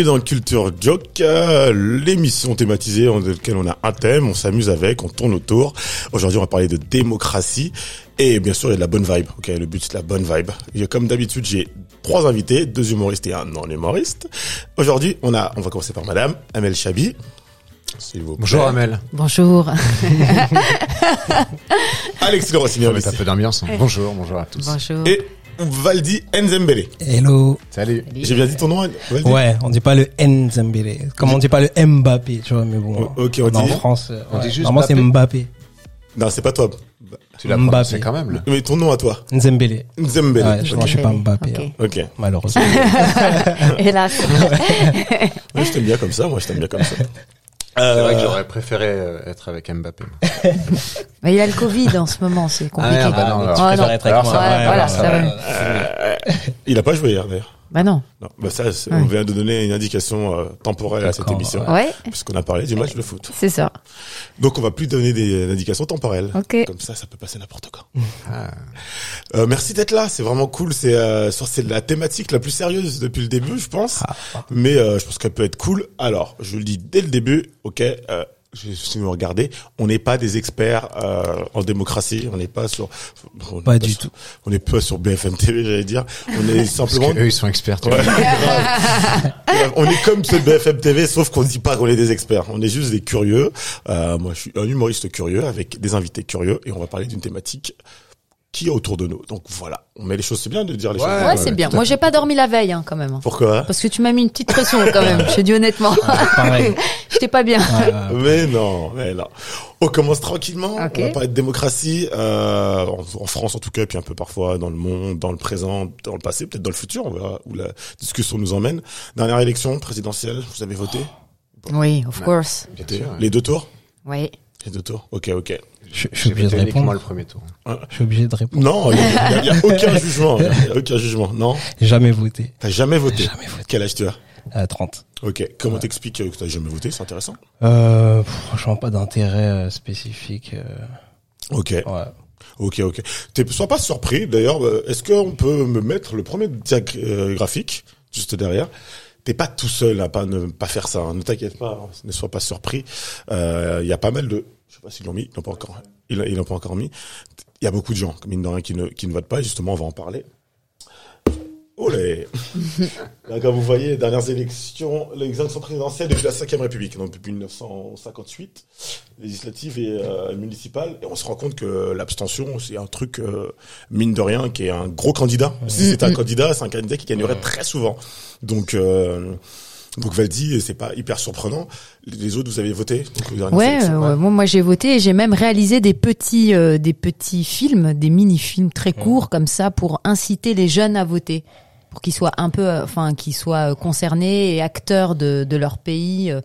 Bienvenue 0.00 0.18
dans 0.18 0.24
Culture 0.24 0.72
Joke, 0.80 1.20
euh, 1.20 1.74
l'émission 1.74 2.54
thématisée 2.54 3.04
dans 3.04 3.18
laquelle 3.20 3.58
on 3.58 3.66
a 3.68 3.76
un 3.82 3.92
thème, 3.92 4.28
on 4.28 4.32
s'amuse 4.34 4.70
avec, 4.70 5.02
on 5.04 5.10
tourne 5.10 5.34
autour. 5.34 5.74
Aujourd'hui, 6.12 6.38
on 6.38 6.40
va 6.40 6.46
parler 6.46 6.68
de 6.68 6.78
démocratie 6.78 7.70
et 8.18 8.40
bien 8.40 8.54
sûr, 8.54 8.70
il 8.70 8.72
y 8.72 8.74
a 8.74 8.76
de 8.76 8.80
la 8.80 8.86
bonne 8.86 9.02
vibe. 9.04 9.26
Ok, 9.36 9.48
le 9.48 9.66
but 9.66 9.82
c'est 9.84 9.92
la 9.92 10.00
bonne 10.00 10.22
vibe. 10.22 10.52
Et 10.74 10.86
comme 10.86 11.06
d'habitude, 11.06 11.44
j'ai 11.44 11.68
trois 12.02 12.26
invités, 12.26 12.64
deux 12.64 12.92
humoristes 12.92 13.26
et 13.26 13.34
un 13.34 13.44
non 13.44 13.66
humoriste. 13.68 14.26
Aujourd'hui, 14.78 15.18
on 15.20 15.34
a, 15.34 15.52
on 15.58 15.60
va 15.60 15.68
commencer 15.68 15.92
par 15.92 16.06
Madame 16.06 16.34
Amel 16.54 16.74
Chabi. 16.74 17.14
S'il 17.98 18.22
vous 18.22 18.36
plaît. 18.36 18.40
Bonjour 18.40 18.66
Amel. 18.66 19.00
Bonjour. 19.12 19.68
Alexis 22.22 22.52
Le 22.52 22.58
On 22.58 22.62
Rossignol 22.62 22.92
va 22.92 22.96
mettre 22.96 23.08
un 23.08 23.12
peu 23.12 23.24
d'ambiance. 23.24 23.64
hein. 23.64 23.66
Bonjour, 23.78 24.14
bonjour 24.14 24.38
à 24.38 24.46
tous. 24.46 24.64
Bonjour. 24.64 25.06
Et 25.06 25.20
Valdi 25.60 26.22
Nzembele. 26.34 26.86
Hello. 27.00 27.58
Salut. 27.70 28.02
J'ai 28.14 28.34
bien 28.34 28.46
dit 28.46 28.56
ton 28.56 28.68
nom, 28.68 28.88
Valdi 29.10 29.28
Ouais, 29.28 29.56
on 29.62 29.68
dit 29.68 29.80
pas 29.80 29.94
le 29.94 30.08
Nzembele. 30.18 31.10
Comme 31.16 31.34
on 31.34 31.38
dit 31.38 31.48
pas 31.50 31.60
le 31.60 31.68
Mbappé, 31.86 32.40
tu 32.42 32.54
vois, 32.54 32.64
mais 32.64 32.78
bon. 32.78 33.10
Oh, 33.16 33.24
ok, 33.24 33.40
on 33.42 33.54
en 33.54 33.62
dit- 33.66 33.72
France, 33.72 34.08
euh, 34.10 34.22
on 34.32 34.38
dit 34.38 34.44
ouais, 34.46 34.50
juste 34.50 34.62
Normalement, 34.62 34.86
c'est 34.88 34.94
Mbappé. 34.94 35.46
Non, 36.16 36.30
c'est 36.30 36.40
pas 36.42 36.52
toi. 36.52 36.70
Tu 37.38 37.46
l'as 37.48 37.56
Mbappé. 37.58 37.68
prononcé 37.70 38.00
quand 38.00 38.12
même. 38.12 38.30
là. 38.30 38.42
Mais 38.46 38.62
ton 38.62 38.76
nom 38.76 38.90
à 38.90 38.96
toi. 38.96 39.18
Nzembele. 39.32 39.84
Nzembele. 39.98 40.44
Ouais, 40.44 40.64
je, 40.64 40.74
moi, 40.76 40.86
je 40.86 40.90
suis 40.92 41.02
pas 41.02 41.12
Mbappé, 41.12 41.50
Ok. 41.50 41.60
hein, 41.60 41.70
Ok. 41.84 42.00
malheureusement. 42.18 42.62
Hélas. 43.78 44.12
Ouais, 45.54 45.64
je 45.64 45.72
t'aime 45.72 45.84
bien 45.84 45.96
comme 45.98 46.12
ça, 46.12 46.26
moi 46.26 46.38
je 46.38 46.46
t'aime 46.46 46.58
bien 46.58 46.68
comme 46.68 46.82
ça. 46.82 46.94
C'est 47.80 48.00
vrai 48.02 48.14
que 48.14 48.18
Euh, 48.18 48.22
j'aurais 48.22 48.44
préféré 48.44 48.86
euh, 48.88 49.18
être 49.26 49.48
avec 49.48 49.70
Mbappé. 49.72 50.04
Mais 51.22 51.34
il 51.34 51.40
a 51.40 51.46
le 51.46 51.52
Covid 51.52 51.96
en 51.98 52.06
ce 52.06 52.16
moment, 52.22 52.48
c'est 52.48 52.68
compliqué. 52.70 52.96
Ah, 53.00 53.10
merde, 53.10 53.14
bah 53.16 53.24
non, 53.28 53.38
mais 53.38 53.44
alors. 53.44 53.56
tu 53.56 53.62
Ah, 53.62 53.66
préfères 53.68 53.86
non. 53.86 53.92
être 53.92 54.06
avec 54.06 54.12
Alors, 54.18 54.24
moi. 54.24 54.32
ça 54.32 54.38
va, 54.40 54.56
Ouais, 54.58 54.64
voilà, 54.66 54.82
ouais, 54.84 54.88
ça 54.88 55.02
ouais. 55.02 55.08
va. 55.08 55.36
euh, 55.50 56.16
il 56.66 56.78
a 56.78 56.82
pas 56.82 56.94
joué 56.94 57.10
hier 57.10 57.26
d'ailleurs. 57.26 57.54
Bah 57.70 57.84
non. 57.84 58.02
Non, 58.20 58.28
bah 58.38 58.50
ça, 58.50 58.64
Ouais. 58.64 58.72
on 58.90 59.04
vient 59.04 59.24
de 59.24 59.32
donner 59.32 59.64
une 59.64 59.72
indication 59.72 60.38
euh, 60.38 60.44
temporelle 60.62 61.04
à 61.04 61.12
cette 61.12 61.30
émission, 61.30 61.64
ouais. 61.72 61.90
Puisqu'on 62.04 62.34
a 62.34 62.42
parlé 62.42 62.66
du 62.66 62.74
match 62.74 62.94
de 62.94 63.02
foot. 63.02 63.30
c'est 63.34 63.48
ça. 63.48 63.72
Donc 64.40 64.58
on 64.58 64.60
va 64.60 64.70
plus 64.72 64.86
donner 64.88 65.12
des 65.12 65.50
indications 65.50 65.84
temporelles. 65.86 66.30
Ok. 66.34 66.64
Comme 66.66 66.80
ça, 66.80 66.94
ça 66.94 67.06
peut 67.06 67.16
passer 67.16 67.38
n'importe 67.38 67.70
quand. 67.70 67.84
Ah. 68.30 68.50
Euh, 69.36 69.46
merci 69.46 69.74
d'être 69.74 69.92
là, 69.92 70.08
c'est 70.08 70.24
vraiment 70.24 70.48
cool. 70.48 70.72
C'est 70.74 70.92
euh, 70.94 71.30
c'est 71.30 71.62
la 71.68 71.80
thématique 71.80 72.32
la 72.32 72.40
plus 72.40 72.50
sérieuse 72.50 72.98
depuis 72.98 73.22
le 73.22 73.28
début, 73.28 73.60
je 73.60 73.68
pense. 73.68 74.02
Ah, 74.08 74.16
Mais 74.50 74.74
euh, 74.76 74.98
je 74.98 75.04
pense 75.04 75.18
qu'elle 75.18 75.30
peut 75.30 75.44
être 75.44 75.54
cool. 75.54 75.86
Alors, 75.98 76.34
je 76.40 76.56
le 76.56 76.64
dis 76.64 76.78
dès 76.78 77.00
le 77.00 77.06
début, 77.08 77.44
ok. 77.62 77.80
Si 78.52 78.98
vous 78.98 79.10
regardez, 79.10 79.48
on 79.78 79.86
n'est 79.86 80.00
pas 80.00 80.18
des 80.18 80.36
experts 80.36 80.88
euh, 81.02 81.44
en 81.54 81.62
démocratie, 81.62 82.28
on 82.32 82.36
n'est 82.36 82.48
pas 82.48 82.66
sur, 82.66 82.88
on 83.52 83.60
Pas 83.62 83.78
du 83.78 83.90
sur- 83.92 84.00
tout. 84.00 84.10
on 84.44 84.50
n'est 84.50 84.58
pas 84.58 84.80
sur 84.80 84.98
BFM 84.98 85.36
TV, 85.36 85.62
j'allais 85.64 85.84
dire. 85.84 86.04
On 86.28 86.48
est 86.48 86.56
Parce 86.56 86.70
simplement 86.70 87.14
que 87.14 87.20
eux, 87.20 87.26
ils 87.26 87.32
sont 87.32 87.46
experts. 87.46 87.78
Ouais, 87.86 87.92
on 89.76 89.84
est 89.88 90.02
comme 90.04 90.22
de 90.22 90.38
BFM 90.38 90.80
TV, 90.80 91.06
sauf 91.06 91.30
qu'on 91.30 91.44
dit 91.44 91.60
pas 91.60 91.76
qu'on 91.76 91.86
est 91.86 91.94
des 91.96 92.10
experts. 92.10 92.44
On 92.50 92.60
est 92.60 92.68
juste 92.68 92.90
des 92.90 93.00
curieux. 93.00 93.52
Euh, 93.88 94.18
moi, 94.18 94.32
je 94.34 94.40
suis 94.40 94.52
un 94.56 94.64
humoriste 94.64 95.10
curieux 95.12 95.44
avec 95.44 95.80
des 95.80 95.94
invités 95.94 96.24
curieux 96.24 96.60
et 96.66 96.72
on 96.72 96.80
va 96.80 96.86
parler 96.88 97.06
d'une 97.06 97.20
thématique 97.20 97.74
qui 98.52 98.66
est 98.66 98.70
autour 98.70 98.96
de 98.96 99.06
nous. 99.06 99.22
Donc 99.28 99.44
voilà, 99.48 99.84
on 99.96 100.04
met 100.04 100.16
les 100.16 100.22
choses. 100.22 100.40
C'est 100.40 100.50
bien 100.50 100.64
de 100.64 100.74
dire 100.74 100.92
les 100.92 101.00
Ouais. 101.00 101.06
choses. 101.06 101.26
Ouais, 101.28 101.36
c'est 101.36 101.52
bien. 101.54 101.68
Moi, 101.72 101.84
j'ai 101.84 101.96
pas 101.96 102.10
dormi 102.10 102.34
la 102.34 102.46
veille, 102.48 102.72
hein, 102.72 102.82
quand 102.84 102.96
même. 102.96 103.20
Pourquoi? 103.22 103.62
Parce 103.62 103.80
que 103.80 103.86
tu 103.88 104.02
m'as 104.02 104.12
mis 104.12 104.22
une 104.22 104.30
petite 104.30 104.48
pression, 104.48 104.78
quand 104.92 105.02
même. 105.02 105.24
Je 105.28 105.36
te 105.36 105.40
dis 105.40 105.52
honnêtement. 105.54 105.94
J'étais 107.10 107.28
pas 107.28 107.42
bien. 107.42 107.60
Mais 108.12 108.46
non, 108.46 108.90
mais 108.90 109.14
non. 109.14 109.28
On 109.80 109.86
commence 109.88 110.20
tranquillement. 110.20 110.74
On 110.76 110.78
va 110.80 111.08
parler 111.10 111.28
de 111.28 111.32
démocratie 111.32 112.08
euh, 112.12 112.86
en, 112.86 112.98
en 113.22 113.26
France 113.26 113.54
en 113.54 113.58
tout 113.60 113.70
cas, 113.70 113.86
puis 113.86 113.98
un 113.98 114.02
peu 114.02 114.14
parfois 114.14 114.58
dans 114.58 114.68
le 114.70 114.76
monde, 114.76 115.18
dans 115.18 115.30
le 115.30 115.38
présent, 115.38 115.86
dans 116.04 116.12
le 116.12 116.18
passé, 116.18 116.46
peut-être 116.46 116.62
dans 116.62 116.70
le 116.70 116.76
futur. 116.76 117.06
On 117.06 117.10
verra 117.10 117.38
où 117.46 117.54
la 117.54 117.68
discussion 117.98 118.36
nous 118.36 118.52
emmène. 118.52 118.82
Dernière 119.16 119.38
élection 119.40 119.78
présidentielle, 119.78 120.42
vous 120.56 120.62
avez 120.62 120.74
voté? 120.74 120.98
Oui, 121.72 122.04
of 122.08 122.20
course. 122.22 122.66
Sûr. 122.88 123.06
Les 123.18 123.30
deux 123.30 123.42
tours? 123.42 123.68
Oui. 124.06 124.30
Les 124.66 124.72
deux 124.72 124.82
tours. 124.82 125.08
Ok, 125.12 125.28
ok. 125.34 125.58
Je, 125.92 126.08
je 126.12 126.18
suis 126.20 126.30
obligé 126.30 126.48
de 126.48 126.56
répondre. 126.56 126.92
le 126.92 126.98
premier 126.98 127.24
tour. 127.24 127.42
Je 127.66 127.94
suis 127.94 128.04
obligé 128.04 128.26
de 128.28 128.34
répondre. 128.36 128.62
Non, 128.62 128.92
il 128.92 128.98
y, 128.98 129.50
a- 129.50 129.60
aucun 129.64 129.96
jugement. 129.98 130.38
Y 130.40 130.46
a 130.46 130.76
aucun 130.76 130.96
jugement. 130.98 131.32
Non, 131.32 131.56
Jamais 131.80 132.10
voté. 132.12 132.52
t'as 132.60 132.70
jamais 132.70 132.98
voté? 132.98 133.24
Jamais 133.24 133.46
voté. 133.46 133.64
Quel 133.68 133.82
âge 133.82 133.94
tu 133.94 134.06
as? 134.06 134.14
À 134.52 134.66
30. 134.66 135.04
Ok. 135.22 135.46
Comment 135.58 135.78
t'expliques 135.78 136.16
que 136.16 136.36
t'as 136.36 136.46
jamais 136.46 136.68
voté? 136.70 136.90
C'est 136.90 137.02
intéressant. 137.02 137.34
Euh, 137.62 138.22
franchement, 138.22 138.76
pas 138.76 138.90
d'intérêt 138.90 139.66
euh, 139.66 139.70
spécifique. 139.70 140.52
euh, 140.54 140.62
Ok. 141.50 141.70
ouais. 141.70 141.82
Ok, 142.58 142.78
ok. 142.80 143.00
T'es, 143.34 143.44
sois 143.50 143.68
pas 143.68 143.78
surpris. 143.78 144.26
D'ailleurs, 144.26 144.64
euh, 144.64 144.84
est-ce 144.88 145.02
qu'on 145.02 145.32
peut 145.32 145.64
me 145.66 145.80
mettre 145.80 146.14
le 146.14 146.22
premier 146.22 146.48
euh, 146.96 147.34
graphique 147.34 147.84
juste 148.12 148.34
derrière? 148.34 148.68
T'es 149.24 149.34
pas 149.34 149.46
tout 149.46 149.68
seul 149.68 150.00
à 150.00 150.08
pas 150.08 150.24
ne 150.26 150.46
pas 150.46 150.66
faire 150.66 150.88
ça. 150.88 151.00
hein. 151.00 151.14
Ne 151.14 151.22
t'inquiète 151.22 151.58
pas. 151.58 151.88
Ne 152.04 152.12
sois 152.12 152.30
pas 152.30 152.40
surpris. 152.40 152.84
Euh, 153.30 153.80
Il 153.82 153.88
y 153.88 153.92
a 153.92 153.98
pas 153.98 154.10
mal 154.10 154.28
de. 154.28 154.44
Je 154.68 154.74
sais 154.76 154.80
pas 154.80 154.90
s'ils 154.90 155.06
l'ont 155.06 155.12
mis. 155.12 155.22
Ils 155.30 155.34
l'ont 155.36 155.42
pas 155.42 155.50
encore. 155.52 155.80
Ils 156.08 156.34
l'ont 156.36 156.44
pas 156.44 156.54
encore 156.54 156.76
mis. 156.76 156.90
Il 157.60 157.64
y 157.64 157.68
a 157.68 157.70
beaucoup 157.70 157.92
de 157.92 157.98
gens, 157.98 158.14
mine 158.26 158.42
de 158.42 158.48
rien, 158.48 158.60
qui 158.62 158.74
ne 158.74 158.86
qui 158.86 159.06
ne 159.06 159.12
votent 159.12 159.26
pas. 159.28 159.40
Et 159.40 159.42
justement, 159.42 159.72
on 159.72 159.76
va 159.76 159.84
en 159.84 159.92
parler. 159.92 160.24
Olé 161.80 162.26
Là, 163.28 163.40
Comme 163.40 163.54
vous 163.54 163.62
voyez, 163.62 163.88
les 163.88 163.96
dernières 163.96 164.28
élections, 164.28 165.08
les 165.16 165.26
élections 165.26 165.60
présidentielles 165.60 166.08
depuis 166.08 166.24
la 166.24 166.30
5 166.30 166.50
République, 166.50 166.96
donc 166.96 167.12
depuis 167.12 167.32
1958, 167.32 168.66
législatives 169.20 169.78
et 169.78 170.00
euh, 170.02 170.36
municipales, 170.36 170.96
et 171.02 171.06
on 171.06 171.16
se 171.16 171.24
rend 171.24 171.36
compte 171.36 171.54
que 171.54 171.92
l'abstention, 171.92 172.58
c'est 172.58 172.76
un 172.76 172.86
truc, 172.86 173.18
euh, 173.18 173.52
mine 173.90 174.14
de 174.14 174.20
rien, 174.20 174.50
qui 174.50 174.66
est 174.66 174.70
un 174.70 174.88
gros 174.88 175.12
candidat. 175.12 175.54
Si 175.68 175.90
c'est 175.90 176.02
un 176.02 176.12
candidat, 176.14 176.54
c'est 176.54 176.64
un 176.64 176.68
candidat 176.70 176.96
qui 176.96 177.06
gagnerait 177.06 177.40
très 177.40 177.64
souvent. 177.64 177.96
Donc, 178.42 178.74
euh, 178.74 179.34
donc 179.98 180.14
Valdi, 180.14 180.60
c'est 180.60 180.74
pas 180.74 180.94
hyper 180.94 181.18
surprenant. 181.18 181.66
Les 182.06 182.36
autres, 182.36 182.50
vous 182.50 182.60
avez 182.60 182.72
voté 182.72 183.04
donc, 183.36 183.52
Ouais. 183.52 183.88
Moi, 183.88 184.16
moi, 184.16 184.44
j'ai 184.44 184.60
voté 184.60 184.96
et 184.96 184.98
j'ai 185.00 185.12
même 185.12 185.34
réalisé 185.34 185.80
des 185.80 185.94
petits, 185.94 186.54
euh, 186.54 186.78
des 186.78 186.92
petits 186.92 187.42
films, 187.42 187.94
des 187.94 188.10
mini-films 188.10 188.72
très 188.72 188.92
courts 188.92 189.28
comme 189.28 189.48
ça 189.48 189.70
pour 189.70 190.00
inciter 190.04 190.54
les 190.54 190.68
jeunes 190.68 190.96
à 190.96 191.04
voter, 191.04 191.44
pour 191.90 192.00
qu'ils 192.00 192.14
soient 192.14 192.32
un 192.36 192.50
peu, 192.50 192.66
euh, 192.68 192.84
enfin, 192.84 193.14
qu'ils 193.14 193.34
soient 193.34 193.72
euh, 193.72 193.74
concernés 193.74 194.54
et 194.54 194.62
acteurs 194.62 195.14
de, 195.14 195.44
de 195.48 195.56
leur 195.56 195.78
pays. 195.78 196.30
euh, 196.30 196.40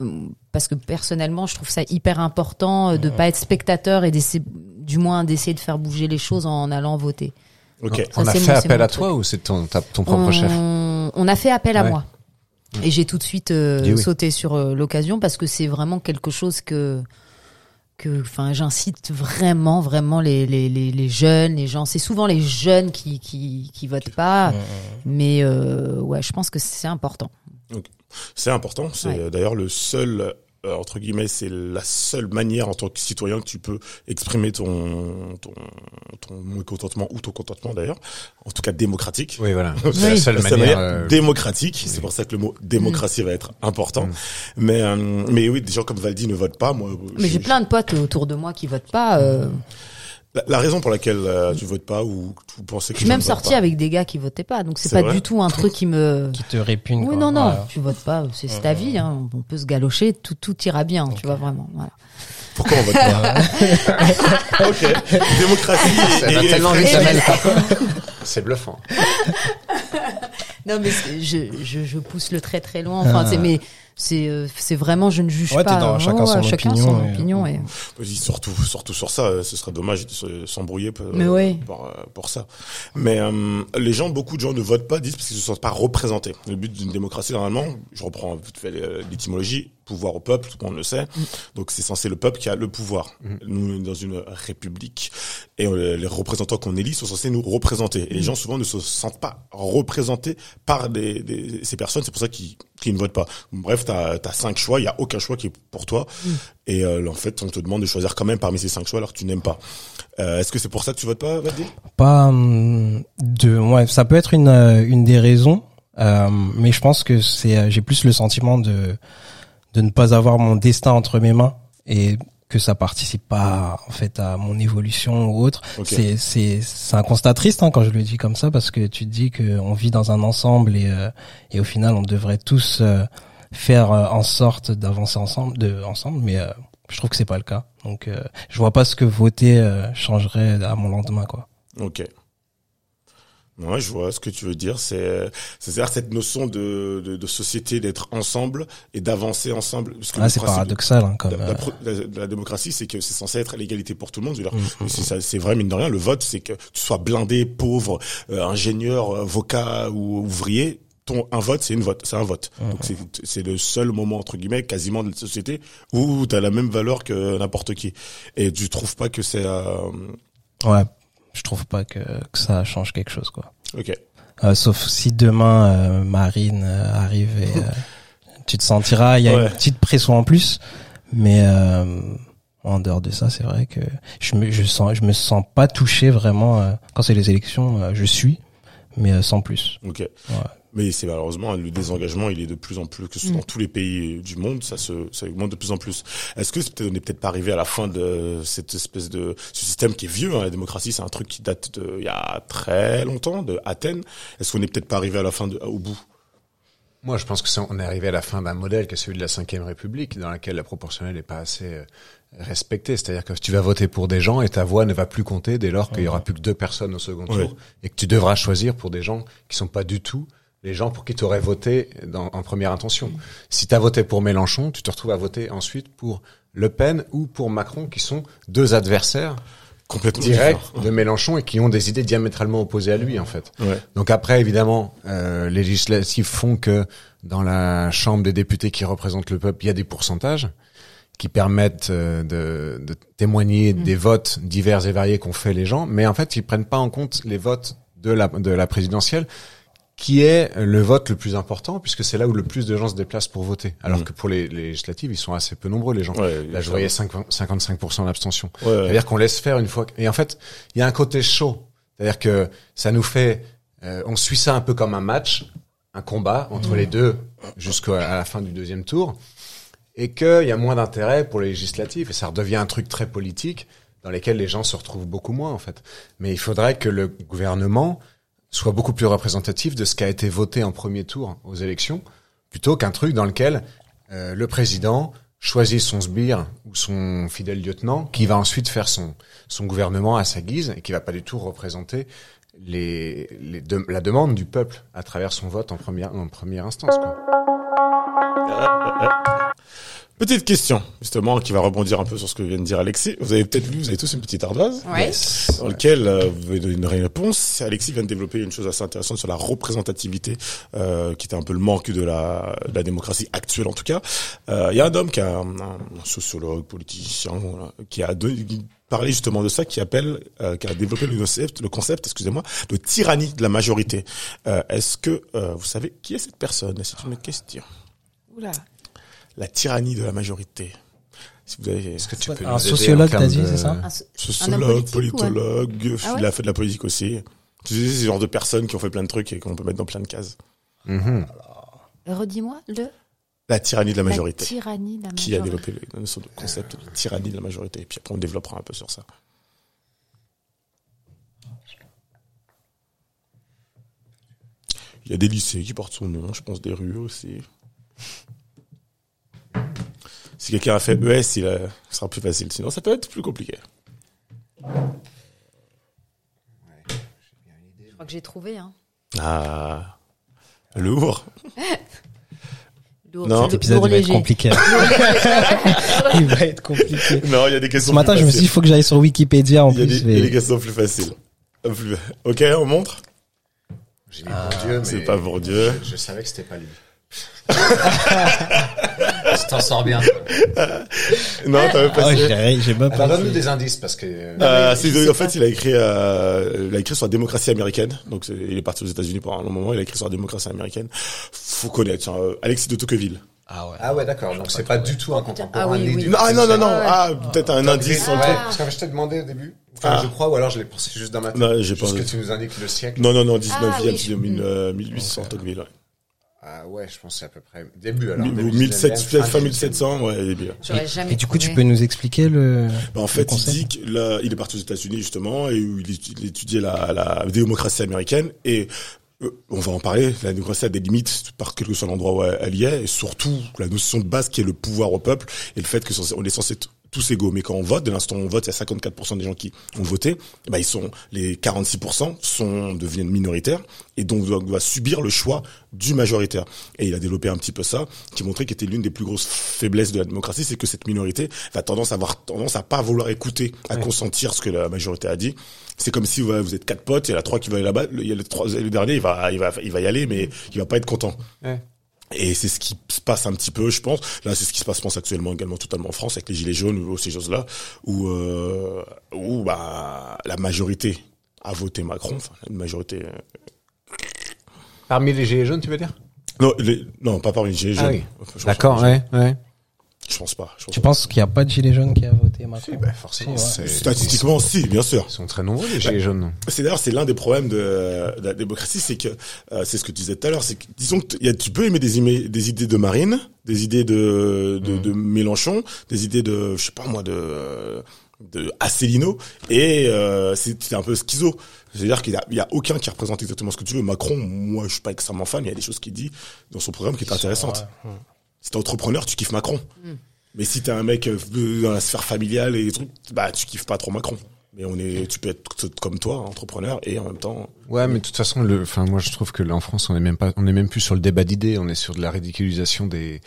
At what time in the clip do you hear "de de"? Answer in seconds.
118.58-119.80, 146.46-147.16, 147.04-147.26, 242.22-242.94, 487.48-488.24, 493.84-494.78, 494.62-494.92, 497.02-498.52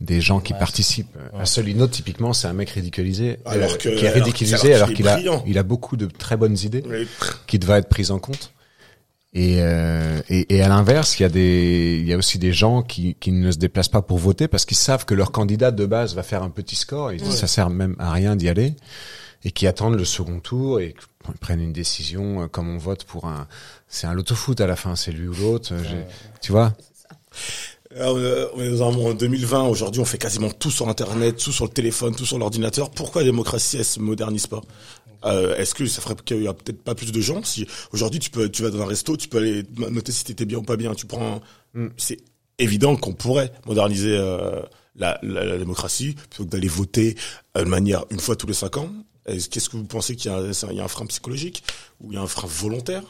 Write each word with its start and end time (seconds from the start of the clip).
des 0.00 0.20
gens 0.20 0.38
qui 0.38 0.52
Ouais. 0.52 0.58
participent. 0.60 1.16
Asselineau, 1.36 1.88
typiquement, 1.88 2.32
c'est 2.32 2.46
un 2.46 2.52
mec 2.52 2.70
ridiculisé, 2.70 3.38
Alors 3.44 3.72
euh, 3.72 3.76
que- 3.76 3.88
qui 3.88 4.04
est 4.04 4.10
ridiculisé, 4.10 4.56
qu'il- 4.56 4.72
alors 4.72 4.92
qu'il 4.92 5.08
a, 5.08 5.20
il 5.46 5.58
a 5.58 5.62
beaucoup 5.64 5.96
de 5.96 6.06
très 6.06 6.36
bonnes 6.36 6.56
idées 6.62 6.84
mais 6.88 7.06
qui 7.48 7.58
devraient 7.58 7.80
être 7.80 7.88
prises 7.88 8.12
en 8.12 8.20
compte. 8.20 8.52
Et, 9.40 9.58
euh, 9.60 10.20
et, 10.28 10.56
et 10.56 10.62
à 10.62 10.68
l'inverse, 10.68 11.18
il 11.18 11.22
y 11.22 11.26
a 11.26 11.28
des, 11.28 11.98
il 12.00 12.08
y 12.08 12.12
a 12.12 12.16
aussi 12.16 12.38
des 12.38 12.52
gens 12.52 12.82
qui, 12.82 13.14
qui 13.20 13.30
ne 13.30 13.50
se 13.52 13.58
déplacent 13.58 13.88
pas 13.88 14.02
pour 14.02 14.18
voter 14.18 14.48
parce 14.48 14.64
qu'ils 14.64 14.76
savent 14.76 15.04
que 15.04 15.14
leur 15.14 15.30
candidat 15.30 15.70
de 15.70 15.86
base 15.86 16.14
va 16.16 16.22
faire 16.24 16.42
un 16.42 16.50
petit 16.50 16.74
score. 16.76 17.12
Et 17.12 17.18
ça 17.18 17.46
sert 17.46 17.70
même 17.70 17.94
à 18.00 18.10
rien 18.10 18.34
d'y 18.34 18.48
aller 18.48 18.74
et 19.44 19.52
qui 19.52 19.68
attendent 19.68 19.94
le 19.96 20.04
second 20.04 20.40
tour 20.40 20.80
et 20.80 20.94
prennent 21.40 21.60
une 21.60 21.72
décision 21.72 22.42
euh, 22.42 22.46
comme 22.48 22.68
on 22.68 22.78
vote 22.78 23.04
pour 23.04 23.26
un, 23.26 23.46
c'est 23.86 24.06
un 24.08 24.14
loto-foot 24.14 24.60
à 24.60 24.66
la 24.66 24.74
fin, 24.76 24.96
c'est 24.96 25.12
lui 25.12 25.28
ou 25.28 25.34
l'autre. 25.34 25.72
euh, 25.72 26.02
Tu 26.42 26.50
vois? 26.50 26.72
On 27.96 28.60
est 28.60 28.80
en 28.80 29.14
2020. 29.14 29.62
Aujourd'hui, 29.68 30.00
on 30.00 30.04
fait 30.04 30.18
quasiment 30.18 30.50
tout 30.50 30.70
sur 30.70 30.88
Internet, 30.88 31.36
tout 31.38 31.52
sur 31.52 31.64
le 31.64 31.70
téléphone, 31.70 32.14
tout 32.14 32.26
sur 32.26 32.38
l'ordinateur. 32.38 32.90
Pourquoi 32.90 33.22
la 33.22 33.26
démocratie, 33.26 33.78
elle 33.78 33.84
se 33.84 34.00
modernise 34.00 34.46
pas? 34.46 34.60
Euh, 35.24 35.56
Est-ce 35.56 35.74
que 35.74 35.86
ça 35.86 36.00
ferait 36.00 36.14
qu'il 36.24 36.42
y 36.42 36.46
a 36.48 36.54
peut-être 36.54 36.82
pas 36.82 36.94
plus 36.94 37.10
de 37.12 37.20
gens? 37.20 37.42
Si 37.42 37.66
aujourd'hui, 37.92 38.20
tu 38.20 38.30
peux, 38.30 38.48
tu 38.48 38.62
vas 38.62 38.70
dans 38.70 38.82
un 38.82 38.86
resto, 38.86 39.16
tu 39.16 39.28
peux 39.28 39.38
aller 39.38 39.64
noter 39.76 40.12
si 40.12 40.24
t'étais 40.24 40.44
bien 40.44 40.58
ou 40.58 40.62
pas 40.62 40.76
bien. 40.76 40.94
Tu 40.94 41.06
prends, 41.06 41.40
un- 41.74 41.88
c'est 41.96 42.18
évident 42.58 42.94
qu'on 42.96 43.14
pourrait 43.14 43.52
moderniser 43.66 44.16
euh, 44.16 44.60
la, 44.96 45.18
la, 45.22 45.44
la 45.44 45.58
démocratie 45.58 46.14
plutôt 46.14 46.44
que 46.44 46.50
d'aller 46.50 46.68
voter 46.68 47.16
euh, 47.56 47.64
de 47.64 47.68
manière 47.68 48.04
une 48.10 48.20
fois 48.20 48.36
tous 48.36 48.46
les 48.46 48.54
cinq 48.54 48.76
ans. 48.76 48.90
Est-ce- 49.26 49.48
Qu'est-ce 49.48 49.68
que 49.68 49.76
vous 49.76 49.84
pensez 49.84 50.14
qu'il 50.14 50.30
y 50.30 50.34
a, 50.34 50.40
il 50.70 50.76
y 50.76 50.80
a 50.80 50.84
un 50.84 50.88
frein 50.88 51.06
psychologique 51.06 51.64
ou 52.00 52.12
il 52.12 52.14
y 52.14 52.18
a 52.18 52.22
un 52.22 52.26
frein 52.28 52.48
volontaire? 52.48 53.02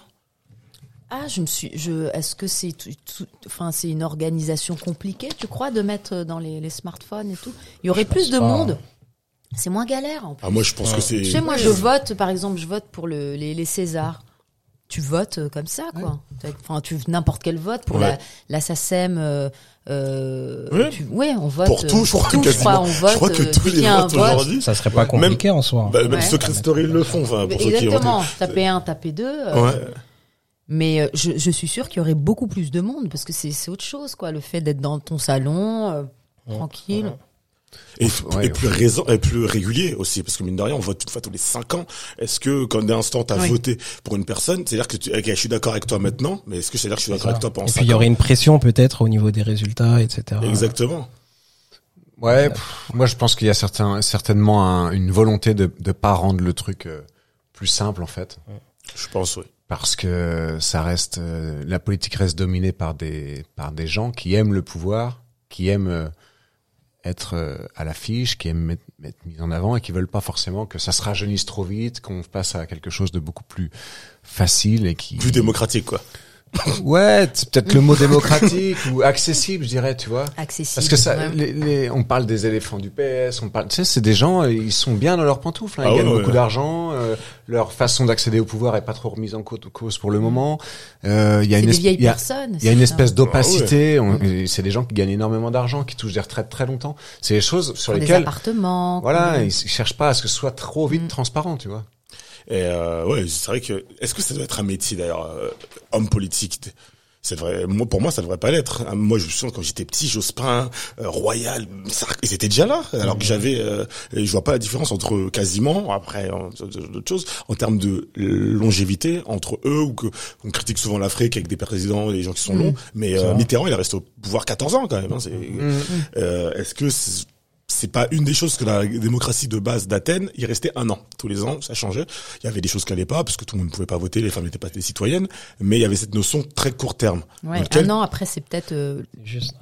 Ah, 1.10 1.26
je 1.26 1.40
me 1.40 1.46
suis. 1.46 1.70
Je. 1.74 2.14
Est-ce 2.14 2.34
que 2.36 2.46
c'est 2.46 2.72
tout, 2.72 2.90
tout- 3.16 3.26
enfin 3.46 3.72
c'est 3.72 3.88
une 3.88 4.02
organisation 4.02 4.76
compliquée, 4.76 5.28
tu 5.38 5.46
crois, 5.46 5.70
de 5.70 5.80
mettre 5.80 6.24
dans 6.24 6.38
les, 6.38 6.60
les 6.60 6.70
smartphones 6.70 7.30
et 7.30 7.36
tout? 7.36 7.52
Il 7.82 7.86
y 7.86 7.90
aurait 7.90 8.04
plus 8.04 8.30
de 8.30 8.38
pas, 8.38 8.44
monde? 8.46 8.78
C'est 9.56 9.70
moins 9.70 9.86
galère. 9.86 10.26
En 10.26 10.34
plus. 10.34 10.46
Ah, 10.46 10.50
moi, 10.50 10.62
je 10.62 10.74
pense 10.74 10.92
que 10.92 11.00
c'est. 11.00 11.16
Tu 11.22 11.30
sais, 11.30 11.40
moi, 11.40 11.56
je 11.56 11.70
vote, 11.70 12.12
par 12.14 12.28
exemple, 12.28 12.58
je 12.60 12.66
vote 12.66 12.84
pour 12.92 13.06
le, 13.06 13.34
les, 13.36 13.54
les 13.54 13.64
Césars. 13.64 14.22
Tu 14.88 15.00
votes 15.02 15.38
euh, 15.38 15.48
comme 15.50 15.66
ça, 15.66 15.84
quoi. 15.94 16.18
Enfin, 16.62 16.80
tu 16.80 16.98
n'importe 17.08 17.42
quel 17.42 17.58
vote 17.58 17.82
pour 17.86 17.96
Ouais. 17.96 18.02
la, 18.12 18.18
la 18.48 18.60
SACEM. 18.60 19.16
Euh, 19.18 19.48
euh, 19.90 20.68
Ouais. 20.70 20.90
tu- 20.90 21.04
ouais, 21.04 21.34
on 21.38 21.48
vote 21.48 21.66
Pour 21.66 21.86
tout, 21.86 22.04
je 22.04 22.12
crois, 22.12 22.30
tout, 22.30 22.42
je 22.42 22.50
crois, 22.50 22.80
on 22.80 22.84
vote. 22.84 23.10
je 23.10 23.16
crois 23.16 23.30
que 23.30 23.42
euh, 23.42 23.50
tous 23.52 23.68
les 23.68 23.80
votes 23.82 24.12
vote. 24.12 24.14
aujourd'hui. 24.14 24.60
Ça 24.62 24.74
serait 24.74 24.90
pas 24.90 25.06
compliqué 25.06 25.48
en 25.50 25.62
soi. 25.62 25.88
Bah, 25.92 26.02
même 26.02 26.12
Ouais. 26.12 26.20
Secret 26.20 26.52
Story 26.54 26.82
le 26.84 27.02
font, 27.02 27.22
enfin, 27.22 27.46
pour 27.48 27.60
ceux 27.60 27.68
qui 27.70 27.84
Exactement. 27.86 28.20
ont- 28.20 28.24
Taper 28.38 28.66
un, 28.66 28.80
taper 28.82 29.12
deux. 29.12 29.24
euh, 29.26 29.62
Ouais. 29.62 29.80
Mais 30.68 31.00
euh, 31.00 31.08
je, 31.14 31.32
je 31.37 31.50
suis 31.50 31.68
sûre 31.68 31.88
qu'il 31.88 31.98
y 31.98 32.00
aurait 32.00 32.14
beaucoup 32.14 32.46
plus 32.46 32.70
de 32.70 32.80
monde 32.80 33.08
parce 33.08 33.25
que 33.25 33.32
c'est 33.32 33.52
c'est 33.52 33.70
autre 33.70 33.84
chose, 33.84 34.14
quoi. 34.14 34.32
Le 34.32 34.40
fait 34.40 34.60
d'être 34.60 34.80
dans 34.80 34.98
ton 35.00 35.16
salon, 35.18 35.90
euh, 35.90 36.02
tranquille. 36.50 37.12
Et, 38.00 38.06
Ouais, 38.34 38.46
et 38.46 38.48
plus 38.50 38.68
raison, 38.68 39.04
et 39.08 39.18
plus 39.18 39.44
régulier 39.44 39.94
aussi, 39.94 40.22
parce 40.22 40.38
que 40.38 40.42
mine 40.42 40.56
de 40.56 40.62
rien, 40.62 40.75
on 40.75 40.78
vote 40.78 41.02
une 41.04 41.10
fois 41.10 41.20
tous 41.20 41.28
les 41.30 41.37
cinq 41.38 41.75
ans. 41.75 41.84
Est-ce 42.18 42.40
que 42.40 42.64
quand 42.64 42.82
d'un 42.82 42.98
instant 42.98 43.25
t'as 43.25 43.38
Oui. 43.42 43.48
voté 43.50 43.76
pour 44.04 44.16
une 44.16 44.25
personne, 44.25 44.66
c'est-à-dire 44.66 44.88
que 44.88 44.96
tu, 44.96 45.10
ok, 45.10 45.25
je 45.26 45.34
suis 45.34 45.48
d'accord 45.50 45.72
avec 45.72 45.87
toi 45.87 45.98
maintenant, 45.98 46.40
mais 46.46 46.58
est-ce 46.58 46.70
que 46.70 46.78
c'est-à-dire 46.78 46.96
que 46.96 47.00
je 47.02 47.04
suis 47.04 47.12
d'accord 47.12 47.28
avec 47.30 47.40
toi 47.40 47.52
pendant 47.52 47.66
Et 47.66 47.70
puis 47.72 47.84
il 47.84 47.90
y 47.90 47.92
aurait 47.94 48.06
une 48.06 48.16
pression 48.16 48.58
peut-être 48.58 49.02
au 49.02 49.08
niveau 49.08 49.30
des 49.30 49.42
résultats, 49.42 50.00
etc. 50.00 50.40
Exactement. 50.44 51.08
Ouais, 52.20 52.48
pff, 52.48 52.90
moi 52.94 53.04
je 53.06 53.16
pense 53.16 53.34
qu'il 53.37 53.46
y 53.46 53.50
a 53.50 53.54
certain, 53.54 54.00
certainement 54.02 54.64
un- 54.66 54.90
une 54.92 55.10
volonté 55.10 55.52
de 55.54 55.70
de 55.78 55.92
pas 55.92 56.14
rendre 56.14 56.42
le 56.42 56.52
truc 56.54 56.87
euh, 56.87 57.02
plus 57.52 57.66
simple 57.68 58.02
en 58.02 58.06
fait, 58.06 58.38
Je 58.96 59.08
pense, 59.08 59.37
oui. 59.37 59.44
Parce 59.68 59.96
que 59.96 60.56
ça 60.60 60.82
reste 60.82 61.18
euh, 61.18 61.62
la 61.66 61.78
politique 61.78 62.14
reste 62.14 62.37
dominée 62.37 62.72
par 62.72 62.94
des 62.94 63.44
par 63.54 63.70
des 63.70 63.87
gens 63.87 64.10
qui 64.10 64.34
aiment 64.34 64.54
le 64.54 64.62
pouvoir, 64.62 65.22
qui 65.50 65.68
aiment 65.68 65.88
euh, 65.88 66.08
être 67.04 67.34
euh, 67.34 67.58
à 67.76 67.84
l'affiche, 67.84 68.38
qui 68.38 68.48
aiment 68.48 68.76
mettre 68.98 69.18
mis 69.26 69.40
en 69.40 69.50
avant 69.50 69.76
et 69.76 69.80
qui 69.80 69.92
veulent 69.92 70.08
pas 70.08 70.22
forcément 70.22 70.66
que 70.66 70.78
ça 70.78 70.90
se 70.90 71.02
rajeunisse 71.02 71.44
trop 71.44 71.64
vite, 71.64 72.00
qu'on 72.00 72.22
passe 72.22 72.54
à 72.54 72.66
quelque 72.66 72.90
chose 72.90 73.12
de 73.12 73.20
beaucoup 73.20 73.44
plus 73.44 73.70
facile 74.22 74.87
et 74.87 74.94
qui 74.94 75.16
Plus 75.16 75.32
démocratique, 75.32 75.84
quoi. 75.84 76.00
ouais, 76.82 77.28
c'est 77.32 77.50
peut-être 77.50 77.72
le 77.74 77.80
mot 77.80 77.94
démocratique 77.96 78.76
ou 78.92 79.02
accessible, 79.02 79.64
je 79.64 79.68
dirais, 79.68 79.96
tu 79.96 80.08
vois. 80.08 80.24
Accessible. 80.36 80.74
Parce 80.76 80.88
que 80.88 80.96
ça, 80.96 81.16
ouais. 81.16 81.28
les, 81.34 81.52
les- 81.52 81.90
on 81.90 82.02
parle 82.04 82.26
des 82.26 82.46
éléphants 82.46 82.78
du 82.78 82.90
PS, 82.90 83.42
on 83.42 83.48
parle, 83.48 83.68
tu 83.68 83.76
sais, 83.76 83.84
c'est 83.84 84.00
des 84.00 84.14
gens, 84.14 84.42
euh, 84.42 84.52
ils 84.52 84.72
sont 84.72 84.94
bien 84.94 85.16
dans 85.16 85.24
leurs 85.24 85.40
pantoufles, 85.40 85.80
hein, 85.80 85.84
ils 85.84 85.88
Ah 85.88 85.92
ouais, 85.92 85.98
gagnent 85.98 86.08
ouais, 86.08 86.14
beaucoup 86.14 86.28
ouais. 86.28 86.32
d'argent, 86.34 86.90
euh, 86.92 87.16
leur 87.46 87.72
façon 87.72 88.04
d'accéder 88.06 88.40
au 88.40 88.44
pouvoir 88.44 88.76
est 88.76 88.82
pas 88.84 88.92
trop 88.94 89.10
remise 89.10 89.34
en 89.34 89.42
cause, 89.42 89.98
pour 89.98 90.10
le 90.10 90.20
moment. 90.20 90.58
Euh, 91.04 91.40
Il 91.44 91.50
y 91.50 91.54
a 91.54 91.58
une, 91.58 91.70
vieilles 91.70 91.94
il 91.94 92.02
y 92.02 92.08
a, 92.08 92.12
personnes. 92.12 92.56
il 92.60 92.64
y 92.64 92.68
a 92.68 92.72
une 92.72 92.80
espèce 92.82 93.10
ça. 93.10 93.14
d'opacité. 93.14 94.00
et 94.22 94.46
C'est 94.46 94.62
des 94.62 94.70
gens 94.70 94.84
qui 94.84 94.94
gagnent 94.94 95.10
énormément 95.10 95.50
d'argent, 95.50 95.84
qui 95.84 95.96
touchent 95.96 96.14
des 96.14 96.20
retraites 96.20 96.48
très 96.48 96.66
longtemps. 96.66 96.96
C'est 97.20 97.34
des 97.34 97.40
choses 97.40 97.74
sur 97.74 97.94
Des 97.94 98.00
lesquelles, 98.00 98.22
appartements. 98.22 99.00
voilà, 99.00 99.42
ils, 99.42 99.48
ils 99.48 99.68
cherchent 99.68 99.96
pas 99.96 100.08
à 100.10 100.14
ce 100.14 100.22
que 100.22 100.28
ce 100.28 100.34
soit 100.34 100.52
trop 100.52 100.86
vite 100.86 101.08
transparent, 101.08 101.56
tu 101.56 101.68
vois. 101.68 101.84
Et 102.50 102.62
euh, 102.62 103.04
ouais, 103.06 103.24
c'est 103.28 103.46
vrai 103.50 103.60
que 103.60 103.84
est-ce 104.00 104.14
que 104.14 104.22
ça 104.22 104.34
doit 104.34 104.44
être 104.44 104.58
un 104.60 104.62
métier 104.64 104.96
d'ailleurs, 104.96 105.26
euh, 105.30 105.48
homme 105.92 106.08
politique? 106.08 106.60
C'est 107.20 107.36
vrai. 107.38 107.66
Moi, 107.66 107.84
pour 107.84 108.00
moi, 108.00 108.10
ça 108.12 108.22
devrait 108.22 108.38
pas 108.38 108.50
l'être. 108.52 108.84
Ah, 108.88 108.94
Moi, 108.94 109.18
je 109.18 109.24
me 109.26 109.30
souviens 109.30 109.50
quand 109.54 109.60
j'étais 109.60 109.84
petit, 109.84 110.06
Jospin, 110.08 110.70
euh, 111.00 111.08
Royal, 111.10 111.66
ils 112.22 112.32
étaient 112.32 112.48
déjà 112.48 112.64
là. 112.64 112.82
Alors 112.92 113.18
que 113.18 113.24
j'avais, 113.24 113.58
euh, 113.60 113.84
je 114.14 114.30
vois 114.30 114.44
pas 114.44 114.52
la 114.52 114.58
différence 114.58 114.92
entre 114.92 115.28
quasiment, 115.28 115.92
après 115.92 116.30
euh, 116.30 116.48
d'autres 116.92 117.08
choses, 117.08 117.26
en 117.48 117.54
termes 117.54 117.76
de 117.76 118.08
longévité 118.16 119.20
entre 119.26 119.58
eux 119.66 119.80
ou 119.80 119.92
que 119.92 120.06
on 120.44 120.50
critique 120.50 120.78
souvent 120.78 120.96
l'Afrique 120.98 121.36
avec 121.36 121.48
des 121.48 121.56
présidents 121.56 122.10
des 122.12 122.22
gens 122.22 122.32
qui 122.32 122.40
sont 122.42 122.54
Mhm. 122.54 122.62
longs. 122.62 122.74
Mais 122.94 123.18
euh. 123.18 123.34
Mitterrand, 123.34 123.66
il 123.66 123.72
est 123.72 123.76
resté 123.76 123.96
au 123.96 124.04
pouvoir 124.22 124.44
14 124.46 124.74
ans 124.76 124.86
quand 124.88 125.02
même. 125.02 125.12
Hein, 125.12 125.18
c'est, 125.20 125.32
euh, 126.16 126.52
est-ce 126.54 126.72
que 126.74 126.88
c'est 127.78 127.92
pas 127.92 128.08
une 128.11 128.25
des 128.25 128.35
choses 128.35 128.56
que 128.56 128.64
la 128.64 128.85
démocratie 128.85 129.47
de 129.49 129.58
base 129.58 129.87
d'Athènes, 129.87 130.30
il 130.35 130.44
restait 130.47 130.73
un 130.76 130.90
an. 130.90 130.99
Tous 131.16 131.28
les 131.28 131.42
ans, 131.44 131.61
ça 131.61 131.75
changeait. 131.75 132.04
Il 132.42 132.47
y 132.47 132.49
avait 132.49 132.61
des 132.61 132.68
choses 132.68 132.85
qui 132.85 132.92
allaient 132.92 133.06
pas, 133.06 133.23
parce 133.25 133.37
que 133.37 133.44
tout 133.44 133.54
le 133.56 133.61
monde 133.61 133.70
ne 133.70 133.75
pouvait 133.75 133.87
pas 133.87 133.97
voter, 133.97 134.20
les 134.20 134.30
femmes 134.30 134.44
n'étaient 134.44 134.58
pas 134.58 134.68
des 134.68 134.80
citoyennes, 134.80 135.28
mais 135.61 135.78
il 135.78 135.82
y 135.82 135.85
avait 135.85 135.97
cette 135.97 136.14
notion 136.14 136.42
très 136.56 136.73
court 136.73 136.97
terme. 136.97 137.23
Ouais, 137.44 137.58
dans 137.58 137.62
lequel- 137.62 137.90
un 137.90 137.94
an 137.94 138.00
après, 138.02 138.26
c'est 138.26 138.40
peut-être 138.40 138.73
euh, 138.73 139.02
Juste. 139.25 139.54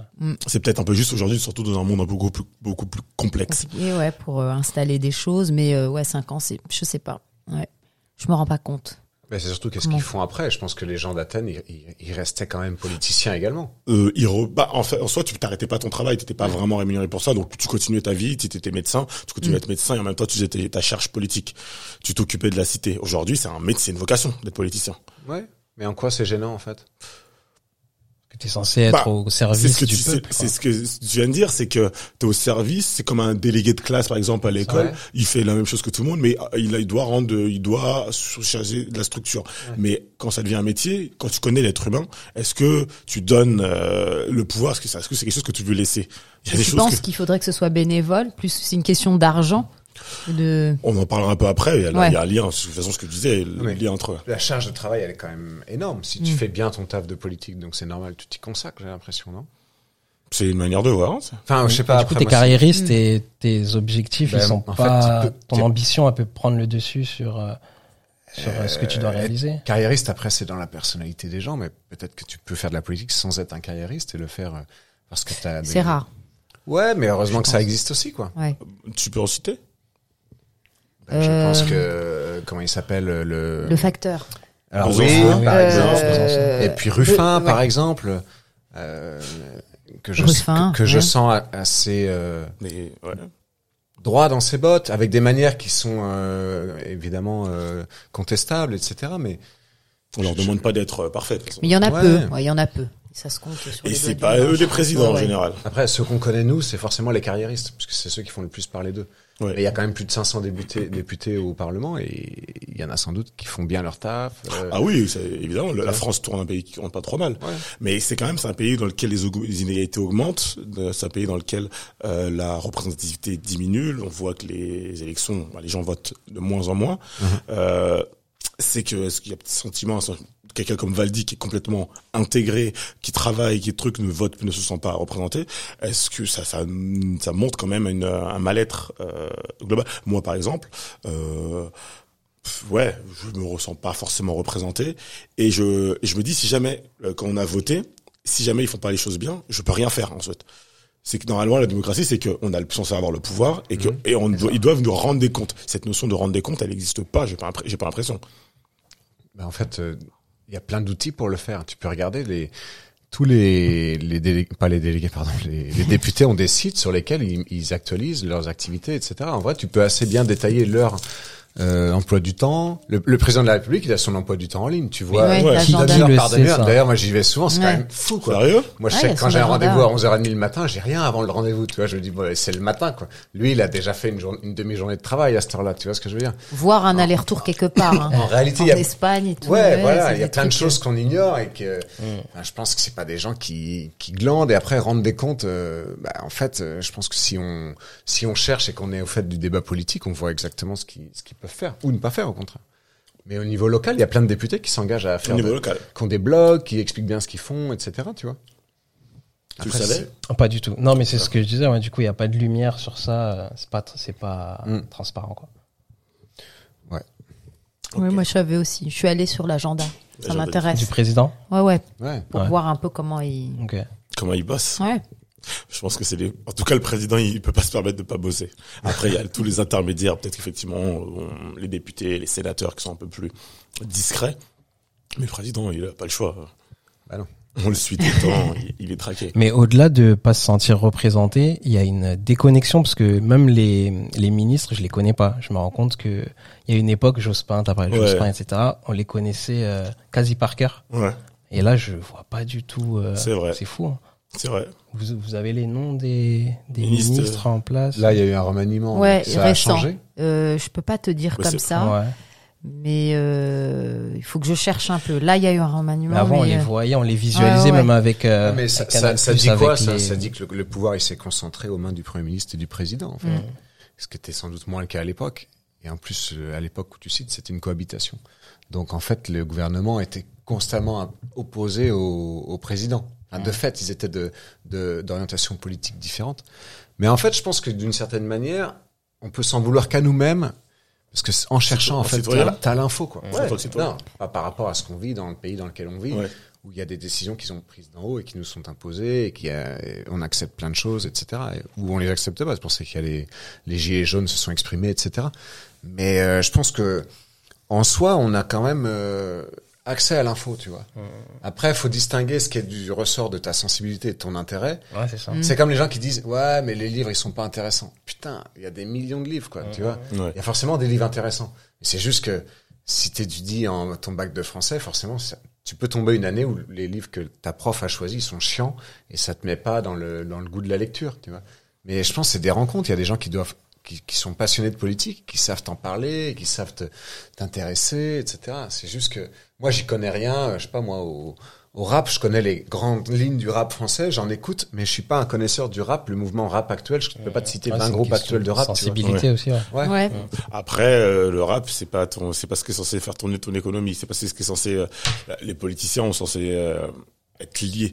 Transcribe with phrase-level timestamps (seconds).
[0.46, 2.87] C'est peut-être un peu juste aujourd'hui, surtout dans un monde un peu beaucoup plus, beaucoup
[2.87, 3.64] plus complexe.
[3.64, 5.52] compliqué, ouais, pour euh, installer des choses.
[5.52, 7.20] Mais euh, ouais, cinq ans, c'est, je sais pas.
[7.52, 7.68] Ouais,
[8.16, 8.99] je me rends pas compte.
[9.30, 10.50] Mais c'est surtout qu'est-ce qu'ils font après?
[10.52, 13.75] Je pense que les gens d'Athènes, ils, ils- ils restaient quand même politiciens également.
[13.88, 16.47] Euh, il re- bah, en fait, en soi, tu t'arrêtais pas ton travail, t'étais pas
[16.47, 19.59] vraiment rémunéré pour ça, donc tu continuais ta vie, tu étais médecin, tu continuais à
[19.59, 21.56] être médecin et en même temps tu faisais ta charge politique.
[22.04, 22.99] Tu t'occupais de la cité.
[22.99, 24.95] Aujourd'hui, c'est un métier, c'est une vocation d'être politicien.
[25.28, 25.45] Ouais.
[25.76, 26.85] Mais en quoi c'est gênant en fait?
[28.38, 30.28] T'es censé être Bah, au C'est service ce que du peuple.
[30.30, 33.34] c'est ce que tu viens de dire, c'est que t'es au service, c'est comme un
[33.34, 36.10] délégué de classe par exemple à l'école, il fait la même chose que tout le
[36.10, 39.44] monde, mais euh, il, a- il doit rendre, il doit charger de la structure.
[39.78, 43.60] Mais quand ça devient un métier, quand tu connais l'être humain, est-ce que tu donnes
[43.64, 44.72] euh, le pouvoir?
[44.72, 46.08] Est-ce que ça- est-ce que c'est quelque chose que tu veux laisser?
[46.44, 48.30] Il y a des Je pense qu'il faudrait que ce soit bénévole?
[48.36, 49.68] Plus c'est une question d'argent.
[50.28, 51.76] De on en parlera un peu après.
[51.78, 52.08] Il y a, Ouais.
[52.08, 53.74] il y a un lien, de toute façon, ce que tu disais, le Oui.
[53.76, 54.18] lien entre.
[54.26, 56.02] La charge de travail, elle est quand même énorme.
[56.04, 56.36] Si tu Mm.
[56.36, 59.46] fais bien ton taf de politique, donc c'est normal, tu t'y consacres, j'ai l'impression, non?
[60.32, 61.12] C'est une manière de voir.
[61.12, 61.36] hein, ça.
[61.44, 61.96] Enfin, je sais pas.
[61.98, 65.20] du après, coup, t'es carriériste et tes objectifs, Ben, ils sont en fait, pas.
[65.26, 67.52] peux- ton ambition, elle peut prendre le dessus sur euh,
[68.34, 69.60] sur euh, ce que tu dois Euh, réaliser.
[69.64, 72.74] Carriériste, après, c'est dans la personnalité des gens, mais peut-être que tu peux faire de
[72.74, 74.64] la politique sans être un carriériste et le faire
[75.08, 75.62] parce que t'as.
[75.62, 76.10] des- c'est rare.
[76.66, 78.32] Ouais, mais heureusement Je que ça existe aussi, quoi.
[78.36, 78.56] Ouais.
[78.96, 79.60] Tu peux en citer?
[81.08, 83.66] Ben, Je Euh, pense que euh, comment il s'appelle le.
[83.68, 84.26] Le facteur.
[84.72, 86.64] Alors oui, par Euh, exemple.
[86.64, 87.64] Et puis Ruffin, le- par ouais.
[87.64, 88.20] exemple,
[88.76, 89.20] euh,
[90.02, 93.14] que je Ruffin, que, que je sens a- assez euh, Mais ouais.
[94.02, 99.12] droit dans ses bottes, avec des manières qui sont euh, évidemment euh, contestables, etc.
[99.19, 99.38] Mais
[100.19, 101.60] On leur demande pas d'être euh, façon.
[101.62, 102.00] Mais il y en a Ouais.
[102.00, 102.34] peu.
[102.34, 102.86] Ouais, il y en a peu.
[103.16, 105.54] Ça se compte sur Et les c'est pas eux les présidents en général.
[105.64, 108.42] après, ceux qu'on connaît nous, c'est forcément les carriéristes, parce que c'est ceux qui font
[108.42, 109.06] le plus parler d'eux.
[109.40, 109.54] Ouais.
[109.54, 112.76] Mais il y a quand même plus de 500 députés, députés au Parlement, et il
[112.78, 114.34] y en a sans doute qui font bien leur taf.
[114.52, 115.72] euh, Ah oui, c'est évidemment.
[115.72, 117.38] La France tourne un pays qui tourne pas trop mal.
[117.40, 117.54] Ouais.
[117.80, 119.24] Mais c'est quand même c'est un pays dans lequel les,
[119.62, 120.58] inégalités augmentent.
[120.92, 121.70] C'est un pays dans lequel
[122.04, 123.96] euh, la représentativité diminue.
[124.02, 126.98] On voit que les élections, bah, les gens votent de moins en moins.
[127.48, 128.02] Euh,
[128.58, 130.00] c'est que est-ce qu'il y a un petit sentiment
[130.56, 134.50] quelqu'un comme Valdi qui est complètement intégré, qui travaille, qui est truc ne vote, ne
[134.50, 135.47] se sent pas représenté.
[135.82, 136.64] Est-ce que ça ça
[137.21, 139.28] ça montre quand même une, un mal-être euh,
[139.62, 139.86] global?
[140.06, 140.69] Moi par exemple.
[141.06, 141.69] Euh,
[142.71, 142.97] ouais,
[143.34, 144.97] je me ressens pas forcément représenté
[145.38, 147.82] et je je me dis si jamais euh, quand on a voté,
[148.25, 150.45] si jamais ils font pas les choses bien, je peux rien faire en fait.
[151.08, 153.88] C'est que normalement la démocratie, c'est qu'on a le censé avoir le pouvoir et que
[153.90, 153.99] Mhm.
[154.06, 155.54] et on doit, ils doivent nous rendre des comptes.
[155.66, 157.26] Cette notion de rendre des comptes, elle n'existe pas.
[157.26, 158.19] J'ai pas j'ai pas l'impression.
[159.36, 159.95] Ben, en fait, euh,
[160.49, 161.65] il y a plein d'outils pour le faire.
[161.65, 162.50] Tu peux regarder les
[163.11, 167.45] tous les les délégués, pas les délégués, pardon, les, députés ont des sites sur lesquels
[167.49, 169.15] ils actualisent leurs activités, etc.
[169.30, 170.97] En vrai, tu peux assez bien détailler leur
[171.58, 172.80] euh, emploi du temps.
[172.88, 174.88] Le, le président de la République, il a son emploi du temps en ligne.
[174.90, 177.49] Tu vois, Ouais, ouais, qui Qui D'ailleurs, moi, j'y vais souvent.
[177.49, 177.64] C'est Ouais.
[177.64, 178.34] quand même fou, quoi.
[178.40, 178.62] Sérieux?
[178.78, 181.02] Moi, je Ouais, sais que quand j'ai un rendez-vous à 11h30 le matin, j'ai rien
[181.02, 181.86] avant le rendez-vous, tu vois.
[181.86, 183.08] Je me dis, bon, c'est le matin, quoi.
[183.34, 185.88] Lui, il a déjà fait une, journée, une demi-journée de travail à cette heure-là, tu
[185.88, 186.34] vois ce que je veux dire?
[186.52, 187.95] Voir un aller-retour quelque part.
[187.95, 188.10] hein.
[188.14, 189.49] En réalité, en il y a, Espagne et tout.
[189.49, 191.80] ouais, voilà, il y a plein de choses qu'on ignore et que,
[192.34, 195.14] enfin, je pense que c'est pas des gens qui, qui glandent et après rendent des
[195.16, 198.73] comptes, euh, bah, en fait, euh, je pense que si on, si on cherche et
[198.73, 201.54] qu'on est au fait du débat politique, on voit exactement ce qu'ils, ce qu'ils peuvent
[201.56, 202.63] faire ou ne pas faire, au contraire.
[203.26, 205.35] Mais au niveau local, il y a plein de députés qui s'engagent à Au faire,
[205.35, 205.78] niveau de- local.
[205.97, 208.37] qui ont des blogs, qui expliquent bien ce qu'ils font, etc., tu vois.
[209.61, 210.75] Tu le Après, savais Oh, Pas du tout.
[210.78, 211.67] Non, mais c'est ce que je disais.
[211.67, 213.32] Ouais, du coup, il y a pas de lumière sur ça.
[213.32, 214.80] euh, C'est pas, c'est pas Mm.
[214.91, 215.49] transparent, quoi.
[217.97, 218.91] Oui, moi je savais aussi.
[218.91, 219.85] Je suis allée sur l'agenda.
[220.19, 220.78] Ça m'intéresse.
[220.78, 221.32] Du président?
[221.50, 221.80] Ouais, ouais.
[222.00, 222.21] Ouais.
[222.30, 222.49] Pour Ouais.
[222.49, 223.52] voir un peu comment il.
[224.17, 225.00] Comment ils bossent Ouais.
[225.69, 226.32] Je pense que c'est les.
[226.47, 228.50] En tout cas, le président, il peut pas se permettre de pas bosser.
[228.82, 232.82] Après, il y a tous les intermédiaires, peut-être qu'effectivement, on- les députés, les sénateurs qui
[232.85, 233.30] sont un peu plus
[233.85, 234.37] discrets.
[235.19, 236.35] Mais le président, il a pas le choix.
[237.09, 237.26] Bah non.
[237.65, 239.32] On le suit tout le temps, il, il est traqué.
[239.35, 243.49] Mais au-delà de pas se sentir représenté, il y a une déconnexion parce que même
[243.49, 245.37] les, les ministres, je les connais pas.
[245.41, 246.26] Je me rends compte que
[246.69, 248.06] il y a une époque, Jospin, t'as parlé de Ouais.
[248.09, 248.61] Jospin, etc.
[248.87, 250.85] On les connaissait euh, quasi par cœur.
[250.93, 251.13] Ouais,
[251.50, 252.99] Et là, je vois pas du tout.
[252.99, 253.54] euh, C'est vrai.
[253.54, 253.87] C'est fou.
[253.87, 253.99] hein.
[254.37, 254.69] c'est vrai.
[254.97, 257.97] Vous, vous avez les noms des, des Ministres, ministres, en place.
[257.99, 258.99] Là, il y a eu un remaniement.
[258.99, 259.99] Ouais, ça a changé.
[260.19, 262.06] Euh, je peux pas te dire Ouais, comme ça, Ouais.
[262.65, 265.19] Mais euh, il faut que je cherche un peu.
[265.19, 266.15] Là, il y a eu un remaniement.
[266.15, 268.25] Mais avant, on les euh, voyait, on les visualisait Ouais, ouais, même avec.
[268.25, 270.65] euh, mais ça, Canal+, ça, ça dit quoi ça, les- ça dit que le, le
[270.65, 273.13] pouvoir il s'est concentré aux mains du premier ministre et du président.
[273.13, 273.28] En fait.
[273.28, 273.43] Mm.
[273.99, 275.49] Ce qui était sans doute moins le cas à l'époque.
[275.85, 278.19] Et en plus, euh, à l'époque où tu cites, c'était une cohabitation.
[278.73, 281.99] Donc en fait, le gouvernement était constamment opposé au,
[282.49, 283.06] au président.
[283.32, 284.30] Enfin, De fait, ils étaient de
[284.67, 286.45] de- d'orientation politique différente.
[286.99, 288.75] Mais en fait, je pense que d'une certaine manière,
[289.21, 290.52] on peut s'en vouloir qu'à nous-mêmes.
[291.12, 292.21] Parce que en cherchant, en fait,
[292.60, 293.23] t'as l'info, quoi.
[293.25, 295.99] Ouais, non, pas par rapport à ce qu'on vit dans le pays dans lequel on
[295.99, 296.28] vit Ouais.
[296.62, 298.69] où il y a des décisions qui sont prises d'en haut et qui nous sont
[298.69, 299.78] imposées et qui euh,
[300.10, 301.41] on accepte plein de choses, etc.
[301.56, 302.54] Et- Ou on les accepte pas.
[302.54, 303.26] C'est pour ça qu'il y a les
[303.67, 305.28] les gilets jaunes se sont exprimés, etc.
[305.84, 307.06] Mais euh, je pense que
[307.71, 309.47] en soi, on a quand même euh,
[309.86, 310.84] accès à l'info, tu vois.
[311.42, 314.34] Après, il faut distinguer ce qui est du ressort de ta sensibilité et de ton
[314.34, 314.80] intérêt.
[314.94, 315.32] Ouais, c'est ça.
[315.32, 315.42] Mm.
[315.42, 317.94] C'est comme les gens qui disent ouais, mais les livres ils sont pas intéressants.
[318.04, 319.64] Putain, il y a des millions de livres, quoi.
[319.72, 319.99] Tu vois.
[320.12, 320.32] Ouais.
[320.34, 321.54] Il y a forcément des livres intéressants.
[321.80, 322.44] C'est juste que
[322.84, 326.58] si t'étudies en ton bac de français, forcément, ça- tu peux tomber une année où
[326.68, 328.76] les livres que ta prof a choisis sont chiants
[329.10, 331.42] et ça te met pas dans le, dans le goût de la lecture, tu vois.
[331.84, 332.88] Mais je pense que c'est des rencontres.
[332.88, 335.62] Il y a des gens qui doivent, qui, qui sont passionnés de politique, qui savent
[335.64, 336.72] t'en parler, qui savent
[337.36, 338.56] t'intéresser, etc.
[338.68, 339.28] C'est juste que
[339.60, 340.34] moi, j'y connais rien.
[340.34, 341.34] euh, Je sais pas moi au,
[341.75, 345.02] au rap, je connais les grandes lignes du rap français, j'en écoute, mais je suis
[345.02, 347.00] pas un connaisseur du rap, le mouvement rap actuel.
[347.02, 348.64] Je peux pas te citer Ouais, 20 c'est une groupes actuels de rap.
[348.64, 348.76] tu vois.
[348.76, 349.58] Sensibilité aussi, ouais.
[349.75, 349.88] Ouais.
[349.88, 350.10] Ouais.
[350.52, 353.38] Après, euh, le rap, c'est pas ton, c'est pas ce qui est censé faire tourner
[353.38, 353.95] ton économie.
[353.95, 354.75] C'est pas ce qui est censé.
[354.75, 354.86] euh,
[355.42, 356.86] les politiciens ont censé euh,
[357.40, 357.92] être liés.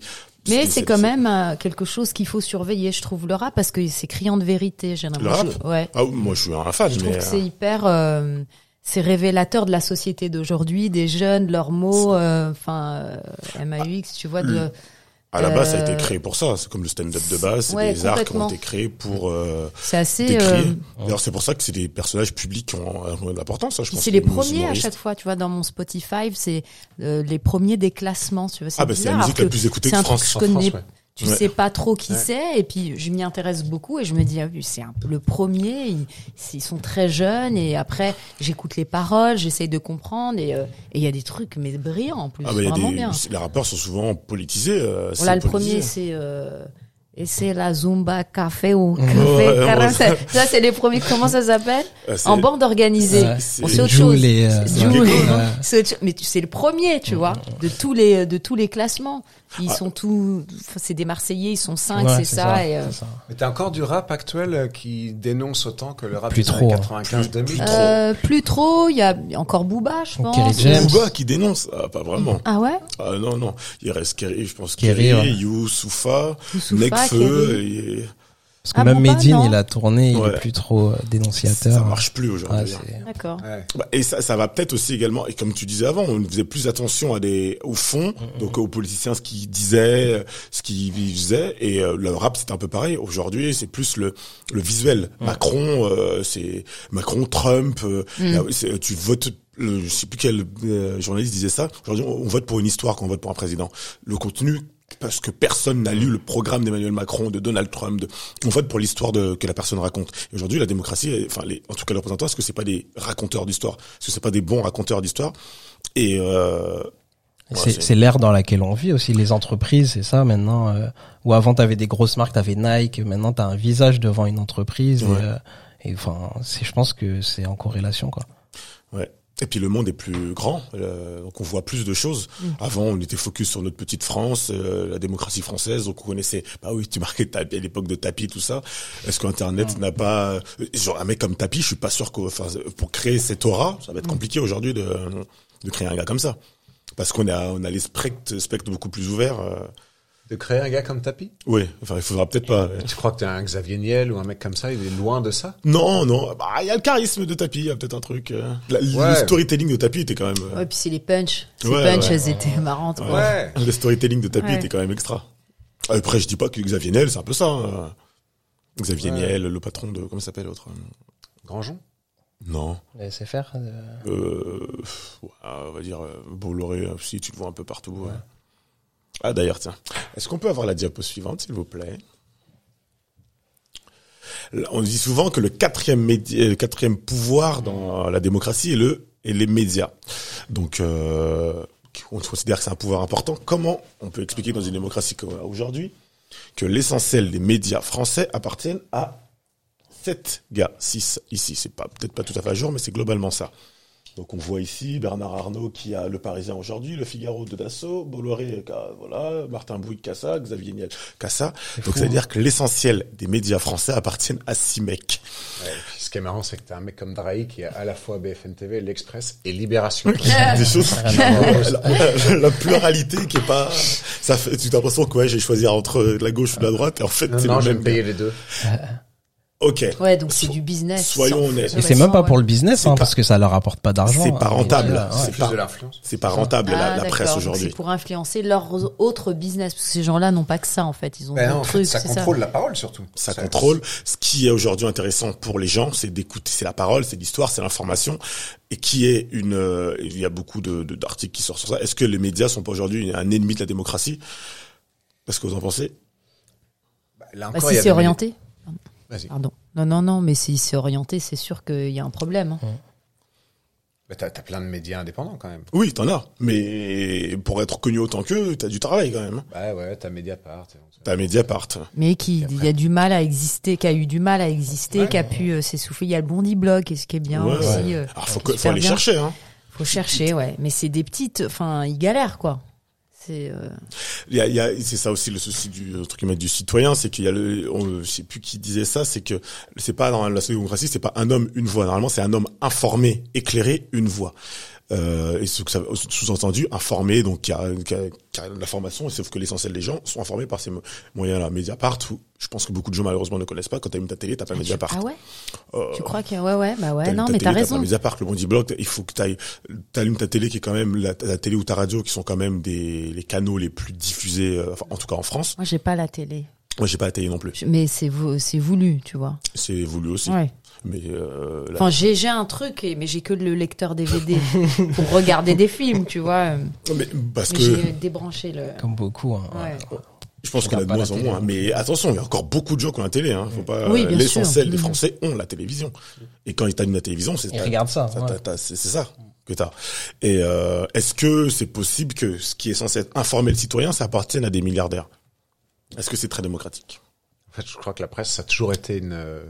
[0.49, 3.71] Mais c'est quand même euh, quelque chose qu'il faut surveiller, je trouve, le rap, parce
[3.71, 4.95] que c'est criant de vérité.
[4.97, 5.45] J'ai l'impression.
[5.60, 5.89] rap Ouais.
[5.93, 8.43] Ah, moi, je suis un fan, Je trouve mais que c'est euh, hyper, euh,
[8.84, 13.06] c'est révélateur de la société d'aujourd'hui, des jeunes, leurs mots, euh, enfin,
[13.58, 14.69] euh, MAUX, tu vois, de,
[15.36, 16.56] à la base, ça a été euh, créé pour ça.
[16.58, 19.32] C'est comme le stand-up de base, c'est Ouais, des arts qui ont été créés pour
[19.32, 20.62] euh, c'est assez, euh,
[21.00, 23.04] D'ailleurs, c'est pour ça que c'est des personnages publics qui ont,
[23.36, 23.80] l'importance.
[23.80, 26.63] hein, je pense c'est les premiers à chaque fois, tu vois, dans mon Spotify, c'est
[27.02, 28.69] euh, les premiers des classements, tu vois.
[28.69, 30.22] C'est Ah, bah, c'est la musique alors la plus écoutée de France.
[30.22, 31.03] que je En connais France, ouais.
[31.15, 31.36] Tu Ouais.
[31.36, 32.17] sais pas trop qui Ouais.
[32.17, 34.93] c'est et puis je m'y intéresse beaucoup et je me dis ah oui c'est un
[34.99, 36.06] peu le premier ils,
[36.56, 40.97] ils sont très jeunes et après j'écoute les paroles j'essaye de comprendre et euh, et
[40.97, 43.38] il y a des trucs mais brillants en plus Ah, bah, vraiment des, bien les
[43.38, 44.71] rappeurs sont souvent politisés.
[44.80, 45.69] euh, voilà le politisé.
[45.69, 46.65] premier c'est euh,
[47.15, 50.17] et c'est la Zumba Café ou Ouais, Café ouais, 47.
[50.32, 50.99] Ça, c'est les premiers.
[50.99, 53.21] Comment ça s'appelle c'est- En bande organisée.
[53.23, 54.19] Bon, C'est autre chose.
[54.23, 55.45] euh.
[56.02, 59.23] Mais tu- c'est le premier, tu vois, de tous les de tous les classements.
[59.62, 59.76] Ils Ah.
[59.76, 60.43] sont tous.
[60.62, 61.52] enfin, C'est des Marseillais.
[61.52, 62.65] Ils sont cinq, Ouais, c'est ça.
[62.65, 63.06] Et, euh, c'est ça.
[63.30, 66.58] Mais t'as encore du rap actuel euh, qui dénonce autant que le rap Plus trop,
[66.58, 66.78] années hein.
[66.78, 68.89] 95 2000 Plus euh, plus trop.
[68.89, 70.36] Il y a encore Booba, je pense.
[70.36, 70.88] Kerry C'est James.
[70.91, 71.69] Booba qui dénonce.
[71.71, 72.39] Ah, pas vraiment.
[72.45, 72.80] Ah ouais?
[72.97, 73.54] Ah non, non.
[73.84, 75.36] Il reste Kerry, je pense Kerry, Kerry, ouais.
[75.36, 78.06] Youssoufa, Youssoufa, Et-
[78.63, 80.30] Parce que Ah, même Booba, Medine, il a tourné, il Ouais.
[80.30, 81.74] est plus trop euh, dénonciateur.
[81.74, 82.60] Ça marche plus aujourd'hui.
[82.60, 83.38] Ouais, c'est- D'accord.
[83.44, 83.66] Ouais.
[83.76, 86.46] Bah, et ça, ça va peut-être aussi également, et comme tu disais avant, on faisait
[86.46, 91.58] plus attention à des, au fond, donc aux politiciens, ce qu'ils disaient, ce qu'ils faisaient,
[91.60, 92.96] et euh, le rap c'est un peu pareil.
[92.96, 94.13] Aujourd'hui, c'est plus le,
[94.54, 95.10] le visuel.
[95.20, 97.82] Macron, euh, c'est Macron, Trump.
[97.84, 98.06] euh,
[98.80, 99.30] tu votes.
[99.56, 101.68] Le, je sais plus quel euh, journaliste disait ça.
[101.84, 103.70] Aujourd'hui, on, on vote pour une histoire quand on vote pour un président.
[104.06, 104.62] Le contenu.
[104.99, 108.01] Parce que personne n'a lu le programme d'Emmanuel Macron, de Donald Trump.
[108.01, 108.08] De...
[108.45, 109.36] On vote pour l'histoire de...
[109.36, 110.12] que la personne raconte.
[110.34, 111.62] Aujourd'hui, la démocratie, enfin, les...
[111.69, 113.77] en tout cas, les représentants, est-ce que c'est pas des raconteurs d'histoire?
[113.99, 115.34] Est-ce que c'est pas des bons raconteurs d'histoire?
[115.95, 116.84] Et euh...
[117.56, 120.69] C'est l'ère dans laquelle on vit aussi, les entreprises, c'est ça maintenant.
[120.69, 120.88] Euh,
[121.23, 125.03] où avant t'avais des grosses marques, t'avais Nike, maintenant t'as un visage devant une entreprise.
[125.03, 125.19] Ouais.
[125.19, 125.36] Et, euh,
[125.84, 128.23] et enfin, c'est, je pense que c'est en corrélation quoi.
[128.91, 129.12] Ouais.
[129.41, 132.30] Et puis le monde est plus grand, euh, donc on voit plus de choses.
[132.60, 136.43] Avant, on était focus sur notre petite France, euh, la démocratie française, donc on connaissait.
[136.62, 138.62] Bah oui, tu marquais Tapi à l'époque de Tapi, tout ça.
[139.08, 140.39] Est-ce qu'Internet n'a pas, euh,
[140.74, 142.46] genre un mec comme Tapi, je suis pas sûr qu'au, enfin,
[142.78, 144.86] pour créer cette aura, ça va être compliqué aujourd'hui de
[145.63, 146.38] de créer un gars comme ça,
[146.96, 149.39] parce qu'on a on a les spectres, spectres beaucoup plus ouverts.
[149.39, 149.65] euh.
[150.29, 151.31] De créer un gars comme Tapi?
[151.47, 152.63] Oui, enfin il faudra peut-être pas.
[152.63, 152.81] euh.
[152.88, 155.19] Tu crois que t'es un Xavier Niel ou un mec comme ça, il est loin
[155.19, 155.57] de ça?
[155.65, 157.99] Non, non, bah il y a le charisme de Tapi, il y a peut-être un
[157.99, 158.31] truc.
[158.31, 158.53] euh.
[158.69, 160.36] La- Le storytelling de Tapi était quand même.
[160.53, 161.47] euh, Ouais, puis c'est les punchs.
[161.57, 162.13] Ces Ouais, punchs, ouais.
[162.15, 162.99] elles étaient marrantes.
[162.99, 163.13] quoi.
[163.15, 163.53] Ouais.
[163.57, 164.55] Le storytelling de Tapi Ouais.
[164.55, 165.25] était quand même extra.
[165.89, 167.47] Après, je dis pas que Xavier Niel, c'est un peu ça.
[167.49, 167.93] hein.
[168.81, 169.17] Xavier Ouais.
[169.17, 170.67] Niel, le patron de comment ça s'appelle l'autre
[171.45, 171.77] Grandjean?
[172.47, 173.51] Non, Laissez faire.
[173.55, 174.67] euh, euh,
[175.21, 176.79] ouais, on va dire euh, Bolloré.
[176.79, 177.91] euh, Si tu le vois un peu partout.
[178.07, 178.12] ouais.
[179.21, 179.76] Ah d'ailleurs, tiens,
[180.15, 181.97] est-ce qu'on peut avoir la diapo suivante, s'il vous plaît?
[184.71, 189.34] On dit souvent que le quatrième le quatrième pouvoir dans la démocratie est le et
[189.34, 189.91] les médias.
[190.49, 191.65] Donc, euh,
[192.12, 193.38] on considère que c'est un pouvoir important.
[193.45, 195.93] Comment on peut expliquer dans une démocratie comme aujourd'hui
[196.56, 199.19] que l'essentiel des médias français appartiennent à
[200.04, 201.56] sept gars, six ici.
[201.56, 203.52] C'est pas peut-être pas tout à fait à jour, mais c'est globalement ça.
[204.15, 208.06] Donc on voit ici Bernard Arnault qui a Le Parisien aujourd'hui, Le Figaro de Dassault,
[208.06, 211.54] Bolloré, qui a- voilà, Martin Bouygues Cassa, Xavier Niel Cassa.
[211.78, 215.19] Donc fou, ça veut dire que l'essentiel des médias français appartiennent à six mecs.
[215.63, 217.63] Ouais, et puis ce qui est marrant, c'est que t'as un mec comme Drahi qui
[217.63, 220.12] a à la fois BFM TV, l'Express et Libération.
[220.58, 221.12] Des choses, voir.
[222.30, 225.65] la, la pluralité qui est pas, ça fait, tu as l'impression que ouais, j'ai choisi
[225.65, 227.84] entre la gauche ou la droite, et en fait, non, c'est non, le j'aime même.
[227.84, 228.32] payer les deux.
[229.63, 229.86] Ok.
[229.99, 231.08] Ouais, donc c'est du business.
[231.08, 231.76] soyons honnêtes.
[231.78, 232.28] Et c'est même pas ouais.
[232.28, 234.21] pour le business, hein, pas- parce que ça leur apporte pas d'argent.
[234.23, 234.49] C'est pas hein.
[234.49, 234.91] rentable.
[234.93, 235.06] Ouais, ouais.
[235.26, 235.99] C'est Plus pas- de l'influence.
[236.04, 237.67] C'est pas rentable, la, Ah, la presse aujourd'hui.
[237.69, 240.93] C'est pour influencer leurs autres business, parce que ces gens-là n'ont pas que ça en
[240.93, 241.88] fait, ils ont Ben non, d'autres en fait, trucs.
[241.88, 243.04] ça contrôle la parole surtout.
[243.15, 243.82] Ça contrôle.
[244.06, 247.49] Ce qui est aujourd'hui intéressant pour les gens, c'est d'écouter, c'est la parole, c'est l'histoire,
[247.49, 248.19] c'est l'information,
[248.69, 249.54] et qui est une.
[249.54, 251.80] euh, il y a beaucoup de de- d'articles qui sortent sur ça.
[251.80, 254.19] Est-ce que les médias sont pas aujourd'hui un ennemi de la démocratie?
[255.26, 255.93] Parce que vous en pensez?
[257.17, 258.34] Bah, là Bah, encore, il si c'est orienté.
[259.13, 259.28] Vas-y.
[259.28, 259.52] Pardon.
[259.76, 262.58] Non, non, non, mais si c'est orienté, c'est sûr qu'il y a un problème.
[262.62, 262.67] hein.
[264.10, 265.63] Bah, t'as, plein de médias indépendants quand même.
[265.71, 266.26] Oui, t'en as.
[266.39, 269.43] Mais pour être connu autant qu'eux, t'as du travail quand même.
[269.52, 270.67] Bah ouais, t'as Mediapart.
[271.04, 271.67] T'as Mediapart.
[271.95, 275.02] Mais qui y a du mal à exister, qui a eu du mal à exister,
[275.02, 275.08] Ouais.
[275.10, 276.08] qui a pu euh, s'essouffler.
[276.08, 277.65] Il y a le Bondi Blog, et ce qui est bien Ouais, aussi.
[277.67, 277.95] ouais.
[277.95, 278.89] euh, Alors faut, que, faut aller bien.
[278.89, 279.17] chercher.
[279.17, 279.34] Hein.
[279.71, 280.56] Faut chercher, ouais.
[280.60, 282.60] Mais c'est des petites, enfin, ils galèrent quoi.
[283.25, 283.69] C'est euh,
[284.29, 287.09] Il y a, y a, c'est ça aussi le souci du guillemets, du citoyen, c'est
[287.09, 289.39] qu'il y a le, on, je sais plus qui disait ça, c'est que
[289.77, 291.86] c'est pas dans la démocratie, c'est pas un homme une voix.
[291.86, 294.33] Normalement, c'est un homme informé, éclairé, une voix.
[294.91, 299.72] Euh, et sous-entendu informé, donc qui a, qui a, a de l'information, sauf que l'essentiel
[299.74, 300.84] des gens sont informés par ces mo-
[301.15, 301.50] moyens-là.
[301.50, 303.80] Mediapart, où je pense que beaucoup de gens malheureusement ne connaissent pas.
[303.80, 304.93] Quand t'allumes ta télé, t'as pas Mediapart.
[305.00, 305.15] ah ouais?
[305.74, 307.12] Euh, Tu crois que ouais, ouais, bah ouais.
[307.13, 307.80] Non, mais t'as pas raison.
[307.80, 309.38] Mediapart, le Bondi Blog, il faut que t'ailles,
[309.93, 312.24] t'allumes ta télé qui est quand même la, la télé ou ta radio qui sont
[312.24, 315.58] quand même des les canaux les plus diffusés, euh, en tout cas en France.
[315.58, 316.46] Moi, j'ai pas la télé,
[316.78, 317.63] Moi, j'ai pas la télé non plus.
[317.65, 319.39] Mais c'est voulu, tu vois.
[319.56, 320.30] C'est voulu aussi.
[320.30, 320.52] Ouais.
[320.86, 324.36] Mais euh, Enfin, j'ai un truc, et- mais j'ai que le lecteur DVD
[324.96, 326.56] pour regarder des films, tu vois.
[326.96, 328.63] mais parce Mais que j'ai débranché le.
[328.82, 329.34] Comme beaucoup.
[329.36, 329.50] Hein.
[329.56, 329.78] Ouais.
[330.43, 331.39] je pense qu'il y en a de moins en moins.
[331.39, 333.32] Mais attention, il y a encore beaucoup de gens qui ont la télé.
[333.32, 333.48] Hein.
[333.56, 333.89] Faut pas.
[333.89, 334.84] Oui, L'essentiel des Mhm.
[334.84, 335.91] Français ont la télévision.
[336.46, 338.10] Et quand ils t'allument la télévision, c'est Ils regardent ça.
[338.10, 338.28] ça, ouais.
[338.28, 339.08] t'as- t'as- c'est c'est ça
[339.46, 339.72] que t'as.
[340.22, 343.93] Et euh, est-ce que c'est possible que ce qui est censé être informer le citoyen,
[343.93, 345.08] ça appartienne à des milliardaires?
[345.98, 347.00] Est-ce que c'est très démocratique?
[347.50, 349.43] En fait, je crois que la presse, ça a toujours été une, euh,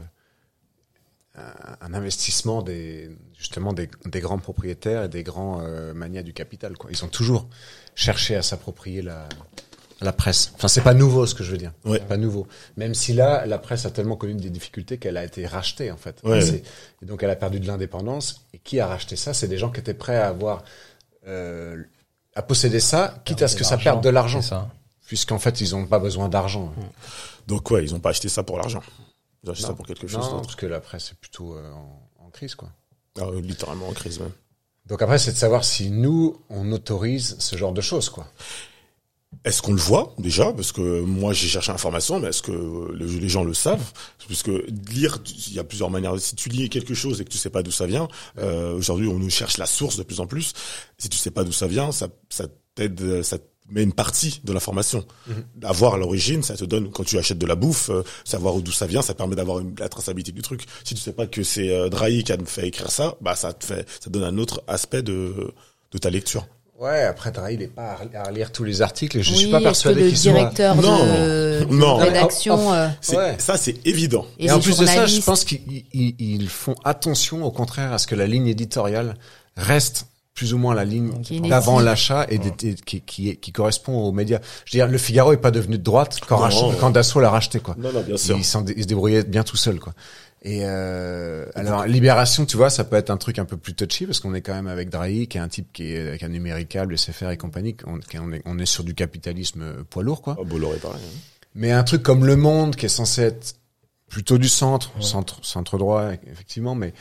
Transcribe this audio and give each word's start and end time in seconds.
un, 1.36 1.94
investissement 1.94 2.62
des, 2.62 3.10
justement 3.36 3.72
des, 3.72 3.88
des 4.06 4.20
grands 4.20 4.38
propriétaires 4.38 5.04
et 5.04 5.08
des 5.08 5.22
grands 5.22 5.60
euh, 5.62 5.92
manias 5.94 6.22
du 6.22 6.32
capital. 6.32 6.76
Quoi. 6.76 6.90
Ils 6.92 7.04
ont 7.04 7.08
toujours 7.08 7.48
cherché 7.94 8.36
à 8.36 8.42
s'approprier 8.42 9.02
la, 9.02 9.28
la 10.00 10.12
presse. 10.12 10.52
Enfin, 10.54 10.68
c'est 10.68 10.82
pas 10.82 10.94
nouveau 10.94 11.26
ce 11.26 11.34
que 11.34 11.42
je 11.42 11.50
veux 11.50 11.58
dire. 11.58 11.72
Ouais. 11.84 11.98
C'est 11.98 12.06
pas 12.06 12.16
nouveau. 12.16 12.46
Même 12.76 12.94
si 12.94 13.12
là, 13.14 13.46
la 13.46 13.58
presse 13.58 13.84
a 13.84 13.90
tellement 13.90 14.16
connu 14.16 14.34
des 14.34 14.50
difficultés 14.50 14.98
qu'elle 14.98 15.16
a 15.16 15.24
été 15.24 15.46
rachetée 15.46 15.90
en 15.90 15.96
fait. 15.96 16.20
Ouais. 16.22 16.62
Et 17.02 17.06
donc, 17.06 17.22
elle 17.22 17.30
a 17.30 17.36
perdu 17.36 17.58
de 17.58 17.66
l'indépendance. 17.66 18.46
Et 18.52 18.58
qui 18.58 18.78
a 18.78 18.86
racheté 18.86 19.16
ça? 19.16 19.34
C'est 19.34 19.48
des 19.48 19.58
gens 19.58 19.70
qui 19.70 19.80
étaient 19.80 19.94
prêts 19.94 20.16
à 20.16 20.28
avoir 20.28 20.62
euh, 21.26 21.82
à 22.36 22.42
posséder 22.42 22.80
ça, 22.80 23.22
quitte 23.24 23.42
à 23.42 23.48
ce 23.48 23.56
que 23.56 23.64
ça 23.64 23.76
perde 23.76 24.02
de 24.02 24.08
l'argent, 24.08 24.42
C'est 24.42 24.50
ça. 24.50 24.68
puisqu'en 25.06 25.38
fait, 25.38 25.60
ils 25.60 25.74
ont 25.74 25.86
pas 25.86 25.98
besoin 25.98 26.28
d'argent. 26.28 26.72
Donc 27.46 27.70
ouais, 27.70 27.82
ils 27.84 27.94
ont 27.94 28.00
pas 28.00 28.10
acheté 28.10 28.28
ça 28.28 28.42
pour 28.42 28.56
l'argent. 28.58 28.82
Ils 29.44 29.50
acheté 29.50 29.66
ça 29.66 29.74
pour 29.74 29.86
quelque 29.86 30.06
chose 30.06 30.30
Non, 30.30 30.40
parce 30.40 30.56
que 30.56 30.66
la 30.66 30.80
presse 30.80 31.10
est 31.12 31.18
plutôt 31.20 31.56
euh, 31.56 31.70
en, 31.72 32.08
en 32.26 32.30
crise, 32.30 32.54
quoi. 32.54 32.70
Ah, 33.20 33.24
euh, 33.26 33.40
littéralement 33.40 33.88
en 33.88 33.92
crise 33.92 34.18
même. 34.20 34.32
Donc 34.86 35.00
après, 35.02 35.18
c'est 35.18 35.32
de 35.32 35.36
savoir 35.38 35.64
si 35.64 35.90
nous, 35.90 36.36
on 36.50 36.70
autorise 36.72 37.36
ce 37.38 37.56
genre 37.56 37.72
de 37.72 37.80
choses, 37.80 38.08
quoi. 38.10 38.26
Est-ce 39.44 39.62
qu'on 39.62 39.72
le 39.72 39.80
voit 39.80 40.14
déjà? 40.18 40.52
Parce 40.52 40.70
que 40.70 41.00
moi 41.00 41.32
j'ai 41.32 41.48
cherché 41.48 41.72
l'information, 41.72 42.20
mais 42.20 42.28
est-ce 42.28 42.40
que 42.40 42.52
le- 42.52 43.04
les 43.04 43.28
gens 43.28 43.42
le 43.42 43.52
savent? 43.52 43.92
Puisque 44.26 44.46
lire, 44.90 45.18
il 45.48 45.54
y 45.54 45.58
a 45.58 45.64
plusieurs 45.64 45.90
manières. 45.90 46.18
Si 46.20 46.36
tu 46.36 46.48
lis 46.48 46.70
quelque 46.70 46.94
chose 46.94 47.20
et 47.20 47.24
que 47.24 47.30
tu 47.30 47.36
sais 47.38 47.50
pas 47.50 47.62
d'où 47.64 47.72
ça 47.72 47.86
vient, 47.86 48.06
euh, 48.38 48.74
aujourd'hui 48.76 49.08
on 49.08 49.18
nous 49.18 49.30
cherche 49.30 49.58
la 49.58 49.66
source 49.66 49.96
de 49.96 50.04
plus 50.04 50.20
en 50.20 50.26
plus. 50.28 50.52
Si 50.98 51.08
tu 51.08 51.18
sais 51.18 51.32
pas 51.32 51.42
d'où 51.42 51.50
ça 51.52 51.66
vient, 51.66 51.90
ça, 51.90 52.08
ça 52.30 52.46
t'aide, 52.76 53.22
ça 53.24 53.38
met 53.70 53.82
une 53.82 53.92
partie 53.92 54.40
de 54.44 54.52
l'information. 54.52 55.04
Avoir 55.62 55.96
l'origine, 55.96 56.42
ça 56.42 56.56
te 56.56 56.64
donne 56.64 56.90
quand 56.90 57.04
tu 57.04 57.18
achètes 57.18 57.38
de 57.38 57.46
la 57.46 57.54
bouffe, 57.54 57.88
euh, 57.90 58.02
savoir 58.24 58.56
d'où 58.56 58.72
ça 58.72 58.86
vient, 58.86 59.00
ça 59.02 59.14
permet 59.14 59.36
d'avoir 59.36 59.60
une, 59.60 59.74
la 59.78 59.88
traçabilité 59.88 60.32
du 60.32 60.42
truc. 60.42 60.64
Si 60.84 60.94
tu 60.94 61.00
sais 61.00 61.12
pas 61.12 61.26
que 61.26 61.42
c'est 61.42 61.70
euh, 61.70 61.88
Drahi 61.88 62.24
qui 62.24 62.32
a 62.32 62.36
fait 62.44 62.68
écrire 62.68 62.90
ça, 62.90 63.14
bah 63.20 63.34
ça 63.34 63.52
te 63.52 63.64
fait, 63.64 63.86
ça 63.88 64.04
te 64.06 64.10
donne 64.10 64.24
un 64.24 64.38
autre 64.38 64.62
aspect 64.68 65.02
de 65.02 65.52
de 65.92 65.98
ta 65.98 66.10
lecture. 66.10 66.46
Ouais, 66.78 67.04
après, 67.04 67.30
Drahi, 67.30 67.54
il 67.54 67.62
est 67.62 67.68
pas 67.68 67.96
à 68.14 68.24
relire 68.24 68.50
tous 68.50 68.64
les 68.64 68.82
articles 68.82 69.22
je 69.22 69.30
oui, 69.30 69.36
suis 69.38 69.50
pas 69.50 69.60
persuadé 69.60 70.02
le 70.02 70.08
qu'il 70.08 70.18
soit... 70.18 70.32
directeur 70.32 70.74
Non. 70.74 71.06
de, 71.06 71.64
de 71.64 71.72
Non. 71.72 71.96
rédaction 71.98 72.74
euh, 72.74 72.88
C'est- 73.00 73.16
Ouais. 73.16 73.36
Ça 73.38 73.56
c'est 73.56 73.86
évident. 73.86 74.26
et, 74.40 74.46
Et, 74.46 74.50
en 74.50 74.58
plus 74.58 74.76
de 74.78 74.84
ça, 74.84 75.06
je 75.06 75.20
pense 75.20 75.44
qu'ils 75.44 75.84
ils- 75.94 76.16
ils 76.18 76.48
font 76.48 76.74
attention, 76.84 77.44
au 77.44 77.50
contraire, 77.52 77.92
à 77.92 77.98
ce 77.98 78.08
que 78.08 78.16
la 78.16 78.26
ligne 78.26 78.48
éditoriale 78.48 79.14
reste 79.56 80.06
plus 80.34 80.52
ou 80.52 80.58
moins 80.58 80.74
la 80.74 80.84
ligne 80.84 81.12
d'avant 81.48 81.78
l'achat 81.78 82.26
et, 82.28 82.38
des- 82.38 82.70
et 82.70 82.74
qui, 82.74 83.00
qui, 83.02 83.36
qui 83.36 83.52
correspond 83.52 83.92
aux 83.96 84.12
médias. 84.12 84.40
Je 84.64 84.72
veux 84.76 84.78
dire, 84.84 84.88
le 84.90 84.98
Figaro 84.98 85.32
est 85.32 85.36
pas 85.38 85.52
devenu 85.52 85.78
de 85.78 85.82
droite 85.82 86.18
quand, 86.26 86.38
Non. 86.40 86.48
rach- 86.48 86.78
quand 86.80 86.90
Dassault 86.90 87.20
l'a 87.20 87.30
racheté, 87.30 87.60
quoi. 87.60 87.76
Non, 87.78 87.92
non, 87.92 88.02
bien 88.02 88.16
sûr. 88.16 88.36
Il, 88.36 88.40
il 88.40 88.82
se 88.82 88.88
débrouillait 88.88 89.22
bien 89.22 89.44
tout 89.44 89.56
seul, 89.56 89.78
quoi. 89.78 89.94
Et 90.46 90.60
euh, 90.64 91.46
alors 91.54 91.86
Libération, 91.86 92.44
tu 92.44 92.56
vois, 92.58 92.68
ça 92.68 92.84
peut 92.84 92.96
être 92.96 93.08
un 93.10 93.16
truc 93.16 93.38
un 93.38 93.46
peu 93.46 93.56
plus 93.56 93.72
touchy 93.74 94.04
parce 94.06 94.20
qu'on 94.20 94.34
est 94.34 94.42
quand 94.42 94.52
même 94.54 94.66
avec 94.66 94.90
Drahi, 94.90 95.26
qui 95.28 95.38
est 95.38 95.40
un 95.40 95.48
type 95.48 95.72
qui 95.72 95.94
est 95.94 96.08
avec 96.08 96.22
un 96.22 96.28
numéricable, 96.28 96.98
SFR 96.98 97.30
et 97.30 97.36
compagnie. 97.38 97.76
On, 97.86 97.98
qui- 97.98 98.18
on 98.18 98.30
est, 98.32 98.42
on 98.44 98.58
est 98.58 98.66
sur 98.66 98.84
du 98.84 98.94
capitalisme 98.94 99.62
euh, 99.62 99.84
poids 99.88 100.02
lourd, 100.02 100.20
quoi. 100.20 100.36
Oh, 100.38 100.44
Bolloré 100.44 100.76
pareil. 100.78 101.00
hein. 101.02 101.18
Mais 101.54 101.70
un 101.70 101.84
truc 101.84 102.02
comme 102.02 102.26
Le 102.26 102.34
Monde, 102.36 102.74
qui 102.76 102.86
est 102.86 102.90
censé 102.90 103.22
être 103.22 103.54
plutôt 104.08 104.36
du 104.36 104.48
centre, 104.48 104.90
centre, 105.00 105.38
centre 105.42 105.78
droit, 105.78 106.10
effectivement, 106.30 106.74
mais 106.74 106.92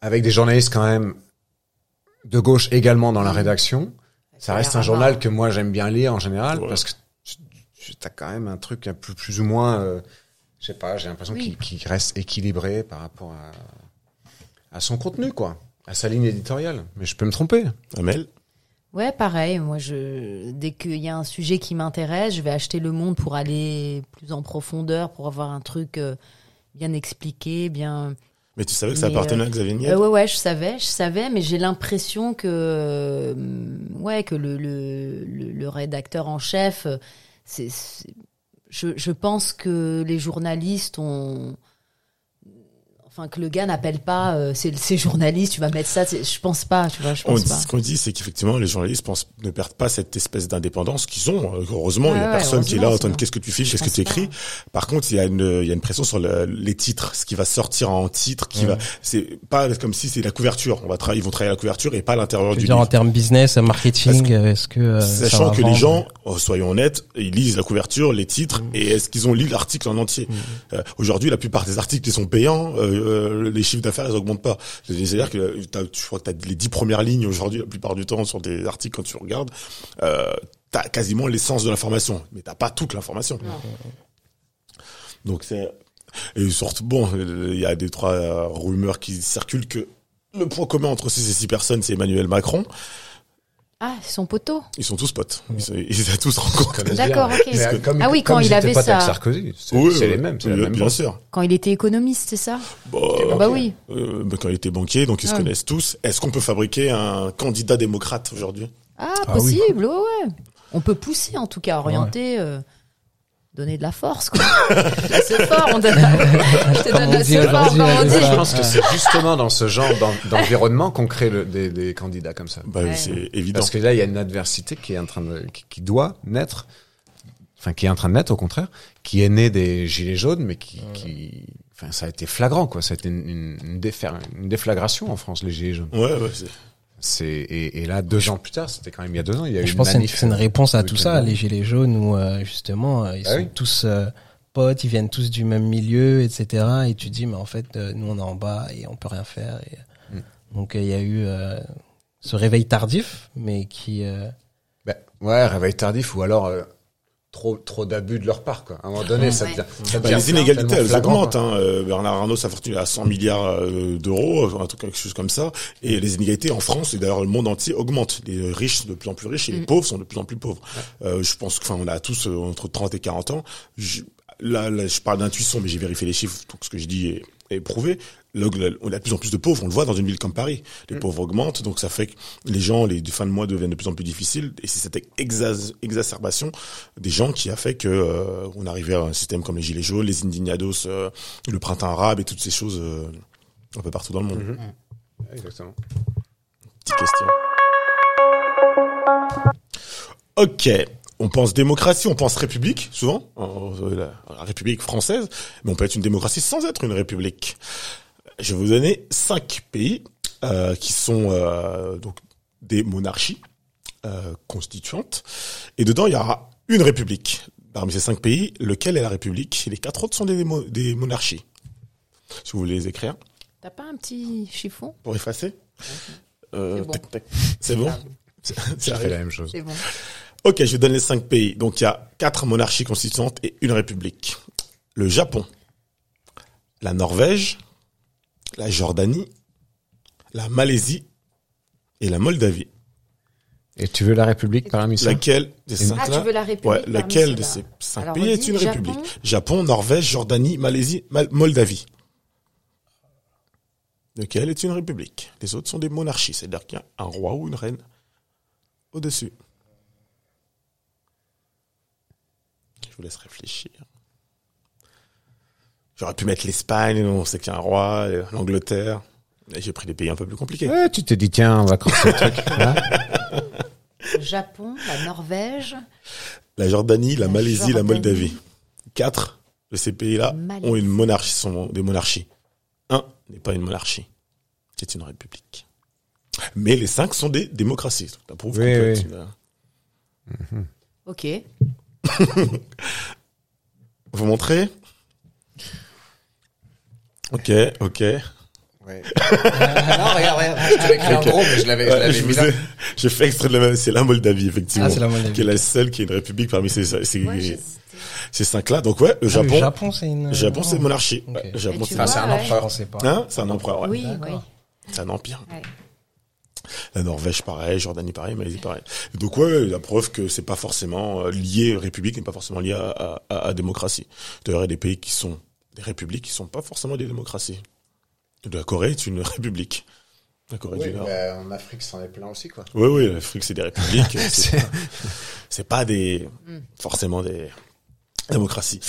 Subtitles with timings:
[0.00, 1.14] avec des journalistes quand même
[2.24, 3.92] de gauche également dans la rédaction.
[4.38, 6.68] Ça reste un journal que moi j'aime bien lire en général Ouais.
[6.68, 6.90] parce que
[7.78, 10.00] tu as quand même un truc un peu plus ou moins, euh,
[10.60, 11.56] je sais pas, j'ai l'impression Oui.
[11.58, 13.50] qu'il qu'il reste équilibré par rapport à,
[14.76, 16.84] à son contenu, quoi, à sa ligne éditoriale.
[16.96, 17.64] Mais je peux me tromper.
[17.96, 18.26] Amel?
[18.92, 19.58] Ouais, pareil.
[19.60, 23.16] Moi, je dès qu'il y a un sujet qui m'intéresse, je vais acheter Le Monde
[23.16, 26.16] pour aller plus en profondeur, pour avoir un truc euh,
[26.74, 28.14] bien expliqué, bien.
[28.60, 30.78] Mais tu savais que ça appartenait euh, à Xavier Niel Euh, ouais, ouais, je savais,
[30.78, 33.34] je savais, mais j'ai l'impression que, euh,
[33.98, 36.98] ouais, que le le, le, le rédacteur en chef, euh,
[37.46, 37.70] c'est-
[38.68, 41.56] je, je pense que les journalistes ont,
[43.12, 46.04] Enfin, que le gars n'appelle pas, euh, c'est c'est journaliste, tu vas mettre ça.
[46.04, 47.56] Je pense pas, tu vois, je On pense dit- pas.
[47.56, 51.28] ce qu'on dit, c'est qu'effectivement, les journalistes pensent, ne perdent pas cette espèce d'indépendance qu'ils
[51.28, 51.56] ont.
[51.56, 53.40] Euh, Heureusement, il y a Ouais, ouais, personne qui est là, en train qu'est-ce que
[53.40, 54.10] tu filmes, Je qu'est-ce que tu pas.
[54.12, 54.28] écris.
[54.70, 57.16] Par contre, il y a une, il y a une pression sur le- les titres,
[57.16, 60.80] ce qui va sortir en titre, qui va, c'est pas comme si c'est la couverture.
[60.84, 62.76] On va travailler, ils vont travailler la couverture et pas l'intérieur Tu du veux dire
[62.76, 62.90] en livre.
[62.90, 67.32] termes business, marketing, euh, est-ce que euh, Sachant que les gens, oh, soyons honnêtes, ils
[67.34, 68.70] lisent la couverture, les titres, Mm.
[68.74, 70.28] et est-ce qu'ils ont lu l'article en entier?
[70.74, 74.16] Euh, Aujourd'hui, la plupart des articles qui sont payants, euh, euh, les chiffres d'affaires, ils
[74.16, 74.58] augmentent pas.
[74.84, 78.24] C'est-à-dire que tu crois que t'as les dix premières lignes aujourd'hui, la plupart du temps,
[78.24, 79.50] sur des articles quand tu regardes,
[80.02, 80.32] euh,
[80.70, 83.38] t'as quasiment l'essence de l'information, mais t'as pas toute l'information.
[85.24, 85.70] Donc c'est
[86.34, 89.86] et surtout bon, il y a des trois rumeurs qui circulent que
[90.36, 92.64] le point commun entre ces six personnes, c'est Emmanuel Macron.
[93.82, 94.62] Ah, c'est son poteau.
[94.76, 95.42] Ils sont tous potes.
[95.54, 96.82] Ils, sont- ils ont tous rencontrés.
[96.94, 97.40] D'accord, ok.
[97.50, 99.74] Mais, euh, comme- Ah oui, quand comme il ils avait potes avec sa- Sarkozy, c'est
[99.74, 101.18] Oui, c'est oui, les mêmes, c'est la même bien sûr.
[101.30, 102.58] Quand il était économiste, c'est ça
[102.92, 103.00] Bon,
[103.32, 103.72] Ah bah oui.
[103.90, 105.38] euh, bah, quand il était banquier, donc ils se Ouais.
[105.38, 105.96] connaissent tous.
[106.02, 108.70] Est-ce qu'on peut fabriquer un candidat démocrate aujourd'hui?
[108.98, 109.56] Ah, Ah oui.
[109.56, 110.28] possible, ouais, ouais.
[110.74, 112.60] On peut pousser, en tout cas, orienter, euh,
[113.54, 114.40] donner de la force, quoi.
[115.26, 118.10] c'est fort, on donne, je te donne aujourd'hui, comme on dit.
[118.14, 121.92] Je pense que c'est justement dans ce genre d'en- d'environnement qu'on crée le- des, des
[121.94, 122.62] candidats comme ça.
[122.64, 122.94] Bah Ouais.
[122.94, 123.58] c'est évident.
[123.58, 125.80] Parce que là, il y a une adversité qui est en train de, qui, qui
[125.80, 126.68] doit naître,
[127.58, 128.68] enfin qui est en train de naître au contraire,
[129.02, 131.42] qui est née des gilets jaunes, mais qui, qui,
[131.74, 132.82] enfin ça a été flagrant quoi.
[132.82, 135.88] Ça a été une, une, une défer- une déflagration en France les gilets jaunes.
[135.92, 136.30] Ouais, ouais,
[137.00, 139.36] c'est- et, et là deux ans plus tard, c'était quand même il y a deux
[139.36, 141.34] ans, il y a Je une pense que c'est une- réponse à tout ça, les
[141.34, 143.48] gilets jaunes, où euh, justement euh, ils Ah sont oui.
[143.54, 144.06] tous euh,
[144.52, 146.64] potes, ils viennent tous du même milieu, etc.
[146.88, 149.24] Et tu dis, mais en fait, nous on est en bas et on peut rien
[149.24, 149.60] faire.
[149.70, 149.76] Et,
[150.12, 150.22] Mm.
[150.56, 151.24] Donc il y a eu
[152.20, 154.02] ce réveil tardif, mais qui
[154.84, 156.50] Ben, ouais, réveil tardif ou alors
[157.32, 158.78] trop trop d'abus de leur part quoi.
[158.82, 159.50] À un moment donné, ça Ouais.
[159.52, 161.36] devient, Bah, les inégalités, elles augmentent.
[161.36, 161.52] Hein.
[161.54, 165.14] Euh, Bernard Arnault, sa fortune est à 100 milliards euh, d'euros, un truc quelque chose
[165.14, 165.52] comme ça.
[165.82, 168.20] Et les inégalités en France et d'ailleurs le monde entier augmentent.
[168.26, 169.66] Les riches sont de plus en plus riches et les Mm.
[169.66, 170.60] pauvres sont de plus en plus pauvres.
[171.04, 173.44] Euh, je pense que, enfin, on a tous euh, entre 30 et 40 ans.
[173.78, 174.02] Je,
[174.40, 176.40] là, là, je parle d'intuition, mais j'ai vérifié les chiffres.
[176.48, 177.98] Tout ce que je dis est, est prouvé.
[178.32, 179.64] Le- le- on a de plus en plus de pauvres.
[179.64, 180.62] On le voit dans une ville comme Paris.
[180.88, 182.12] Les pauvres augmentent, donc ça fait que
[182.44, 184.52] les gens, les fins de mois deviennent de plus en plus difficiles.
[184.62, 186.52] Et c'est cette exa- exacerbation
[186.98, 189.82] des gens qui a fait que euh, on arrivait à un système comme les gilets
[189.82, 191.10] jaunes, les indignados, euh,
[191.48, 193.10] le printemps arabe et toutes ces choses euh,
[193.76, 194.42] un peu partout dans le monde.
[194.44, 194.58] Mhm.
[195.32, 195.74] Exactement.
[196.84, 197.26] Petite question.
[200.36, 200.68] Ok.
[201.22, 205.28] On pense démocratie, on pense république, souvent, euh, la, la République française,
[205.64, 207.56] mais on peut être une démocratie sans être une république.
[208.38, 210.02] Je vais vous donner cinq pays
[210.44, 212.16] euh, qui sont euh, donc
[212.62, 213.38] des monarchies
[214.06, 215.22] euh, constituantes,
[215.76, 217.44] et dedans il y aura une république.
[217.74, 219.66] Parmi ces cinq pays, lequel est la république?
[219.70, 221.44] Les quatre autres sont des, mo- des monarchies.
[222.44, 223.14] Si vous voulez les écrire,
[223.60, 224.94] T'as pas un petit chiffon?
[225.02, 225.54] Pour effacer?
[226.54, 226.92] Euh, C'est bon.
[226.92, 227.24] tac, tac.
[227.60, 227.90] C'est bon?
[228.42, 229.50] J'ai C'est fait la même chose.
[229.52, 229.72] C'est bon.
[230.44, 231.54] Ok, je donne les cinq pays.
[231.54, 234.36] Donc il y a quatre monarchies constituantes et une république.
[234.94, 235.46] Le Japon,
[236.82, 237.58] la Norvège,
[238.56, 239.26] la Jordanie,
[240.32, 241.04] la Malaisie
[242.00, 242.68] et la Moldavie.
[243.76, 246.42] Et tu veux la République parmi ça Laquelle des cinq Ah, tu là veux la
[246.44, 249.18] République Ouais, parmi laquelle de ces cinq Alors, pays est une Japon république?
[249.22, 251.86] Japon, Norvège, Jordanie, Malaisie, Mal- Moldavie.
[254.16, 255.30] Lequel est une république?
[255.40, 257.78] Les autres sont des monarchies, c'est-à-dire qu'il y a un roi ou une reine
[258.92, 259.32] au-dessus.
[263.00, 263.70] Vous laisse réfléchir.
[265.96, 269.00] J'aurais pu mettre l'Espagne, on sait qu'il y a un roi, euh, l'Angleterre.
[269.54, 270.68] Et J'ai pris des pays un peu plus compliqués.
[270.68, 272.44] Ouais, tu t'es dit tiens, on va le truc.
[272.58, 272.74] Hein
[274.14, 275.76] Le Japon, la Norvège.
[276.56, 277.82] La Jordanie, la, La Malaisie, la.
[277.82, 278.34] Moldavie.
[278.94, 282.26] Quatre de ces pays-là ont une monarchie, sont des monarchies.
[282.90, 284.06] Un n'est pas une monarchie.
[284.78, 285.66] C'est une république.
[286.54, 288.06] Mais les cinq sont des démocraties.
[288.06, 289.00] Donc, Ça prouve Oui, oui.
[290.52, 290.66] une-
[291.06, 291.26] Ok.
[294.12, 294.68] Vous montrez
[297.32, 298.00] Ok, ok.
[298.00, 299.02] Ouais.
[299.32, 300.58] non, regarde, regarde.
[301.14, 301.28] En Ok.
[301.28, 302.48] gros, mais je l'avais, je Ouais, l'avais mis là.
[302.48, 302.54] ai-
[302.96, 303.76] J'ai fait extrait de la même.
[303.76, 304.86] C'est la Moldavie, effectivement.
[304.88, 305.32] Ah, c'est la Moldavie.
[305.32, 307.58] Qui est la seule qui est une république parmi ces, ces, Ouais,
[308.32, 308.80] ces cinq-là.
[308.80, 309.54] Donc ouais, le Ah, Japon.
[309.54, 310.28] le Japon, c'est une.
[310.28, 311.22] le Japon, c'est une monarchie.
[311.28, 311.34] Ok.
[311.36, 312.64] Ouais, le Japon, c'est Enfin, c'est un empereur.
[312.64, 312.98] On sait pas.
[313.04, 313.88] Hein C'est un empereur, ouais.
[313.90, 314.30] Oui, oui.
[314.90, 315.44] C'est un empire.
[315.52, 315.62] Ouais.
[316.94, 317.78] La Norvège, pareil.
[317.78, 318.34] Jordanie, pareil.
[318.34, 318.82] Malaisie, pareil.
[319.14, 322.72] Donc ouais, la preuve que c'est pas forcément euh, lié, république n'est pas forcément lié
[322.72, 324.06] à, à, démocratie.
[324.44, 325.38] D'ailleurs, il y a des pays qui sont
[325.76, 327.60] des républiques qui sont pas forcément des démocraties.
[328.52, 329.86] La Corée est une république.
[330.50, 331.06] La Corée Oui, du Nord.
[331.06, 332.64] bah, en Afrique, c'en est plein aussi, quoi.
[332.74, 334.18] Oui, oui, l'Afrique, c'est des républiques.
[335.48, 336.58] c'est pas- pas des, Mm.
[336.80, 337.48] forcément des
[338.30, 338.80] démocraties.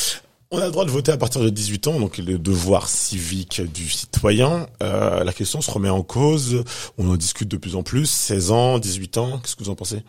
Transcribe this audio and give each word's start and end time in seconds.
On 0.54 0.60
a 0.60 0.66
le 0.66 0.72
droit 0.72 0.84
de 0.84 0.90
voter 0.92 1.14
à 1.14 1.18
partir 1.18 1.40
de 1.42 1.50
18 1.50 1.88
ans, 1.88 2.00
donc 2.00 2.18
le 2.18 2.38
devoir 2.38 2.90
civique 2.90 3.62
du 3.62 3.90
citoyen. 3.90 4.68
Euh, 4.84 5.24
la 5.24 5.32
question 5.32 5.62
se 5.62 5.72
remet 5.72 5.90
en 5.90 6.04
cause. 6.04 6.66
On 6.98 7.10
en 7.10 7.16
discute 7.16 7.48
de 7.48 7.56
plus 7.56 7.78
en 7.78 7.84
plus. 7.84 8.06
16 8.10 8.52
ans, 8.52 8.78
18 8.78 9.18
ans, 9.18 9.40
qu'est-ce 9.40 9.56
que 9.56 9.64
vous 9.64 9.70
en 9.70 9.76
pensez? 9.76 10.04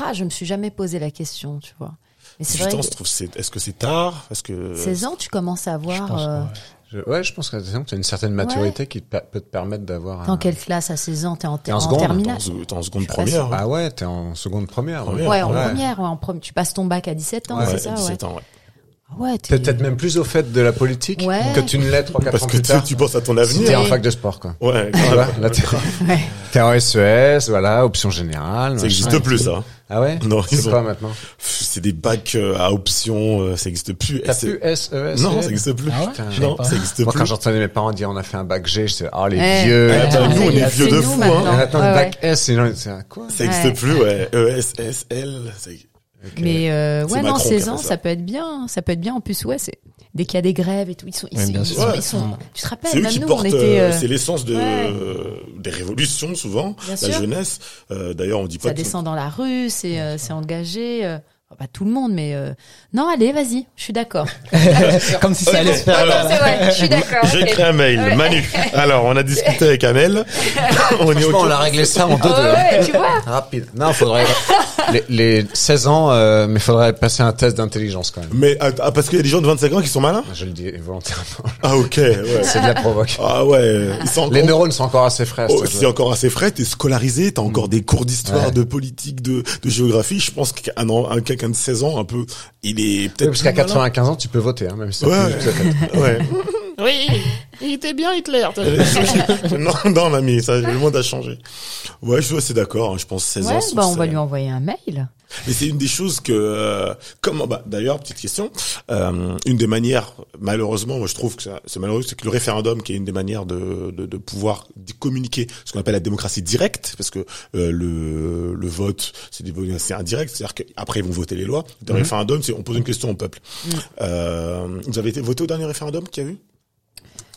Ah, 0.00 0.12
je 0.12 0.24
me 0.24 0.30
suis 0.30 0.44
jamais 0.46 0.70
posé 0.70 0.98
la 0.98 1.10
question, 1.12 1.60
tu 1.60 1.74
vois. 1.78 1.94
Mais 2.38 2.44
c'est 2.44 2.58
18 2.58 2.64
vrai 2.64 2.74
ans, 2.74 2.78
que 2.80 2.84
je 2.86 2.90
trouve, 2.90 3.06
c'est, 3.06 3.36
est-ce 3.36 3.50
que 3.52 3.60
c'est 3.60 3.78
tard? 3.78 4.26
Est-ce 4.32 4.42
que 4.42 4.74
16 4.74 5.04
ans, 5.04 5.16
tu 5.16 5.28
commences 5.28 5.68
à 5.68 5.70
Je 5.70 5.74
avoir... 5.76 6.08
pense, 6.08 6.20
euh, 6.22 6.42
ouais. 6.42 6.48
Je, 6.92 6.98
ouais, 7.10 7.24
je 7.24 7.32
pense 7.34 7.50
que 7.50 7.56
tu 7.56 7.94
as 7.94 7.96
une 7.96 8.02
certaine 8.04 8.32
maturité 8.32 8.86
qui 8.86 9.02
te 9.02 9.16
peut 9.16 9.40
te 9.40 9.44
permettre 9.50 9.84
d'avoir. 9.84 10.24
Dans 10.26 10.34
un- 10.34 10.36
quelle 10.36 10.54
classe 10.56 10.90
à 10.90 10.96
16 10.96 11.26
ans 11.26 11.34
T'es 11.34 11.48
en, 11.48 11.58
T'es 11.58 11.72
en 11.72 11.78
en 11.78 11.80
seconde, 11.80 11.98
terminale 11.98 12.38
T'es 12.38 12.50
en, 12.50 12.64
t'es 12.64 12.72
en 12.74 12.82
seconde 12.82 13.06
première. 13.08 13.44
hein. 13.46 13.50
Ah 13.52 13.66
ouais, 13.68 13.90
t'es 13.90 14.04
en 14.04 14.34
seconde 14.36 14.68
première. 14.68 15.04
Première. 15.04 15.28
Ouais, 15.28 15.42
en 15.42 15.52
Ouais. 15.52 15.64
première, 15.64 15.98
ouais, 15.98 16.06
en 16.06 16.16
prom- 16.16 16.38
tu 16.40 16.52
passes 16.52 16.74
ton 16.74 16.84
bac 16.84 17.08
à 17.08 17.14
17 17.14 17.50
ans, 17.50 17.58
Ouais, 17.58 17.66
c'est 17.68 17.78
ça, 17.78 17.90
ouais. 17.90 17.96
17 17.96 18.22
ans, 18.24 18.36
ouais. 18.36 18.42
Ah 19.10 19.14
Ouais, 19.20 19.38
t'es- 19.38 19.56
T'es 19.56 19.58
peut-être 19.60 19.80
même 19.82 19.96
plus 19.96 20.16
au 20.18 20.24
fait 20.24 20.52
de 20.52 20.60
la 20.60 20.72
politique 20.72 21.22
Ouais. 21.24 21.40
que 21.54 21.60
tu 21.60 21.78
ne 21.78 21.88
l'es 21.90 22.02
3-4 22.04 22.30
Parce 22.32 22.42
ans 22.42 22.46
que 22.46 22.50
plus 22.52 22.62
tu, 22.62 22.68
tard. 22.68 22.82
tu 22.84 22.96
penses 22.96 23.14
à 23.14 23.20
ton 23.20 23.36
avenir. 23.36 23.66
t'es 23.68 23.76
en 23.76 23.84
fac 23.84 24.02
de 24.02 24.10
sport, 24.10 24.38
quoi. 24.40 24.54
Ouais, 24.60 24.90
Tu 24.92 24.98
vois, 25.00 25.26
là, 25.40 25.50
t'es, 25.50 25.62
Ouais. 26.08 26.18
t'es 26.52 26.60
en 26.60 26.72
SES, 26.72 27.48
voilà, 27.48 27.84
option 27.84 28.10
générale. 28.10 28.70
ça 28.70 28.74
machin 28.74 28.82
n'existe 28.82 29.12
et 29.14 29.20
plus, 29.20 29.38
ça. 29.38 29.62
Ah 29.88 30.00
ouais? 30.00 30.18
Non, 30.26 30.42
C'est 30.42 30.56
ils 30.56 30.66
ont- 30.66 30.70
quoi 30.72 30.82
maintenant? 30.82 31.12
C'est 31.38 31.80
des 31.80 31.92
bacs 31.92 32.32
euh, 32.34 32.56
à 32.58 32.72
option, 32.72 33.40
euh, 33.40 33.56
ça 33.56 33.68
n'existe 33.68 33.92
plus. 33.92 34.20
T'as 34.22 34.32
C'est- 34.34 34.54
plus 34.56 34.58
SES? 34.74 35.22
Non, 35.22 35.40
ça 35.40 35.48
n'existe 35.48 35.72
plus. 35.74 35.90
Ah 35.92 36.00
ouais 36.06 36.40
Non, 36.40 36.56
ça 36.62 36.72
n'existe 36.72 36.98
Moi, 37.00 37.12
plus. 37.12 37.18
quand 37.20 37.24
j'entendais 37.26 37.58
mes 37.60 37.68
parents 37.68 37.92
dire 37.92 38.10
on 38.10 38.16
a 38.16 38.22
fait 38.24 38.36
un 38.36 38.42
bac 38.44 38.66
G, 38.66 38.88
je 38.88 38.92
disais, 38.92 39.10
oh, 39.16 39.26
les 39.28 39.36
Eh, 39.38 39.64
vieux. 39.64 39.88
ouais, 39.90 40.00
Attends, 40.00 40.28
nous, 40.28 40.42
on 40.42 40.50
est 40.50 40.68
vieux 40.70 40.88
de 40.88 41.00
fou, 41.00 41.16
maintenant. 41.16 41.46
hein. 41.46 41.56
Maintenant, 41.56 41.80
ouais. 41.80 41.94
bac 41.94 42.18
S, 42.22 42.40
c'est 42.42 42.56
c'est 42.74 42.90
quoi? 43.08 43.26
Ça 43.28 43.44
n'existe 43.44 43.64
Ouais. 43.64 43.72
plus, 43.74 43.94
ouais. 43.94 44.28
E, 44.34 44.48
S, 44.58 44.72
S, 44.78 45.06
L. 45.10 45.52
Mais 46.40 46.70
euh, 46.70 47.04
ouais, 47.06 47.22
non, 47.22 47.32
Macron 47.34 47.38
qui 47.40 47.46
a 47.46 47.50
16 47.50 47.64
fait 47.64 47.70
ans, 47.70 47.76
ça. 47.76 47.88
ça. 47.88 47.96
peut 47.96 48.08
être 48.08 48.24
bien. 48.24 48.66
Ça 48.68 48.82
peut 48.82 48.92
être 48.92 49.00
bien. 49.00 49.14
En 49.14 49.20
plus, 49.20 49.44
ouais, 49.44 49.58
c'est 49.58 49.78
dès 50.14 50.24
qu'il 50.24 50.34
y 50.34 50.38
a 50.38 50.42
des 50.42 50.54
grèves 50.54 50.88
et 50.90 50.94
tout, 50.94 51.06
ils 51.06 51.14
sont, 51.14 51.28
ils, 51.30 51.38
ils 51.38 51.66
sont, 51.66 51.80
Ouais. 51.82 51.92
ils 51.96 52.02
sont- 52.02 52.36
Tu 52.54 52.62
te 52.62 52.68
rappelles, 52.68 53.02
même 53.02 53.12
nous, 53.20 53.28
on 53.28 53.44
était. 53.44 53.54
euh, 53.56 53.90
euh, 53.90 53.92
c'est 53.92 54.08
l'essence 54.08 54.44
de, 54.44 54.56
ouais. 54.56 54.92
des 55.58 55.70
révolutions, 55.70 56.34
souvent. 56.34 56.70
Bien 56.84 56.90
la 56.90 56.96
sûr. 56.96 57.12
jeunesse. 57.12 57.58
Euh, 57.90 58.14
d'ailleurs, 58.14 58.40
on 58.40 58.46
dit 58.46 58.58
pas 58.58 58.68
ça 58.68 58.74
descend 58.74 59.04
dans 59.04 59.14
la 59.14 59.28
rue, 59.28 59.68
c'est 59.70 60.00
euh, 60.00 60.16
c'est 60.18 60.32
engagé. 60.32 61.18
Enfin, 61.50 61.56
pas 61.58 61.66
tout 61.72 61.84
le 61.84 61.90
monde, 61.90 62.12
mais 62.12 62.34
euh, 62.34 62.52
non, 62.92 63.08
allez, 63.08 63.32
vas-y, 63.32 63.66
je 63.76 63.82
suis 63.84 63.92
d'accord. 63.92 64.26
Comme 65.20 65.34
si 65.34 65.44
ça 65.44 65.58
allait 65.58 65.76
se 65.76 65.82
faire. 65.84 65.98
Ouais, 65.98 66.06
non, 66.08 66.28
c'est 66.28 66.36
vrai, 66.38 66.58
je 66.66 66.70
suis 66.74 66.88
d'accord. 66.88 67.24
J'ai 67.32 67.40
écrit 67.42 67.62
un 67.62 67.72
mail, 67.72 67.98
Ouais. 68.00 68.16
Manu. 68.16 68.44
Alors, 68.74 69.04
on 69.04 69.16
a 69.16 69.22
discuté 69.22 69.64
avec 69.66 69.84
Amel. 69.84 70.24
on 71.00 71.12
est 71.12 71.20
Franchement, 71.20 71.38
ok. 71.40 71.44
on 71.46 71.50
a 71.50 71.56
réglé 71.58 71.84
ça 71.84 72.06
en 72.06 72.16
deux, 72.18 72.28
deux. 72.28 72.34
ouais, 72.34 72.84
tu 72.84 72.92
vois. 72.92 73.20
Rapide. 73.26 73.66
Non, 73.74 73.92
faudrait, 73.92 74.24
les, 74.92 75.04
les 75.08 75.46
16 75.52 75.86
ans, 75.86 76.10
euh, 76.10 76.46
mais 76.48 76.58
faudrait 76.60 76.92
passer 76.94 77.22
un 77.22 77.32
test 77.32 77.56
d'intelligence 77.56 78.10
quand 78.10 78.20
même. 78.22 78.30
Mais 78.34 78.56
ah, 78.60 78.90
parce 78.92 79.08
qu'il 79.08 79.16
y 79.18 79.20
a 79.20 79.22
des 79.22 79.28
gens 79.28 79.40
de 79.40 79.46
25 79.46 79.72
ans 79.74 79.80
qui 79.82 79.88
sont 79.88 80.00
malins? 80.00 80.24
Je 80.34 80.44
le 80.44 80.52
dis 80.52 80.70
volontairement. 80.72 81.24
Ah 81.62 81.76
ok, 81.76 81.96
ouais. 81.98 82.16
C'est 82.42 82.60
de 82.60 82.66
la 82.66 82.74
provoque. 82.74 83.16
Ah 83.22 83.44
ouais, 83.44 83.88
ils 84.02 84.08
sont 84.08 84.30
Les 84.30 84.40
encore, 84.42 84.48
neurones 84.48 84.72
sont 84.72 84.84
encore 84.84 85.04
assez 85.04 85.24
frais. 85.24 85.46
oh, 85.48 85.64
c'est 85.66 85.86
encore 85.86 86.12
assez 86.12 86.30
frais, 86.30 86.50
t'es 86.50 86.64
scolarisé, 86.64 87.32
t'as 87.32 87.42
encore 87.42 87.68
des 87.68 87.82
cours 87.82 88.04
d'histoire, 88.04 88.46
Ouais. 88.46 88.50
de 88.52 88.62
politique, 88.62 89.22
de, 89.22 89.42
de 89.62 89.70
géographie. 89.70 90.20
Je 90.20 90.30
pense 90.30 90.52
qu'un 90.52 90.88
an- 90.88 91.08
un 91.10 91.20
quelqu'un 91.36 91.50
de 91.50 91.54
16 91.56 91.84
ans, 91.84 91.98
un 91.98 92.04
peu, 92.04 92.24
il 92.62 92.80
est 92.80 92.82
Oui, 93.02 93.08
peut-être 93.08 93.30
parce 93.30 93.42
qu'à 93.42 93.52
plus 93.52 93.58
malin. 93.74 93.90
95 93.90 94.08
ans, 94.08 94.16
tu 94.16 94.28
peux 94.28 94.38
voter, 94.38 94.68
hein, 94.68 94.76
même 94.76 94.92
si 94.92 95.04
Ouais, 95.04 95.32
plus 95.36 96.00
ouais. 96.00 96.18
Oui, 96.78 97.06
il 97.62 97.72
était 97.72 97.94
bien 97.94 98.12
Hitler. 98.12 98.46
non, 99.58 99.72
non, 99.90 100.10
l'ami, 100.10 100.42
ça, 100.42 100.58
le 100.60 100.74
monde 100.78 100.94
a 100.96 101.02
changé. 101.02 101.38
Ouais, 102.02 102.20
je 102.20 102.26
suis 102.26 102.36
assez 102.36 102.52
d'accord. 102.52 102.92
hein, 102.92 102.98
je 102.98 103.06
pense 103.06 103.24
16 103.24 103.46
Ouais, 103.46 103.54
ans. 103.54 103.60
bah 103.74 103.86
on 103.86 103.94
va 103.94 104.04
lui 104.04 104.16
envoyer 104.16 104.50
un 104.50 104.60
mail. 104.60 105.08
Mais 105.46 105.52
c'est 105.52 105.66
une 105.66 105.78
des 105.78 105.86
choses 105.88 106.20
que, 106.20 106.32
euh, 106.32 106.94
comment, 107.20 107.46
bah, 107.46 107.62
d'ailleurs, 107.66 107.98
petite 108.00 108.16
question, 108.16 108.50
euh, 108.90 109.36
une 109.44 109.56
des 109.56 109.66
manières, 109.66 110.12
malheureusement, 110.38 110.98
moi 110.98 111.06
je 111.06 111.14
trouve 111.14 111.36
que 111.36 111.42
c'est 111.42 111.80
malheureux, 111.80 112.02
c'est 112.02 112.18
que 112.18 112.24
le 112.24 112.30
référendum, 112.30 112.82
qui 112.82 112.92
est 112.92 112.96
une 112.96 113.04
des 113.04 113.12
manières 113.12 113.46
de, 113.46 113.90
de, 113.90 114.06
de 114.06 114.16
pouvoir 114.16 114.66
communiquer, 114.98 115.46
ce 115.64 115.72
qu'on 115.72 115.80
appelle 115.80 115.94
la 115.94 116.00
démocratie 116.00 116.42
directe, 116.42 116.94
parce 116.96 117.10
que 117.10 117.20
euh, 117.54 117.70
le, 117.72 118.54
le 118.54 118.68
vote, 118.68 119.12
c'est 119.30 119.44
c'est 119.78 119.94
indirect, 119.94 120.34
c'est-à-dire 120.34 120.54
qu'après 120.54 121.00
ils 121.00 121.04
vont 121.04 121.12
voter 121.12 121.36
les 121.36 121.44
lois. 121.44 121.64
Le 121.86 121.94
référendum, 121.94 122.42
c'est 122.42 122.52
on 122.52 122.62
pose 122.62 122.76
une 122.76 122.84
question 122.84 123.10
au 123.10 123.14
peuple. 123.14 123.40
Euh, 124.00 124.80
vous 124.86 124.98
avez 124.98 125.10
été 125.10 125.20
voté 125.20 125.44
au 125.44 125.46
dernier 125.46 125.64
référendum 125.66 126.08
qu'il 126.08 126.24
y 126.24 126.26
a 126.26 126.30
eu? 126.30 126.38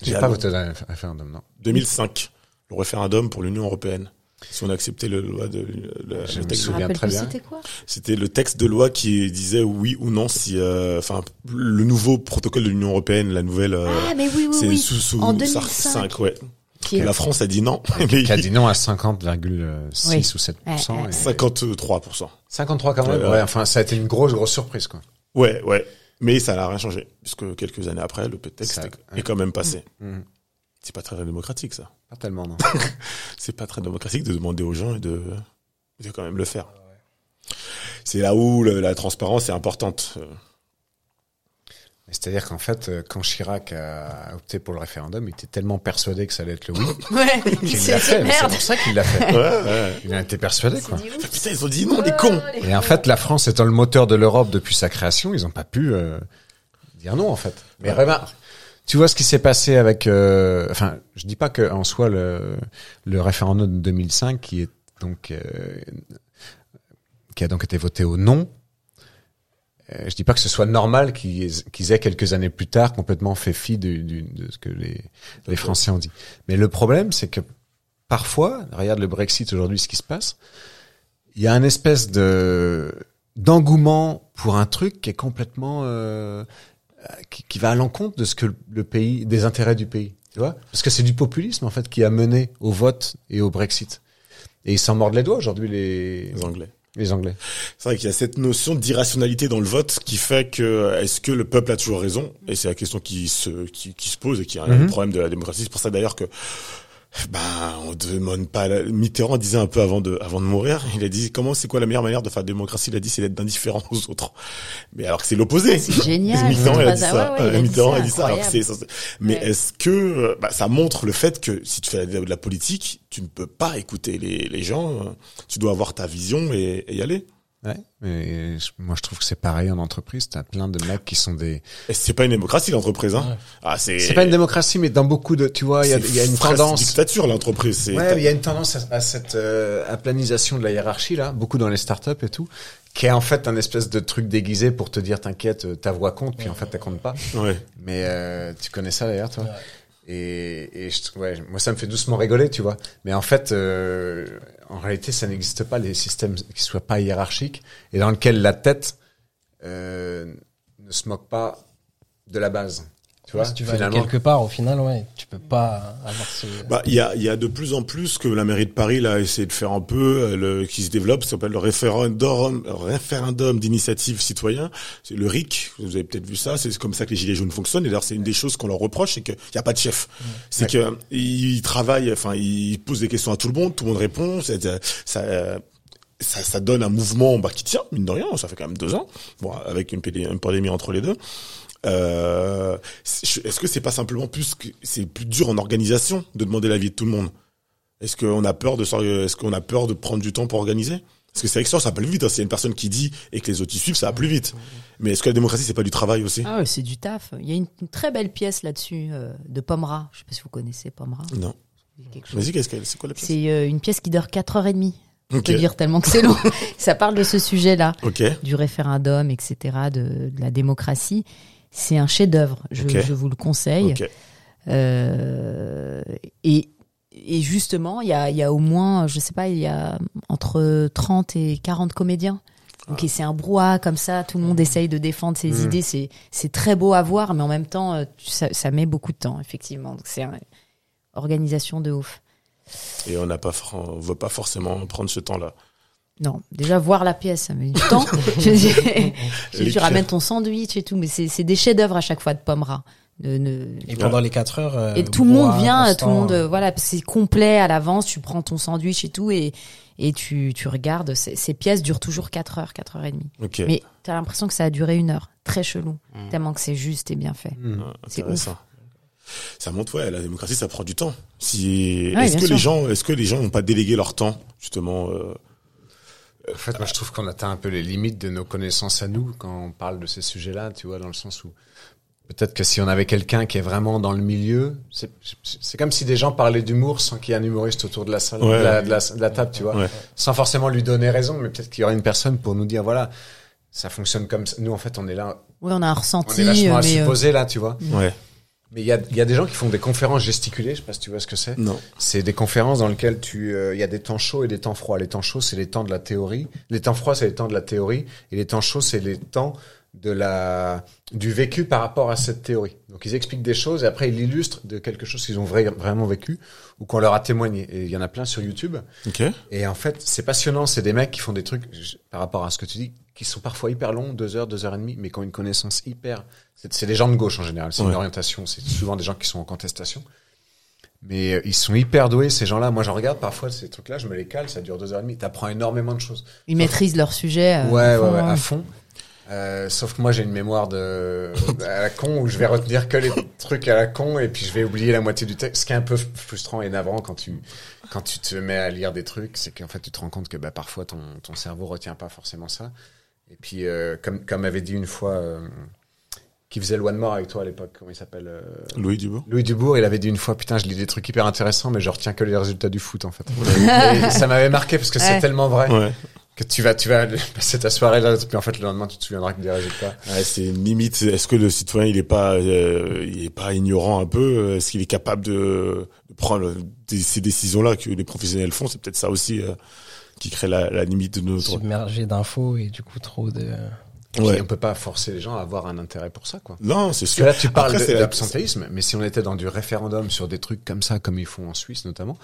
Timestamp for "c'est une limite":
370.23-370.99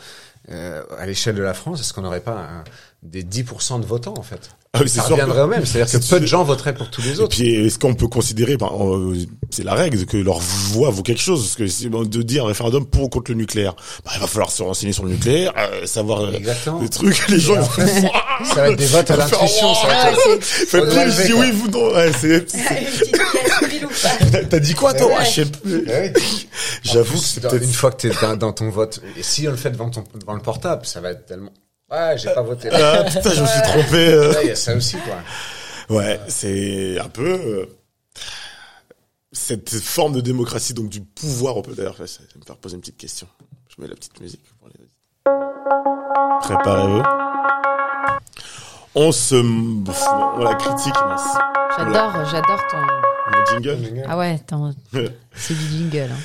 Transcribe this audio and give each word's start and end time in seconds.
euh, 0.49 0.83
à 0.97 1.05
l'échelle 1.05 1.35
de 1.35 1.43
la 1.43 1.53
France, 1.53 1.81
est-ce 1.81 1.93
qu'on 1.93 2.01
n'aurait 2.01 2.21
pas 2.21 2.37
un- 2.39 2.63
des 3.03 3.21
10% 3.23 3.79
de 3.79 3.85
votants, 3.85 4.15
en 4.17 4.23
fait? 4.23 4.49
Ah 4.75 4.79
oui, 4.81 4.89
c'est 4.89 4.99
Ça 4.99 5.05
sûr. 5.07 5.15
reviendrait 5.15 5.41
au 5.41 5.47
même, 5.47 5.65
c'est-à-dire 5.65 5.99
que 5.99 6.05
peu 6.07 6.19
de 6.19 6.25
gens 6.25 6.43
voteraient 6.43 6.73
pour 6.73 6.89
tous 6.91 7.01
les 7.01 7.15
Et 7.15 7.19
autres. 7.19 7.29
puis, 7.35 7.65
est-ce 7.65 7.79
qu'on 7.79 7.93
peut 7.95 8.07
considérer, 8.07 8.57
ben, 8.57 8.69
euh, 8.79 9.15
c'est 9.49 9.63
la 9.63 9.73
règle, 9.73 10.05
que 10.05 10.17
leur 10.17 10.39
voix 10.39 10.89
vaut 10.89 11.01
quelque 11.03 11.21
chose 11.21 11.41
Parce 11.43 11.55
que 11.55 11.67
si, 11.67 11.87
bon, 11.89 12.03
de 12.03 12.21
dire 12.21 12.43
un 12.45 12.47
référendum 12.49 12.85
pour 12.85 13.03
ou 13.03 13.09
contre 13.09 13.31
le 13.31 13.37
nucléaire, 13.37 13.75
ben, 14.03 14.11
il 14.15 14.19
va 14.21 14.27
falloir 14.27 14.51
se 14.51 14.61
renseigner 14.63 14.91
sur 14.93 15.05
le 15.05 15.11
nucléaire, 15.11 15.53
euh, 15.57 15.85
savoir 15.85 16.21
euh, 16.25 16.33
Exactement. 16.33 16.79
des 16.81 16.89
trucs. 16.89 17.27
Les 17.29 17.39
gens, 17.39 17.55
Et 17.55 17.59
en 17.59 17.63
fait, 17.63 17.87
ça 18.45 18.55
va 18.55 18.69
être 18.69 18.77
des 18.77 18.85
votes 18.85 19.09
à 19.11 19.15
l'intuition, 19.17 19.73
ça 19.75 19.87
va 19.87 20.11
être- 20.11 20.43
Faites 20.43 20.83
On 20.83 20.91
plus, 20.91 21.11
je 21.11 21.25
dis 21.27 21.33
oui, 21.33 21.51
vous 21.51 21.67
non. 21.69 21.93
Ouais, 21.93 22.11
c'est, 22.19 22.49
face. 22.49 24.47
t'as- 24.49 24.59
dit 24.59 24.73
quoi, 24.73 24.93
toi? 24.93 25.07
Ouais. 25.07 25.13
Ah, 25.19 25.23
Je 25.23 25.29
sais 25.31 25.45
plus. 25.45 25.85
Ouais. 25.87 26.13
J'avoue 26.83 27.13
que 27.17 27.23
c'est 27.23 27.41
peut-être. 27.41 27.63
une 27.63 27.71
fois 27.71 27.91
que 27.91 27.97
t'es 28.07 28.11
dans, 28.21 28.35
dans 28.35 28.51
ton 28.53 28.69
vote, 28.69 29.01
et 29.17 29.23
si 29.23 29.47
on 29.47 29.51
le 29.51 29.57
fait 29.57 29.69
devant 29.71 29.89
ton 29.89 30.03
devant 30.19 30.33
le 30.33 30.41
portable, 30.41 30.85
ça 30.85 31.01
va 31.01 31.11
être 31.11 31.25
tellement. 31.25 31.51
Ouais, 31.91 32.17
j'ai 32.17 32.33
pas 32.33 32.41
voté. 32.41 32.69
Ah, 32.71 33.03
putain, 33.03 33.29
je 33.31 33.41
me 33.41 33.47
suis 33.47 33.61
trompé. 33.61 34.07
euh. 34.13 34.33
Là, 34.33 34.43
il 34.43 34.47
y 34.49 34.51
a 34.51 34.55
ça 34.55 34.75
aussi, 34.75 34.97
quoi. 34.97 35.95
Ouais, 35.97 36.19
c'est 36.27 36.99
un 36.99 37.09
peu 37.09 37.23
euh, 37.29 37.65
cette 39.31 39.69
forme 39.75 40.13
de 40.13 40.21
démocratie, 40.21 40.73
donc 40.73 40.89
du 40.89 41.01
pouvoir. 41.01 41.57
On 41.57 41.61
peut 41.61 41.73
d'ailleurs, 41.75 41.97
ça, 41.97 42.07
ça 42.07 42.19
va 42.33 42.39
me 42.39 42.45
faire 42.45 42.57
poser 42.57 42.75
une 42.75 42.81
petite 42.81 42.97
question. 42.97 43.27
Je 43.69 43.81
mets 43.81 43.87
la 43.87 43.95
petite 43.95 44.19
musique 44.19 44.41
pour 44.59 44.67
les 44.69 44.79
Préparez-vous. 46.41 47.03
On 48.95 49.11
se, 49.11 49.35
on 49.35 50.43
la 50.43 50.55
critique, 50.55 50.93
mais 51.07 51.17
c'est- 51.17 51.77
J'adore, 51.77 52.25
j'adore 52.31 52.61
ton. 52.71 52.77
le 52.79 53.45
jingle. 53.63 54.03
Ah 54.07 54.17
ouais, 54.17 54.39
ton- 54.39 54.73
c'est 55.35 55.53
du 55.53 55.67
jingle. 55.69 56.09
hein. 56.11 56.19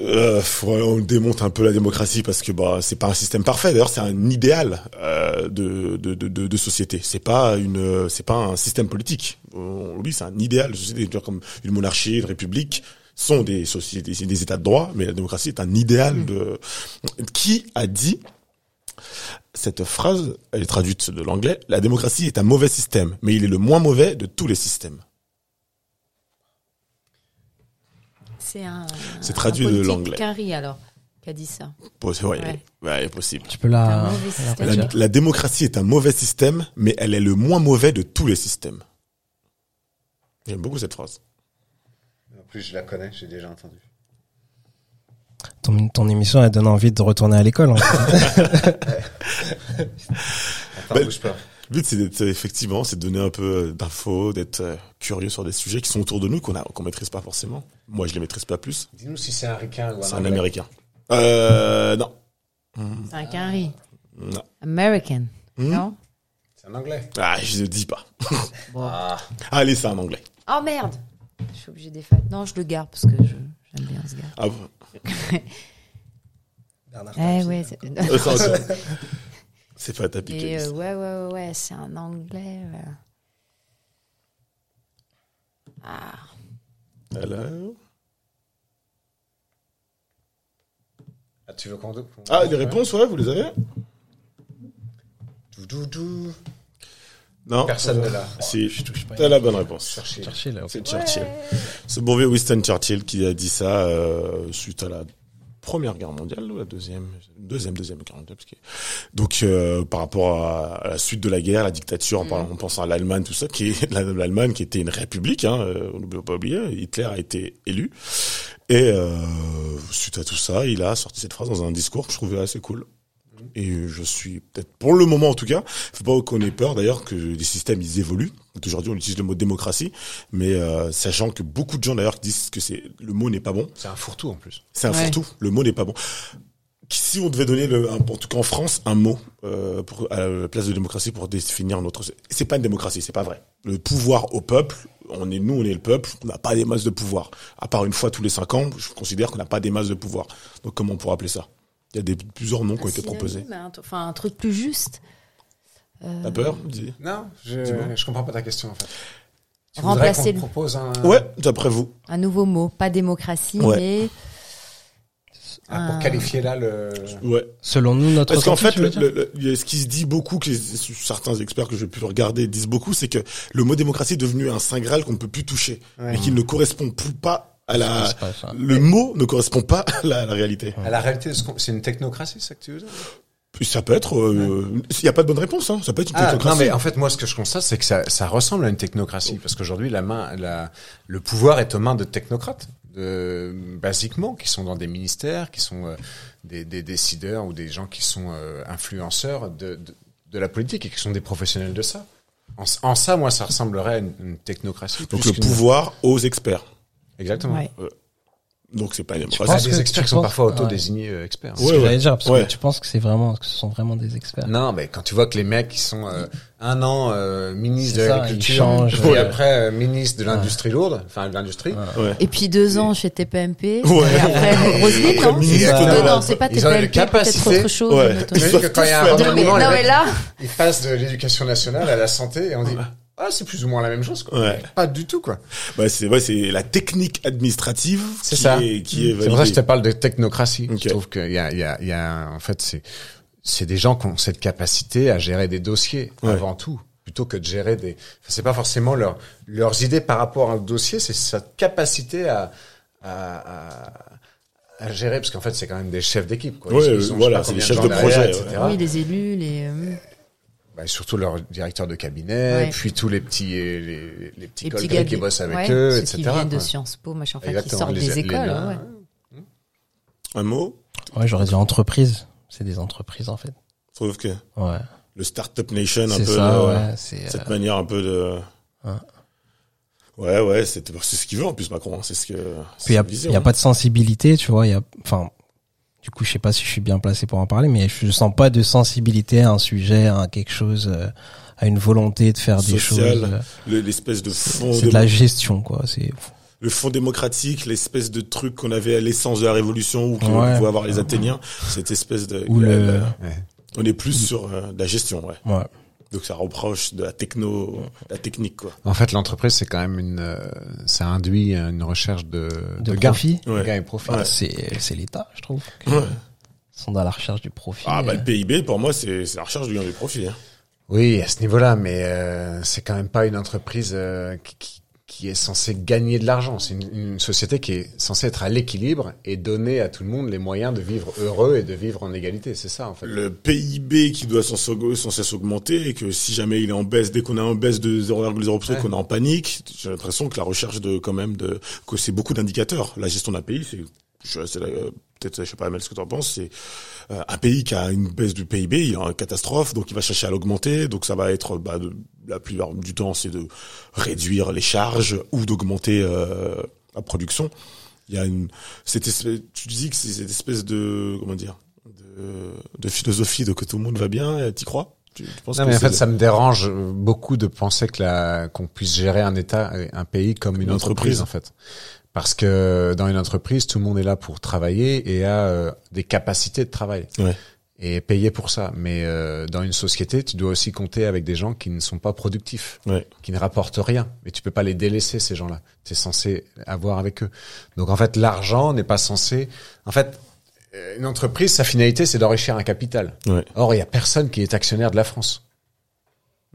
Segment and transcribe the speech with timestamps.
[0.00, 3.44] Euh, faut- on démonte un peu la démocratie parce que bah c'est pas un système
[3.44, 3.72] parfait.
[3.72, 7.00] D'ailleurs, c'est un idéal euh, de, de, de, de, de société.
[7.02, 9.38] C'est pas une, c'est pas un système politique.
[9.54, 12.82] On- Oui, c'est un idéal de société, comme une monarchie, une république
[13.14, 16.58] sont des sociétés, c'est des états de droit, mais la démocratie est un idéal de.
[17.34, 18.18] Qui a dit
[19.52, 21.60] cette phrase Elle est traduite de l'anglais.
[21.68, 24.54] La démocratie est un mauvais système, mais il est le moins mauvais de tous les
[24.54, 25.00] systèmes.
[28.40, 28.86] C'est un.
[29.20, 30.16] C'est traduit un de l'anglais.
[30.16, 30.78] Carrie, alors,
[31.22, 31.72] qui a dit ça.
[32.00, 32.62] Poss- Ouais, Ouais.
[32.82, 33.46] ouais, possible.
[33.48, 34.10] Tu peux Un la,
[34.74, 38.26] la la démocratie est un mauvais système, mais elle est le moins mauvais de tous
[38.26, 38.82] les systèmes.
[40.46, 41.20] J'aime beaucoup cette phrase.
[42.38, 43.76] En plus, je la connais, j'ai déjà entendu.
[45.62, 47.70] ton, ton émission, elle donne envie de retourner à l'école.
[47.70, 48.80] en fait.
[49.78, 51.36] Attends, Ben- bouge pas.
[51.70, 54.76] Le but, c'est d'être, euh, effectivement, c'est de donner un peu euh, d'infos, d'être euh,
[54.98, 57.62] curieux sur des sujets qui sont autour de nous, qu'on a, qu'on maîtrise pas forcément.
[57.86, 58.88] Moi, je les maîtrise pas plus.
[58.92, 60.66] Dis-nous si c'est un ricain ou un C'est un américain.
[61.12, 62.12] Euh, non.
[63.08, 63.70] C'est un Carrie.
[64.18, 64.42] Non.
[64.60, 65.26] American.
[65.56, 65.70] Hmm?
[65.70, 65.94] Non?
[66.56, 67.08] C'est un anglais.
[67.16, 68.04] Ah, je ne dis pas.
[68.72, 68.82] Bon.
[68.82, 69.16] Ah.
[69.52, 70.22] Allez, c'est un anglais.
[70.48, 70.96] Oh merde
[71.54, 72.30] Je suis obligée des fêtes.
[72.30, 73.34] Non, je le garde parce que je
[73.76, 74.22] j'aime bien ce gars.
[74.36, 74.68] Ah, bon?
[77.16, 77.64] Eh ouais,
[79.80, 82.60] c'est- Euh, c'est pas ta Et euh, ouais, ouais, ouais, ouais, c'est un anglais.
[82.72, 82.84] ouais.
[85.82, 86.12] Ah,
[87.16, 87.72] Alors
[91.48, 91.92] Ah, tu veux qu'on...
[92.28, 93.50] Ah, des réponses, ouais, vous les avez?
[95.56, 96.32] Dou, dou, dou.
[97.46, 97.66] Non.
[97.66, 98.24] Personne ne l'a.
[98.38, 99.16] Si, Je touche pas.
[99.16, 99.94] t'as la bonne réponse.
[99.94, 100.62] Churchill.
[100.68, 101.26] C'est Churchill.
[101.88, 105.02] Ce bon vieux Winston Churchill qui a dit ça euh, suite à la
[105.60, 107.06] première guerre mondiale ou la deuxième
[107.38, 108.56] deuxième deuxième guerre mondiale parce que
[109.14, 112.50] donc euh, par rapport à, à la suite de la guerre la dictature en, parlant-
[112.50, 115.60] en pensant à l'Allemagne tout ça qui est la- l'Allemagne qui était une république hein,
[115.60, 117.90] euh, on ne peut pas oublier Hitler a été élu.
[118.68, 119.16] Et euh,
[119.90, 122.38] suite à tout ça il a sorti cette phrase dans un discours que je trouvais
[122.38, 122.84] assez cool
[123.54, 126.74] et je suis peut-être pour le moment en tout cas faut pas qu'on ait peur
[126.74, 128.32] d'ailleurs que les systèmes ils évoluent.
[128.66, 129.92] Aujourd'hui on utilise le mot démocratie.
[130.32, 133.52] Mais euh, sachant que beaucoup de gens d'ailleurs disent que c'est le mot n'est pas
[133.52, 133.68] bon.
[133.74, 134.62] C'est un fourre-tout en plus.
[134.72, 134.96] c'est un Ouais.
[134.98, 135.26] fourre-tout.
[135.38, 135.94] Le mot n'est pas bon.
[136.92, 140.08] Si on devait donner le, un- en tout cas en France un mot euh, pour
[140.12, 143.42] à la place de démocratie pour définir notre c'est pas une démocratie c'est pas vrai.
[143.64, 144.76] Le pouvoir au peuple
[145.08, 147.30] on est nous on est le peuple on n'a pas des masses de pouvoir.
[147.58, 149.88] À part une fois tous les cinq ans je considère qu'on n'a pas des masses
[149.88, 150.26] de pouvoir.
[150.64, 151.46] Donc comment on pourrait appeler ça?
[151.94, 153.44] Il y a des plusieurs noms qui ont été proposés
[153.78, 155.00] Enfin, un truc plus juste.
[156.04, 157.64] Euh, t'as peur dis Non, je,
[157.94, 158.86] je comprends pas ta question en fait.
[159.74, 160.92] Tu Remplacer qu'on le- propose un...
[161.04, 163.76] ouais d'après vous Un nouveau mot, pas démocratie, Ouais.
[163.76, 164.08] mais
[165.68, 166.92] Ah, pour qualifier là le...
[167.22, 170.38] ouais Selon nous, notre Parce qu'en fait, le, le- le- ce qui se dit beaucoup,
[170.38, 173.22] que les- certains experts que j'ai pu regarder disent beaucoup, c'est que
[173.52, 176.12] le mot démocratie est devenu un saint graal qu'on ne peut plus toucher, Ouais.
[176.12, 178.06] mais qui ne correspond plus pas à la.
[178.06, 178.52] Ça.
[178.58, 180.74] Le mot ne correspond pas à la, à la réalité.
[180.84, 182.88] À la réalité, c'est une technocratie, c'est ça que tu veux dire?
[183.62, 184.16] Ça peut être.
[184.18, 185.68] euh, Il n'y a pas de bonne réponse.
[185.70, 185.80] Hein.
[185.84, 186.58] Ça peut être une Ah, technocratie.
[186.58, 188.68] non, mais en fait, moi, ce que je constate, c'est que ça, ça ressemble à
[188.68, 190.70] une technocratie, parce qu'aujourd'hui, la main, la,
[191.08, 195.60] le pouvoir est aux mains de technocrates, de, basiquement, qui sont dans des ministères, qui
[195.60, 195.96] sont euh,
[196.44, 199.94] des, des décideurs ou des gens qui sont euh, influenceurs de, de,
[200.32, 202.06] de la politique et qui sont des professionnels de ça.
[202.56, 205.06] En, en ça, moi, ça ressemblerait à une, une technocratie.
[205.10, 206.64] Donc plus le pouvoir aux experts.
[207.20, 207.54] Exactement.
[207.58, 207.70] Ouais.
[208.72, 209.50] Donc c'est pas y démocratie.
[209.50, 210.52] a penses des que- experts sont parfois ouais.
[210.52, 211.54] auto-désignés euh, experts.
[211.56, 211.84] C'est ce Ouais, que ouais.
[211.86, 212.42] j'allais dire, parce Ouais.
[212.44, 214.46] que tu penses que c'est vraiment, que ce sont vraiment des experts.
[214.46, 216.26] Non, mais quand tu vois que les mecs qui sont euh,
[216.60, 219.18] un an euh, ministre de C'est l'agriculture, ouais.
[219.18, 222.14] après euh, ministre de l'industrie lourde, enfin de l'industrie, Ouais.
[222.20, 223.82] Et puis deux ans chez TPMP.
[223.84, 224.06] Ouais.
[224.08, 227.68] Et après, Roselyne, Après, non C'est- Non, c'est pas Ils ont la TPMP, peut-être autre
[227.68, 227.92] chose.
[227.92, 228.16] Ouais.
[228.28, 229.18] que quand il y a un faire.
[229.18, 232.76] Non, mais, remaniement, les ils passent de l'éducation nationale à la santé et on dit
[233.22, 234.40] ah c'est plus ou moins la même chose quoi.
[234.40, 234.58] Ouais.
[234.74, 235.38] Pas du tout quoi.
[235.76, 238.58] Bah, c'est ouais, c'est la technique administrative C'est qui ça.
[238.62, 240.68] est qui est C'est pour ça que je te parle de technocratie.
[240.82, 242.82] Je trouve qu'il y a, il y a, il y a en fait c'est
[243.42, 246.30] c'est des gens qui ont cette capacité à gérer des dossiers Ouais.
[246.32, 250.18] avant tout plutôt que de gérer des enfin, c'est pas forcément leur leurs idées par
[250.18, 252.50] rapport à un dossier c'est cette capacité à
[253.02, 253.36] à,
[253.88, 253.92] à
[254.78, 256.72] à gérer parce qu'en fait c'est quand même des chefs d'équipe quoi.
[256.72, 258.44] Ouais, Ils- ont, voilà, c'est des chefs de derrière, projet, etc.
[258.66, 259.68] oui, les élus, les.
[260.72, 262.70] Euh, Bah, surtout leur directeur de cabinet, Ouais.
[262.70, 265.90] puis tous les petits les, les petits les petits gars qui bossent avec ouais, eux,
[265.92, 266.16] ceux etc.
[266.16, 266.58] qui viennent de.
[266.58, 268.38] Sciences Po, machin, enfin, qui Exactement, sortent les- des les écoles.
[269.32, 269.38] ouais.
[270.34, 270.76] Un mot.
[271.16, 272.26] Ouais, j'aurais dit entreprise.
[272.48, 273.52] C'est des entreprises, en fait.
[273.96, 274.78] Sauf que Ouais.
[275.16, 276.24] le startup nation un peu.
[276.24, 278.38] ça, euh, cette euh, manière un peu de
[278.84, 278.92] Ouais.
[280.16, 282.32] ouais ouais c'est c'est ce qu'il veut en plus Macron hein, c'est ce que
[282.84, 283.40] Puis il y a, y a hein.
[283.42, 284.66] pas de sensibilité, tu vois.
[284.66, 285.30] Il y a, enfin,
[286.02, 288.10] du coup, je sais pas si je suis bien placé pour en parler, mais je
[288.10, 291.06] sens pas de sensibilité à un sujet, à quelque chose, euh,
[291.58, 292.98] à une volonté de faire des choses.
[293.00, 295.82] euh, Le- l'espèce de fond C'est de la gestion, quoi.
[295.86, 296.10] C'est
[296.62, 300.40] le fond démocratique, l'espèce de truc qu'on avait à l'essence de la révolution ou qu'on
[300.42, 300.56] Ouais.
[300.56, 301.38] pouvait avoir les Athéniens,
[301.68, 302.44] cette espèce de.
[302.48, 303.36] Ou le, Ouais.
[303.76, 305.34] On est plus sur euh, la gestion, ouais.
[305.46, 305.64] ouais.
[306.12, 308.72] Donc ça reproche de la techno, de la technique, quoi.
[308.84, 310.38] En fait, l'entreprise, c'est quand même une, euh,
[310.86, 312.48] ça induit une recherche de,
[312.80, 313.10] De gains.
[313.10, 313.40] profit.
[313.46, 313.64] De Ouais.
[313.64, 314.10] gains et profit.
[314.10, 314.24] Ouais.
[314.24, 315.62] C'est, c'est l'État, je trouve.
[315.86, 316.02] Ouais.
[316.76, 317.84] Ils sont dans la recherche du profit.
[317.86, 320.26] Ah bah le PIB, pour moi, c'est c'est la recherche du gain du profit.
[320.26, 320.34] Hein.
[320.88, 324.79] Oui, à ce niveau-là, mais euh, c'est quand même pas une entreprise euh, qui, qui,
[325.12, 326.60] qui est censée gagner de l'argent.
[326.60, 330.08] C'est une, une société qui est censée être à l'équilibre et donner à tout le
[330.08, 332.54] monde les moyens de vivre heureux et de vivre en égalité.
[332.54, 333.06] C'est ça, en fait.
[333.06, 336.84] Le PIB qui doit sans, sans cesse augmenter et que si jamais il est en
[336.84, 338.78] baisse, dès qu'on est en baisse de 0,0%, Ouais.
[338.80, 341.58] qu'on est en panique, j'ai l'impression que la recherche de quand même de
[341.88, 342.94] que c'est beaucoup d'indicateurs.
[342.96, 343.80] La gestion d'un pays, c'est
[344.24, 344.90] je c'est la- euh,
[345.20, 346.50] peut-être je sais pas Amel ce que tu en penses, c'est
[347.10, 349.94] euh, un pays qui a une baisse du PIB, il est en catastrophe, donc il
[349.94, 351.94] va chercher à l'augmenter, donc ça va être bah, de-
[352.26, 353.46] la plupart du temps c'est de
[353.92, 356.54] réduire les charges ou d'augmenter euh,
[356.94, 357.50] la production.
[358.08, 358.48] Il y a une
[358.84, 363.52] cette espèce, tu dis que c'est cette espèce de comment dire de, de philosophie de
[363.52, 364.96] que tout le monde va bien, tu crois?
[365.14, 368.48] Tu, tu penses Non, mais en fait, ça me dérange beaucoup de penser que la
[368.48, 371.22] qu'on puisse gérer un État, un pays comme une, Une entreprise, entreprise.
[371.22, 371.52] en fait.
[372.12, 375.72] Parce que dans une entreprise, tout le monde est là pour travailler et a euh,
[375.92, 377.36] des capacités de travail Ouais.
[377.78, 378.72] et payé pour ça.
[378.76, 381.98] Mais euh, dans une société, tu dois aussi compter avec des gens qui ne sont
[382.00, 383.06] pas productifs, Ouais.
[383.22, 384.08] qui ne rapportent rien.
[384.24, 385.60] Mais tu peux pas les délaisser ces gens-là.
[385.84, 387.30] Tu es censé avoir avec eux.
[387.76, 389.48] Donc en fait, l'argent n'est pas censé.
[389.86, 390.18] En fait,
[390.74, 393.14] euh, une entreprise, sa finalité, c'est d'enrichir un capital.
[393.26, 393.44] Ouais.
[393.54, 395.44] Or, il y a personne qui est actionnaire de la France.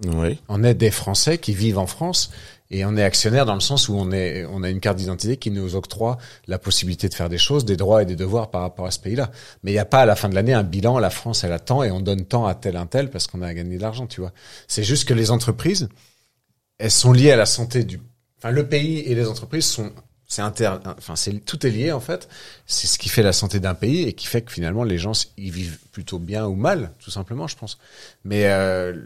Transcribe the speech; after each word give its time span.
Ouais. 0.06 0.38
On 0.50 0.62
est 0.66 0.74
des 0.74 0.92
Français 0.92 1.38
qui 1.38 1.54
vivent 1.54 1.78
en 1.78 1.88
France 1.88 2.30
et 2.72 2.84
on 2.86 2.98
est 2.98 3.04
actionnaire 3.04 3.46
dans 3.46 3.54
le 3.54 3.60
sens 3.60 3.90
où 3.90 3.96
on 3.96 4.12
est, 4.12 4.46
on 4.46 4.64
a 4.64 4.70
une 4.70 4.80
carte 4.80 4.98
d'identité 4.98 5.38
qui 5.38 5.52
nous 5.52 5.76
octroie 5.76 6.18
la 6.48 6.58
possibilité 6.58 7.10
de 7.10 7.14
faire 7.14 7.30
des 7.30 7.38
choses, 7.38 7.64
des 7.64 7.78
droits 7.78 8.02
et 8.02 8.06
des 8.06 8.16
devoirs 8.16 8.50
par 8.50 8.62
rapport 8.62 8.88
à 8.88 8.92
ce 8.92 9.00
pays-là. 9.00 9.32
Mais 9.64 9.72
il 9.72 9.76
n'y 9.76 9.80
a 9.80 9.86
pas 9.86 10.02
à 10.02 10.06
la 10.06 10.16
fin 10.16 10.30
de 10.30 10.36
l'année 10.36 10.54
un 10.54 10.64
bilan, 10.64 10.98
la 10.98 11.12
France 11.12 11.44
elle 11.44 11.52
a 11.52 11.60
tant 11.60 11.84
et 11.84 11.92
on 11.92 12.02
donne 12.02 12.26
tant 12.26 12.46
à 12.46 12.56
tel 12.56 12.76
un 12.76 12.88
tel 12.88 13.12
parce 13.12 13.28
qu'on 13.28 13.42
a 13.42 13.54
gagné 13.54 13.78
de 13.78 13.82
l'argent, 13.82 14.08
tu 14.08 14.22
vois. 14.22 14.32
C'est 14.68 14.84
juste 14.84 15.08
que 15.08 15.14
les 15.14 15.30
entreprises, 15.30 15.90
elles 16.80 16.92
sont 16.92 17.14
liées 17.14 17.32
à 17.32 17.38
la 17.38 17.46
santé 17.46 17.84
du, 17.84 18.02
enfin 18.40 18.52
le 18.52 18.68
pays 18.68 19.00
et 19.00 19.14
les 19.14 19.28
entreprises 19.28 19.66
sont, 19.66 19.92
c'est 20.28 20.42
inter, 20.42 20.72
enfin 20.98 21.16
c'est 21.16 21.34
tout 21.46 21.68
est 21.68 21.72
lié 21.72 21.92
en 21.92 22.00
fait. 22.00 22.28
C'est 22.66 22.88
ce 22.88 22.98
qui 22.98 23.10
fait 23.10 23.24
la 23.24 23.34
santé 23.34 23.60
d'un 23.60 23.76
pays 23.76 24.08
et 24.08 24.14
qui 24.14 24.26
fait 24.26 24.42
que 24.42 24.52
finalement 24.52 24.84
les 24.84 24.98
gens 24.98 25.12
ils 25.38 25.52
vivent 25.52 25.78
plutôt 25.92 26.18
bien 26.18 26.48
ou 26.48 26.56
mal, 26.56 26.94
tout 26.98 27.12
simplement, 27.12 27.48
je 27.48 27.58
pense. 27.58 27.78
Mais 28.24 28.46
euh, 28.48 29.04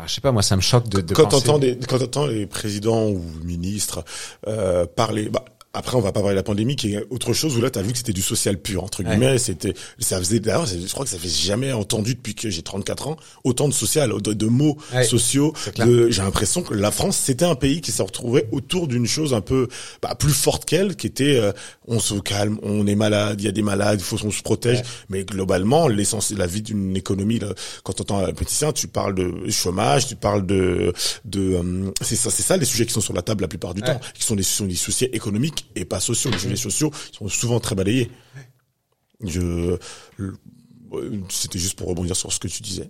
ah, 0.00 0.06
je 0.06 0.14
sais 0.14 0.20
pas, 0.20 0.32
moi, 0.32 0.42
ça 0.42 0.56
me 0.56 0.60
choque 0.60 0.88
de, 0.88 1.00
de 1.00 1.14
quand 1.14 1.24
penser- 1.24 1.46
t'entends 1.46 1.58
des, 1.58 1.76
quand 1.88 1.98
t'entends 1.98 2.26
les 2.26 2.46
présidents 2.46 3.08
ou 3.08 3.22
ministres 3.44 4.04
euh, 4.46 4.86
parler, 4.86 5.28
bah, 5.28 5.44
après 5.72 5.96
on 5.96 6.00
va 6.00 6.10
pas 6.12 6.20
parler 6.20 6.34
de 6.34 6.40
la 6.40 6.42
pandémie 6.42 6.74
qui 6.74 6.94
est 6.94 7.04
autre 7.10 7.32
chose 7.32 7.56
où 7.56 7.60
là 7.60 7.70
t'as 7.70 7.82
vu 7.82 7.92
que 7.92 7.98
c'était 7.98 8.12
du 8.12 8.22
social 8.22 8.58
pur 8.58 8.82
entre 8.82 9.04
Ouais. 9.04 9.10
guillemets, 9.10 9.38
c'était, 9.38 9.72
ça 10.00 10.18
faisait 10.18 10.40
d'ailleurs, 10.40 10.66
je 10.66 10.84
crois 10.92 11.04
que 11.04 11.10
ça 11.10 11.18
fait 11.18 11.28
jamais 11.28 11.72
entendu 11.72 12.14
depuis 12.16 12.34
que 12.34 12.50
j'ai 12.50 12.62
34 12.62 13.06
ans 13.08 13.16
autant 13.44 13.68
de 13.68 13.72
social, 13.72 14.12
de, 14.20 14.32
de 14.32 14.46
mots 14.46 14.76
Ouais, 14.92 15.04
sociaux. 15.04 15.52
de- 15.76 16.10
J'ai 16.10 16.22
l'impression 16.22 16.62
que 16.62 16.74
la 16.74 16.90
France 16.90 17.16
c'était 17.16 17.44
un 17.44 17.54
pays 17.54 17.80
qui 17.80 17.92
s'est 17.92 18.02
retrouvé 18.02 18.46
autour 18.50 18.88
d'une 18.88 19.06
chose 19.06 19.32
un 19.32 19.40
peu 19.40 19.68
bah, 20.02 20.14
plus 20.16 20.32
forte 20.32 20.64
qu'elle, 20.64 20.96
qui 20.96 21.06
était 21.06 21.36
euh, 21.36 21.52
on 21.86 22.00
se 22.00 22.14
calme, 22.14 22.58
on 22.62 22.86
est 22.86 22.94
malade, 22.96 23.40
il 23.40 23.44
y 23.44 23.48
a 23.48 23.52
des 23.52 23.62
malades, 23.62 24.00
il 24.00 24.04
faut 24.04 24.16
qu'on 24.16 24.30
se 24.32 24.42
protège, 24.42 24.78
Ouais. 24.78 24.84
mais 25.08 25.24
globalement 25.24 25.86
l'essence, 25.88 26.30
la 26.32 26.46
vie 26.46 26.62
d'une 26.62 26.96
économie, 26.96 27.38
là, 27.38 27.48
quand 27.84 27.92
tu 27.92 28.02
entends 28.02 28.18
un 28.24 28.32
politicien, 28.32 28.72
tu 28.72 28.88
parles 28.88 29.14
de 29.14 29.48
chômage, 29.50 30.06
tu 30.08 30.16
parles 30.16 30.44
de, 30.46 30.92
de, 31.24 31.54
euh, 31.54 31.90
c'est 32.00 32.16
ça, 32.16 32.30
c'est 32.30 32.42
ça 32.42 32.56
les 32.56 32.64
sujets 32.64 32.86
qui 32.86 32.92
sont 32.92 33.00
sur 33.00 33.14
la 33.14 33.22
table 33.22 33.42
la 33.42 33.48
plupart 33.48 33.74
du 33.74 33.82
temps, 33.82 34.00
qui 34.14 34.24
sont 34.24 34.34
des, 34.34 34.42
sont 34.42 34.66
des 34.66 34.74
soucis 34.74 35.04
économiques 35.12 35.59
et 35.74 35.84
pas 35.84 36.00
sociaux. 36.00 36.30
Les 36.30 36.38
sujets 36.38 36.56
sociaux 36.56 36.90
sont 37.12 37.28
souvent 37.28 37.60
très 37.60 37.74
balayés. 37.74 38.10
Je, 39.24 39.76
c'était 41.28 41.58
juste 41.58 41.78
pour 41.78 41.88
rebondir 41.88 42.16
sur 42.16 42.32
ce 42.32 42.40
que 42.40 42.48
tu 42.48 42.62
disais. 42.62 42.88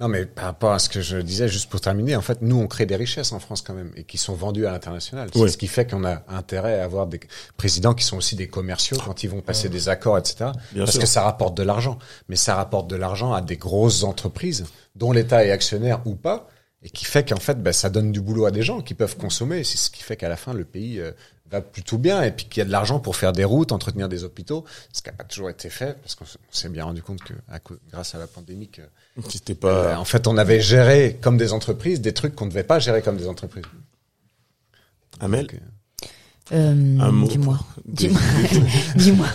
Non, 0.00 0.08
mais 0.08 0.24
par 0.24 0.46
rapport 0.46 0.72
à 0.72 0.78
ce 0.78 0.88
que 0.88 1.02
je 1.02 1.18
disais, 1.18 1.46
juste 1.46 1.68
pour 1.68 1.78
terminer, 1.78 2.16
en 2.16 2.22
fait, 2.22 2.40
nous, 2.40 2.56
on 2.56 2.66
crée 2.66 2.86
des 2.86 2.96
richesses 2.96 3.32
en 3.32 3.38
France 3.38 3.60
quand 3.60 3.74
même 3.74 3.92
et 3.96 4.04
qui 4.04 4.16
sont 4.16 4.32
vendues 4.32 4.64
à 4.64 4.72
l'international. 4.72 5.28
C'est 5.30 5.48
ce 5.48 5.58
qui 5.58 5.66
fait 5.66 5.88
qu'on 5.88 6.04
a 6.04 6.22
intérêt 6.28 6.80
à 6.80 6.84
avoir 6.84 7.06
des 7.06 7.20
présidents 7.58 7.92
qui 7.92 8.04
sont 8.04 8.16
aussi 8.16 8.34
des 8.34 8.48
commerciaux 8.48 8.96
quand 9.04 9.22
ils 9.24 9.28
vont 9.28 9.42
passer 9.42 9.68
des 9.68 9.90
accords, 9.90 10.16
etc. 10.16 10.52
Bien 10.72 10.84
parce 10.84 10.92
sûr. 10.92 11.02
que 11.02 11.06
ça 11.06 11.22
rapporte 11.22 11.54
de 11.54 11.62
l'argent. 11.62 11.98
Mais 12.30 12.36
ça 12.36 12.54
rapporte 12.54 12.88
de 12.88 12.96
l'argent 12.96 13.34
à 13.34 13.42
des 13.42 13.58
grosses 13.58 14.02
entreprises 14.02 14.64
dont 14.94 15.12
l'État 15.12 15.44
est 15.44 15.50
actionnaire 15.50 16.00
ou 16.06 16.14
pas 16.14 16.48
et 16.82 16.88
qui 16.88 17.04
fait 17.04 17.28
qu'en 17.28 17.38
fait, 17.38 17.62
ben, 17.62 17.72
ça 17.72 17.90
donne 17.90 18.10
du 18.10 18.22
boulot 18.22 18.46
à 18.46 18.50
des 18.50 18.62
gens 18.62 18.80
qui 18.80 18.94
peuvent 18.94 19.18
consommer. 19.18 19.64
C'est 19.64 19.76
ce 19.76 19.90
qui 19.90 20.02
fait 20.02 20.16
qu'à 20.16 20.30
la 20.30 20.36
fin, 20.36 20.54
le 20.54 20.64
pays 20.64 20.98
euh, 20.98 21.12
va 21.50 21.60
plutôt 21.60 21.98
bien 21.98 22.22
et 22.22 22.30
puis 22.30 22.46
qu'il 22.46 22.58
y 22.58 22.62
a 22.62 22.64
de 22.64 22.70
l'argent 22.70 23.00
pour 23.00 23.16
faire 23.16 23.32
des 23.32 23.44
routes, 23.44 23.72
entretenir 23.72 24.08
des 24.08 24.22
hôpitaux, 24.24 24.64
ce 24.92 25.02
qui 25.02 25.08
n'a 25.08 25.14
pas 25.16 25.24
toujours 25.24 25.50
été 25.50 25.68
fait 25.70 25.98
parce 26.00 26.14
qu'on 26.14 26.24
s'est 26.50 26.68
bien 26.68 26.84
rendu 26.84 27.02
compte 27.02 27.22
que 27.22 27.34
à 27.48 27.58
cause- 27.58 27.78
grâce 27.90 28.14
à 28.14 28.18
la 28.18 28.26
pandémie 28.26 28.68
que 28.68 28.82
C'était 29.28 29.52
euh, 29.52 29.56
pas. 29.94 29.98
en 29.98 30.04
fait, 30.04 30.26
on 30.26 30.36
avait 30.36 30.60
géré 30.60 31.18
comme 31.20 31.36
des 31.36 31.52
entreprises 31.52 32.00
des 32.00 32.14
trucs 32.14 32.34
qu'on 32.34 32.44
ne 32.46 32.50
devait 32.50 32.62
pas 32.64 32.78
gérer 32.78 33.02
comme 33.02 33.16
des 33.16 33.26
entreprises. 33.26 33.64
Amel, 35.20 35.46
Donc, 35.46 35.54
euh, 35.54 35.58
Euh, 36.52 36.98
un 37.00 37.12
mot. 37.12 37.28
Dis-moi. 37.28 37.58
Dis-moi. 37.84 38.20
Dis-moi. 38.96 39.28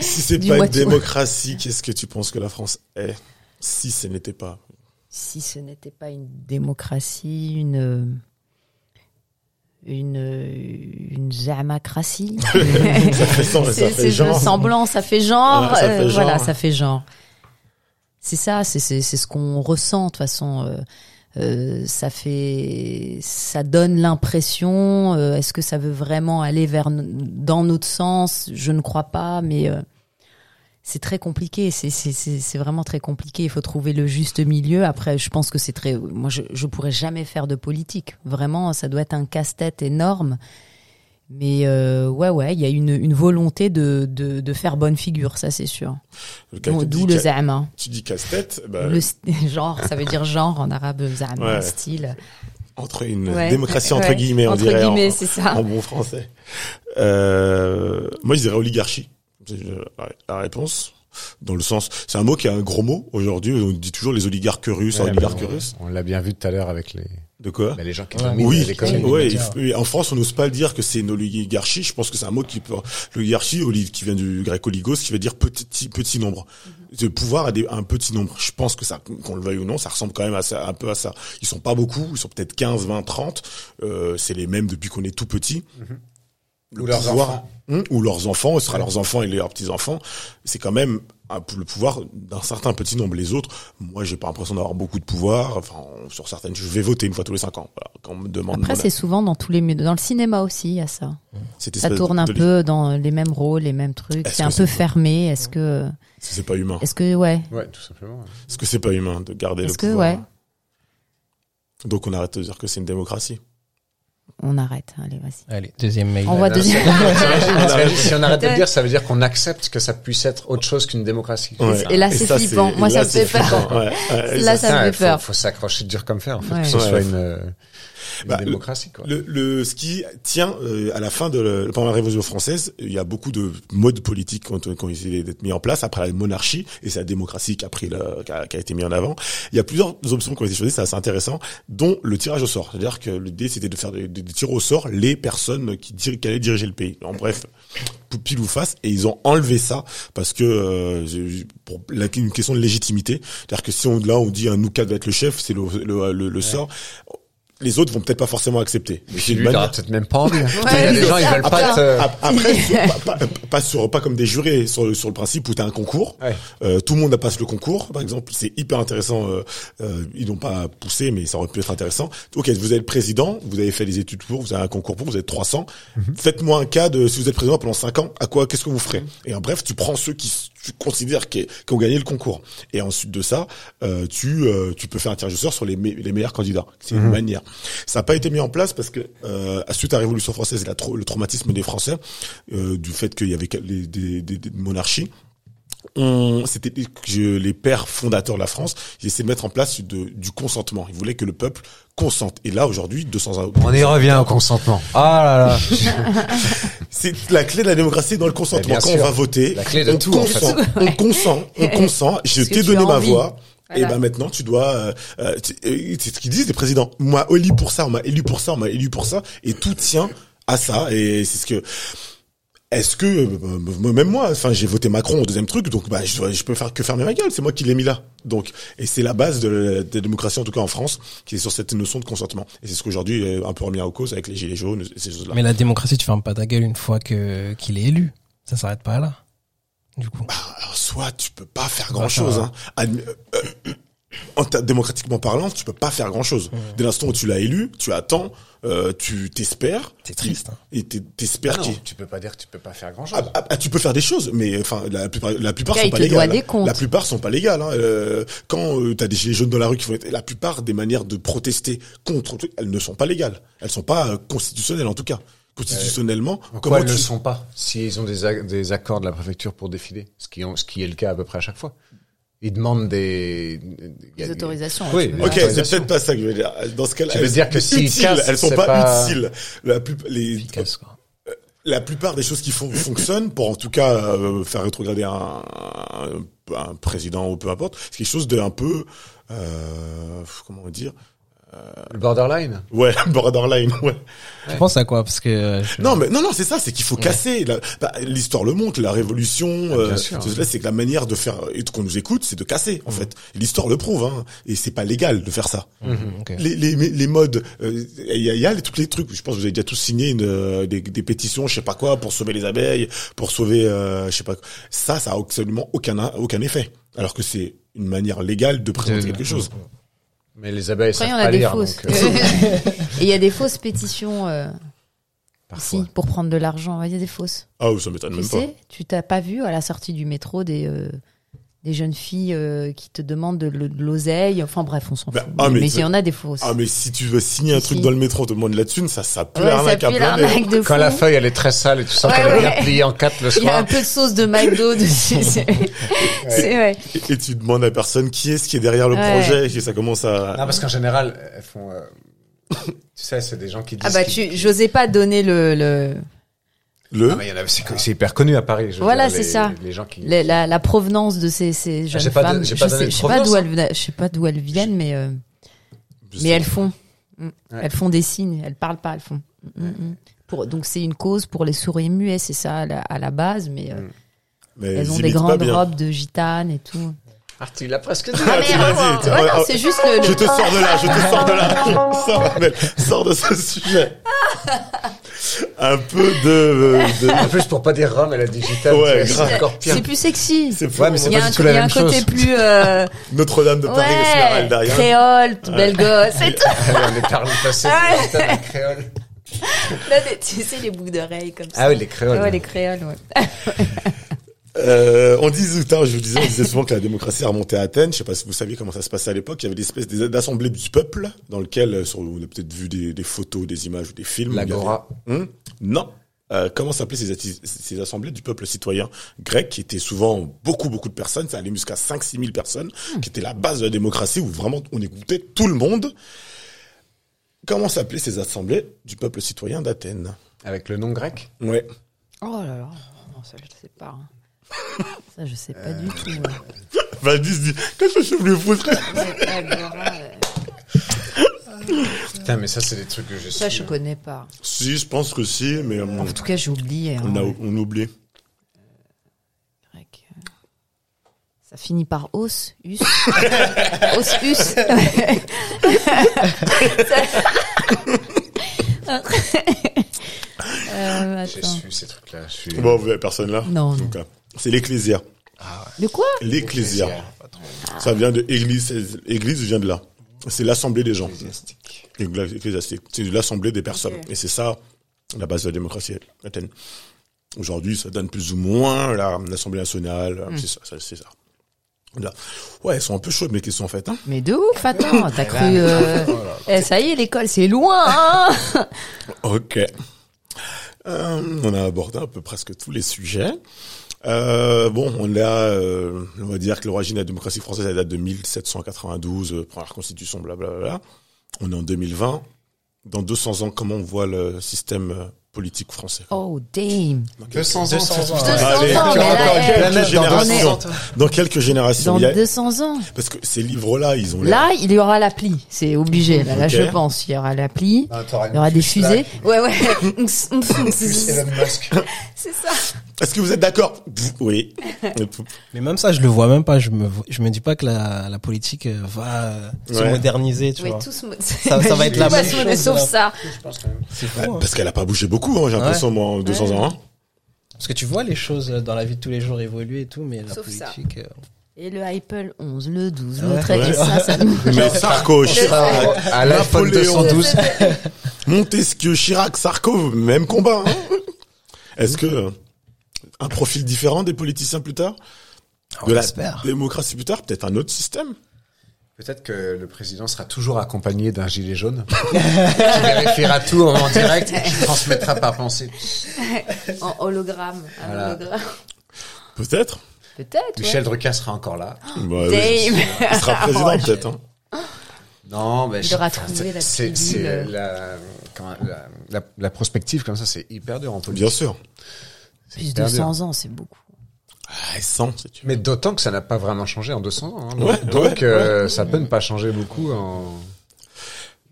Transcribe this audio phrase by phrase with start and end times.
[0.00, 3.14] Si c'est pas une démocratie, qu'est-ce que tu penses que la France est
[3.60, 4.58] Si ce n'était pas?
[5.08, 8.20] Si ce n'était pas une démocratie, une
[9.86, 10.16] une
[11.10, 12.36] une zamacratie.
[12.42, 14.38] Ça fait, ça genre.
[14.40, 15.76] semblant, ça fait genre.
[15.76, 16.08] Ça fait euh.
[16.08, 17.02] Voilà, ça fait genre.
[18.20, 20.64] C'est ça, c'est c'est c'est ce qu'on ressent de toute façon.
[20.66, 20.76] euh,
[21.36, 25.14] euh, ça fait, ça donne l'impression.
[25.14, 28.48] euh, Est-ce que ça veut vraiment aller vers dans notre sens?
[28.54, 29.82] Je ne crois pas, mais euh,
[30.86, 31.70] c'est très compliqué.
[31.70, 33.42] C'est vraiment très compliqué.
[33.44, 34.84] Il faut trouver le juste milieu.
[34.84, 35.94] Après, je pense que c'est très.
[35.96, 38.16] Moi, je je pourrais jamais faire de politique.
[38.26, 40.36] Vraiment, ça doit être un casse-tête énorme.
[41.30, 44.94] Mais euh, ouais, ouais, il y a une, une volonté de, de, de faire bonne
[44.98, 45.96] figure, ça c'est sûr.
[46.52, 47.66] D'où le zama.
[47.78, 49.00] Tu dis casse-tête, bah, Le
[49.48, 51.62] genre, ça veut dire genre en arabe, zama, Ouais.
[51.62, 52.14] style.
[52.76, 55.54] entre une Ouais, démocratie entre ouais, guillemets, on entre dirait guillemets, en, c'est ça.
[55.56, 56.28] en bon français.
[56.98, 59.08] Euh, moi, je dirais oligarchie.
[59.46, 59.58] C'est
[60.28, 60.94] la- réponse,
[61.42, 63.52] dans le sens, c'est un mot qui est un gros mot aujourd'hui.
[63.54, 65.76] On dit toujours les oligarques russes, ouais, oligarques on- russes.
[65.80, 67.04] On l'a bien vu tout à l'heure avec les.
[67.40, 68.32] De quoi Mais les gens qui Ouais.
[69.04, 71.82] Oui, il- oui, en France, on n'ose pas le dire que c'est une oligarchie.
[71.82, 72.74] Je pense que c'est un mot qui peut,
[73.14, 76.46] l'oligarchie, oli- qui vient du grec oligos, qui veut dire petit, petit nombre.
[77.02, 78.34] Le pouvoir a des, un petit nombre.
[78.38, 80.66] Je pense que ça, qu'on le veuille ou non, ça ressemble quand même à ça,
[80.66, 81.12] un peu à ça.
[81.42, 83.42] Ils sont pas beaucoup, ils sont peut-être 15, 20, 30.
[83.82, 85.64] Euh, c'est les mêmes depuis qu'on est tout petit.
[86.74, 87.48] Le Ou leurs pouvoir- enfants.
[87.66, 89.98] Hum, ou leurs enfants, ce sera leurs enfants et leurs petits-enfants.
[90.44, 91.00] C'est quand même
[91.56, 93.14] le pouvoir d'un certain petit nombre.
[93.16, 93.48] Les autres,
[93.80, 95.56] moi, j'ai pas l'impression d'avoir beaucoup de pouvoir.
[95.56, 95.76] Enfin,
[96.10, 97.70] sur certaines, je vais voter une fois tous les cinq ans.
[97.74, 99.82] Voilà, quand on me demande Après, c'est souvent dans tous les milieux.
[99.82, 101.16] Dans le cinéma aussi, il y a ça.
[101.58, 104.28] Cette Ça tourne un peu dans les mêmes rôles, les mêmes trucs.
[104.28, 105.28] C'est un peu fermé.
[105.28, 106.78] Est-ce que, C'est pas humain.
[106.82, 107.40] est-ce que, ouais.
[107.50, 108.18] Ouais, tout simplement.
[108.18, 108.24] ouais.
[108.46, 110.20] Est-ce que c'est pas humain de garder le Est-ce que, pouvoir ouais.
[111.86, 113.40] Donc on arrête de dire que c'est une démocratie.
[114.42, 114.92] On arrête.
[115.02, 115.54] Allez, vas-y.
[115.56, 116.26] Allez, deuxième mail.
[116.28, 116.82] On voit deuxième.
[117.94, 120.50] Si on arrête de le dire, ça veut dire qu'on accepte que ça puisse être
[120.50, 121.56] autre chose qu'une démocratie.
[121.60, 121.82] Ouais.
[121.90, 122.72] Et là, c'est flippant.
[122.76, 123.72] Moi, ça me fait peur.
[123.72, 125.20] Ouais, Là, ça- ça me fait peur.
[125.20, 126.62] Faut, faut s'accrocher dur comme fer, en fait, Ouais.
[126.62, 126.88] que ce Ouais.
[126.88, 127.52] soit une, euh, une
[128.26, 129.04] Bah, démocratie, quoi.
[129.06, 132.74] Le, le ce qui tient euh, à la fin de le- pendant la Révolution française,
[132.78, 135.60] il y a beaucoup de modes politiques qui ont, qui ont essayé d'être mis en
[135.60, 138.56] place après la monarchie et c'est la démocratie qui a pris le, qui a, qui
[138.56, 139.16] a été mis en avant.
[139.52, 142.42] Il y a plusieurs options qui ont été choisies, c'est assez intéressant, dont le tirage
[142.42, 142.68] au sort.
[142.70, 146.28] C'est-à-dire que l'idée c'était de faire des, des, tirs au sort les personnes qui, qui
[146.28, 146.98] allaient diriger le pays.
[147.02, 147.46] En bref,
[148.22, 151.04] pile ou face et ils ont enlevé ça parce que euh,
[151.64, 153.20] pour la, une question de légitimité.
[153.22, 155.62] C'est-à-dire que si on là on dit un quatre va être le chef, c'est le,
[155.84, 156.68] le, le, le sort.
[157.60, 159.04] Les autres vont peut-être pas forcément accepter.
[159.12, 160.38] Mais c'est une manière- peut-être même pas envie.
[160.38, 160.46] hein.
[160.48, 162.00] Il y Ouais, a des c'est gens, ils veulent pas Après, te...
[162.00, 165.14] Ap- Après, sur- pas, pas, pas sur pas comme des jurés sur le, sur le
[165.14, 166.16] principe où t'as un concours.
[166.20, 166.34] Ouais.
[166.62, 168.32] Euh, tout le monde passe le concours, par exemple.
[168.36, 169.28] C'est hyper intéressant.
[169.30, 169.44] Euh,
[169.80, 172.10] euh, ils n'ont pas poussé, mais ça aurait pu être intéressant.
[172.34, 175.06] Ok, vous êtes président, vous avez fait les études pour, vous avez un concours pour,
[175.06, 175.64] vous êtes 300.
[176.16, 178.70] Faites-moi un cas de si vous êtes président pendant 5 ans, à quoi, qu'est-ce que
[178.70, 179.04] vous ferez?
[179.26, 180.32] Et en bref, tu prends ceux qui
[180.64, 182.40] tu considères qui, qui ont gagné le concours.
[182.72, 183.46] Et ensuite de ça,
[183.82, 186.32] euh, tu euh, tu peux faire un tirage au sort sur les, me- les meilleurs
[186.32, 186.64] candidats.
[186.80, 187.42] C'est une manière.
[187.86, 190.62] Ça n'a pas été mis en place parce que euh, suite à la Révolution française
[190.62, 191.96] et la le traumatisme des Français
[192.52, 195.10] euh, du fait qu'il y avait des, des- des monarchies
[195.96, 199.80] on, c'était que les pères fondateurs de la France, ils essaient de mettre en place
[199.80, 200.86] de- du consentement.
[200.88, 201.62] Ils voulaient que le peuple
[201.96, 202.38] consente.
[202.44, 203.52] Et là, aujourd'hui, 200 ans.
[203.62, 204.82] On y revient au consentement.
[204.94, 206.26] Ah là là.
[206.90, 208.74] C'est la clé de la démocratie dans le consentement.
[208.76, 209.00] Quand sûr.
[209.00, 212.18] on va voter, La clé de on tout, en consent, on consent, on consent.
[212.24, 213.36] Je t'ai donné ma voix.
[213.68, 213.86] Voilà.
[213.86, 214.68] Et ben maintenant, tu dois.
[214.74, 215.34] euh, euh,
[215.66, 216.90] euh, c'est ce qu'ils disent les présidents.
[217.00, 219.22] On m'a élu pour ça, on m'a élu pour ça, on m'a élu pour ça,
[219.42, 220.10] et tout tient
[220.46, 220.88] à ça.
[220.92, 221.62] Et c'est ce que.
[222.74, 226.42] Est-ce que euh, même moi, enfin, j'ai voté Macron au deuxième truc, donc bah je,
[226.42, 227.30] peux faire que fermer ma gueule.
[227.30, 228.02] C'est moi qui l'ai mis là.
[228.24, 230.98] Donc, et c'est la base de la, de la démocratie en tout cas en France,
[231.24, 232.46] qui est sur cette notion de consentement.
[232.62, 234.98] Et c'est ce qu'aujourd'hui est un peu remis en cause avec les gilets jaunes, et
[234.98, 235.34] ces choses-là.
[235.34, 238.12] Mais la démocratie, tu fermes pas ta gueule une fois que qu'il est élu.
[238.44, 239.14] Ça s'arrête pas là.
[239.96, 240.26] Du coup.
[240.58, 242.38] Alors, soit tu peux pas faire Bah, grand chose.
[242.38, 242.50] Hein.
[242.76, 243.14] Admi- euh,
[243.66, 243.72] euh,
[244.62, 246.50] démocratiquement parlant, tu peux pas faire grand chose.
[246.76, 248.32] Dès l'instant où tu l'as élu, tu attends,
[248.64, 249.92] euh, tu t'espères.
[250.04, 250.56] C'est triste, hein.
[250.72, 253.18] Et t'es- t'espères Ah tu peux pas dire que tu peux pas faire grand chose.
[253.22, 255.90] Ah, ah, ah, tu peux faire des choses, mais enfin la plupart, la plupart sont
[255.90, 256.42] pas légales.
[256.66, 257.60] La plupart sont pas légales.
[257.62, 257.70] Hein.
[257.72, 260.72] Euh, quand euh, t'as des gilets jaunes dans la rue qui font, la plupart des
[260.72, 263.40] manières de protester contre, elles ne sont pas légales.
[263.60, 265.20] Elles sont pas euh, constitutionnelles en tout cas.
[265.56, 269.00] Constitutionnellement, Pourquoi comment elles ne tu le sont pas S'ils ont des, ac- des accords
[269.00, 271.22] de la préfecture pour défiler, ce qui, ont, ce qui est le cas à peu
[271.24, 271.74] près à chaque fois.
[272.46, 273.58] Ils demandent des...
[274.18, 274.84] Des autorisations.
[274.92, 275.14] Oui.
[275.18, 276.52] Ok, c'est peut-être pas ça que je veux dire.
[276.76, 279.06] Dans ce cas-là, Tu veux elles- dire que s'ils utiles, cassent, elles sont pas, pas-
[279.08, 279.30] utiles.
[279.64, 280.98] La, plus, les, Efficace, quoi.
[281.64, 285.10] la plupart des choses qui font, fonctionnent pour en tout cas euh, faire rétrograder un,
[285.10, 288.84] un, un président ou peu importe, c'est quelque chose de un peu
[289.30, 290.92] euh, comment dire
[291.92, 293.96] Le borderline ouais borderline ouais
[294.50, 296.72] Tu penses à quoi Parce que euh, je- non mais non non c'est ça c'est
[296.72, 300.18] qu'il faut casser bah, l'histoire le montre la révolution euh, bien sûr.
[300.44, 303.14] c'est que la manière de faire et qu'on nous écoute c'est de casser en fait
[303.34, 306.32] l'histoire le prouve hein, et c'est pas légal de faire ça Mhm, ok.
[306.38, 309.12] les, les, les modes, euh, il y a, y a les- tous les trucs.
[309.14, 311.62] Je pense que vous avez déjà tous signé une, euh, des, des pétitions, je sais
[311.62, 314.34] pas quoi, pour sauver les abeilles, pour sauver, euh, je sais pas.
[314.34, 314.44] quoi.
[314.70, 316.70] Ça, ça a absolument aucun aucun effet.
[316.96, 319.50] Alors que c'est une manière légale de présenter quelque chose.
[320.36, 321.76] Mais les abeilles Après, savent pas a des lire, fausses.
[321.76, 322.58] donc, euh,
[323.00, 324.48] Et il y a des fausses pétitions euh,
[325.56, 326.82] ici pour prendre de l'argent.
[326.82, 327.46] Il y a des fausses.
[327.60, 328.22] Ah, oui, ça m'étonne pas.
[328.22, 330.90] sais, tu t'as pas vu à la sortie du métro des euh,
[331.64, 334.42] des jeunes filles euh, qui te demandent de, l'oseille.
[334.42, 335.32] Enfin bref, on s'en Bah, fout.
[335.38, 336.40] ah, mais mais il y en a des fausses.
[336.42, 338.52] Ah, mais si tu veux signer un Si, truc dans le métro, on te demande
[338.54, 340.22] la thune, ça, ça pue Ouais, ça l'arnaque à pue plein nez.
[340.22, 340.80] l'arnaque de Quand fou.
[340.80, 342.92] la feuille elle est très sale et tu sens Ouais, qu'elle est bien pliée en
[342.92, 343.66] quatre le Il y a un soir.
[343.66, 345.22] peu de sauce de McDo dessus.
[345.22, 345.44] C'est
[346.54, 346.76] vrai.
[346.94, 349.12] Et, et tu demandes à personne qui est ce qui est derrière le Ouais.
[349.20, 350.34] projet, et ça commence à.
[350.38, 351.70] Non parce qu'en général elles font.
[351.70, 351.80] euh,
[352.66, 353.90] tu sais c'est des gens qui disent.
[353.90, 355.94] Ah bah tu, j'osais pas donner le, le
[356.92, 357.10] le.
[357.12, 358.72] Ah, mais il y en a- c'est c'est hyper connu à Paris.
[358.72, 359.52] je Voilà, dire, c'est les- ça.
[359.62, 360.00] Les gens qui.
[360.02, 362.44] la, la, la provenance de ces, ces jeunes pas de- femmes.
[362.44, 363.44] je pas sais, je pas d'où hein.
[363.56, 365.10] elles, je sais pas d'où elles viennent, mais euh,
[366.22, 366.72] mais elles font.
[367.18, 367.26] Mm.
[367.26, 367.30] Ouais.
[367.62, 369.20] Elles font des signes, elles parlent pas, elles font.
[369.56, 369.96] Mm, mm.
[370.26, 372.98] Pour, donc c'est une cause pour les sourds et muets, c'est ça à la, à
[372.98, 373.86] la base, mais euh.
[374.56, 376.94] Mais elles ont des grandes robes de gitanes et tout.
[377.46, 378.22] Ah, tu l'as presque dit.
[378.26, 379.08] Ah, tu l'as dit.
[379.10, 379.98] Ouais, non, Ah, c'est juste le.
[379.98, 381.92] le- Je te sors de là, je te sors de là.
[382.06, 383.92] Sors, Amel, sors de ce sujet.
[385.58, 388.74] Un peu de, de En plus, pour pas dire Rome, elle a digital.
[388.74, 389.34] Ouais, c'est grave.
[389.36, 389.74] encore pire.
[389.74, 390.52] C'est plus sexy.
[390.56, 391.60] c'est Ouais, mais c'est Il y a pas un, du tout il la y a
[391.60, 392.04] même un côté chose.
[392.06, 394.74] plus euh, Notre-Dame de Paris, ouais, Esmeralda, rien.
[394.74, 396.42] créole, tout belle gosse et tout.
[396.74, 398.36] on est par le passé, Ah.
[398.48, 398.84] créole.
[399.90, 401.62] Là, tu sais les boucles d'oreilles comme ça.
[401.64, 402.20] Ah oui, les créoles.
[402.20, 403.24] Ouais, les créoles, ouais.
[404.56, 407.24] Euh, on disait, tout à l'heure, je vous disais, on disait souvent que la démocratie
[407.24, 407.92] a remonté à Athènes.
[407.92, 409.42] Je sais pas si vous saviez comment ça se passait à l'époque.
[409.42, 412.26] Il y avait des espèces d'as- d'assemblées du peuple dans lequel, euh, sur, on a
[412.26, 414.34] peut-être vu des, des photos, des images ou des films.
[414.34, 414.88] L'agora.
[415.08, 415.28] Hum
[415.60, 415.90] non.
[416.32, 418.88] Euh, comment s'appelaient ces, assemblées du peuple citoyen
[419.20, 422.70] grec qui étaient souvent beaucoup beaucoup de personnes, ça allait jusqu'à 5-6 000 personnes,
[423.02, 425.94] qui était la base de la démocratie où vraiment on écoutait tout le monde.
[427.46, 430.14] Comment s'appelaient ces assemblées du peuple citoyen d'Athènes?
[430.44, 431.30] Avec le nom grec?
[431.42, 431.66] Ouais.
[432.22, 432.70] Oh là là,
[433.14, 433.88] non, ça je sais pas.
[434.00, 434.08] hein.
[435.16, 436.10] Ça je sais pas du tout.
[436.10, 436.18] ouais.
[437.02, 440.10] Vas-y, se dit, qu'est-ce que je voulais foutre Ouais, Agora, euh,
[442.14, 443.58] Putain, mais ça, c'est des trucs que je Ça suis.
[443.58, 444.26] je connais pas.
[444.42, 446.96] Si, je pense que si, mais euh, En tout cas j'ai oublié.
[446.96, 447.02] hein.
[447.04, 447.88] on a on oublie.
[449.74, 449.78] Euh,
[451.42, 452.80] Ça finit par os, us.
[453.96, 454.54] os, us.
[460.74, 461.48] euh, J'ai attends.
[461.48, 462.26] su ces trucs-là.
[462.28, 462.54] Je suis.
[462.54, 463.76] Bon, vous avez personne là Non, En non.
[463.78, 464.04] tout cas.
[464.36, 465.02] C'est l'ecclésia.
[465.78, 466.88] De quoi L'ecclésia.
[467.78, 468.98] Ça vient de église.
[469.06, 469.82] Église vient de là.
[470.28, 471.10] C'est l'assemblée des gens.
[471.98, 472.82] Ecclésiastique.
[472.92, 473.94] C'est l'assemblée des personnes.
[474.08, 474.56] Et c'est ça,
[475.18, 476.48] la base de la démocratie Athènes.
[477.36, 480.26] Aujourd'hui, ça donne plus ou moins la- l'Assemblée nationale.
[480.30, 480.36] Hmm.
[480.36, 481.06] C'est ça, ça, c'est ça.
[482.00, 482.12] Là.
[482.64, 483.88] Ouais, elles sont un peu chaudes mes questions en fait.
[483.88, 483.96] Hein?
[484.06, 485.38] Mais de ouf, attends, t'as cru...
[485.42, 486.04] euh,
[486.48, 488.28] eh, ça y est, l'école, c'est loin, hein
[489.22, 489.58] Ok.
[490.86, 493.32] Euh, on a abordé un peu presque tous les sujets.
[494.06, 497.76] Euh, bon, on a, euh, on va dire que l'origine de la démocratie française elle
[497.76, 500.80] date de 1792, euh, première constitution, blablabla.
[501.40, 502.22] On est en 2020.
[502.86, 506.04] Dans 200 ans, comment on voit le système euh, politique français?
[506.10, 507.02] Oh, damn
[507.32, 507.66] 200 ans.
[507.70, 508.16] 200 ans.
[508.18, 510.58] ans, Allez, dans quelques générations.
[510.98, 511.92] Dans quelques générations.
[511.94, 514.78] Dans il y a- 200 ans Parce que ces livres-là, ils ont Là, il y
[514.78, 518.50] aura l'appli, c'est obligé, là, je pense, il y aura l'appli, Ah, il y aura
[518.50, 519.06] des puce, là, fusées.
[519.24, 519.50] Ouais, ouais.
[519.96, 521.70] Plus Elon Musk.
[522.14, 522.50] c'est ça.
[523.00, 523.82] Est-ce que vous êtes d'accord?
[524.20, 524.54] Oui.
[525.52, 526.58] Mais même ça, je le vois même pas.
[526.60, 529.32] Je me, je me dis pas que la, la politique euh, va
[529.68, 529.90] se Ouais.
[529.90, 530.78] moderniser, tu Oui, vois.
[530.78, 533.12] tout se mo- ça va être la même chose, Sauf ça.
[533.42, 533.48] Fou,
[534.20, 534.38] hein.
[534.40, 536.66] Parce qu'elle a pas bougé beaucoup, hein, j'ai l'impression, moi, en 200 ans.
[536.66, 536.76] hein.
[537.52, 539.86] Parce que tu vois les choses dans la vie de tous les jours évoluer et
[539.86, 540.98] tout, mais la Sauf politique.
[540.98, 541.02] euh,
[541.56, 543.36] Et le Apple 11, le 12, Ouais.
[543.36, 543.70] le 13, Ouais.
[543.70, 544.36] et ça, ça nous...
[544.54, 547.02] Mais Sarko, Chirac, À l'iPhone Napoléon.
[547.02, 547.36] 212.
[548.26, 550.62] Montesquieu, Chirac, Sarko, même combat.
[550.66, 550.72] hein.
[551.76, 552.30] Est-ce que euh,
[553.20, 554.96] un profil différent des politiciens plus tard
[555.82, 556.42] on De la espère.
[556.44, 558.14] démocratie plus tard Peut-être un autre système
[558.96, 562.16] Peut-être que le président sera toujours accompagné d'un gilet jaune qui
[562.82, 565.68] vérifiera tout en direct et qui transmettra par pensée.
[566.80, 567.60] en hologramme.
[567.82, 568.06] Un Voilà.
[568.14, 568.40] hologramme.
[569.34, 569.80] Peut-être
[570.16, 570.60] Peut-être.
[570.60, 571.76] Michel Drucker sera encore là.
[571.96, 572.70] Bah, oui.
[572.70, 572.80] Dame.
[573.10, 574.06] Il sera président peut-être.
[574.52, 574.60] Hein.
[575.28, 576.96] Non, mais Il je- aura enfin, trouvé la c'est, pilule.
[576.96, 577.96] c'est la,
[578.34, 581.24] comment- la, la, la prospective comme ça, c'est hyper dur en politique.
[581.24, 581.56] Bien sûr.
[582.54, 582.90] Plus de dur.
[582.90, 583.78] 100 ans, c'est beaucoup.
[584.48, 585.48] Ah, 100, si tu veux.
[585.48, 587.48] Mais d'autant que ça n'a pas vraiment changé en 200 ans.
[587.52, 587.62] hein.
[587.62, 590.24] Ouais, Donc, ouais, euh, ça peut ne pas changer beaucoup en...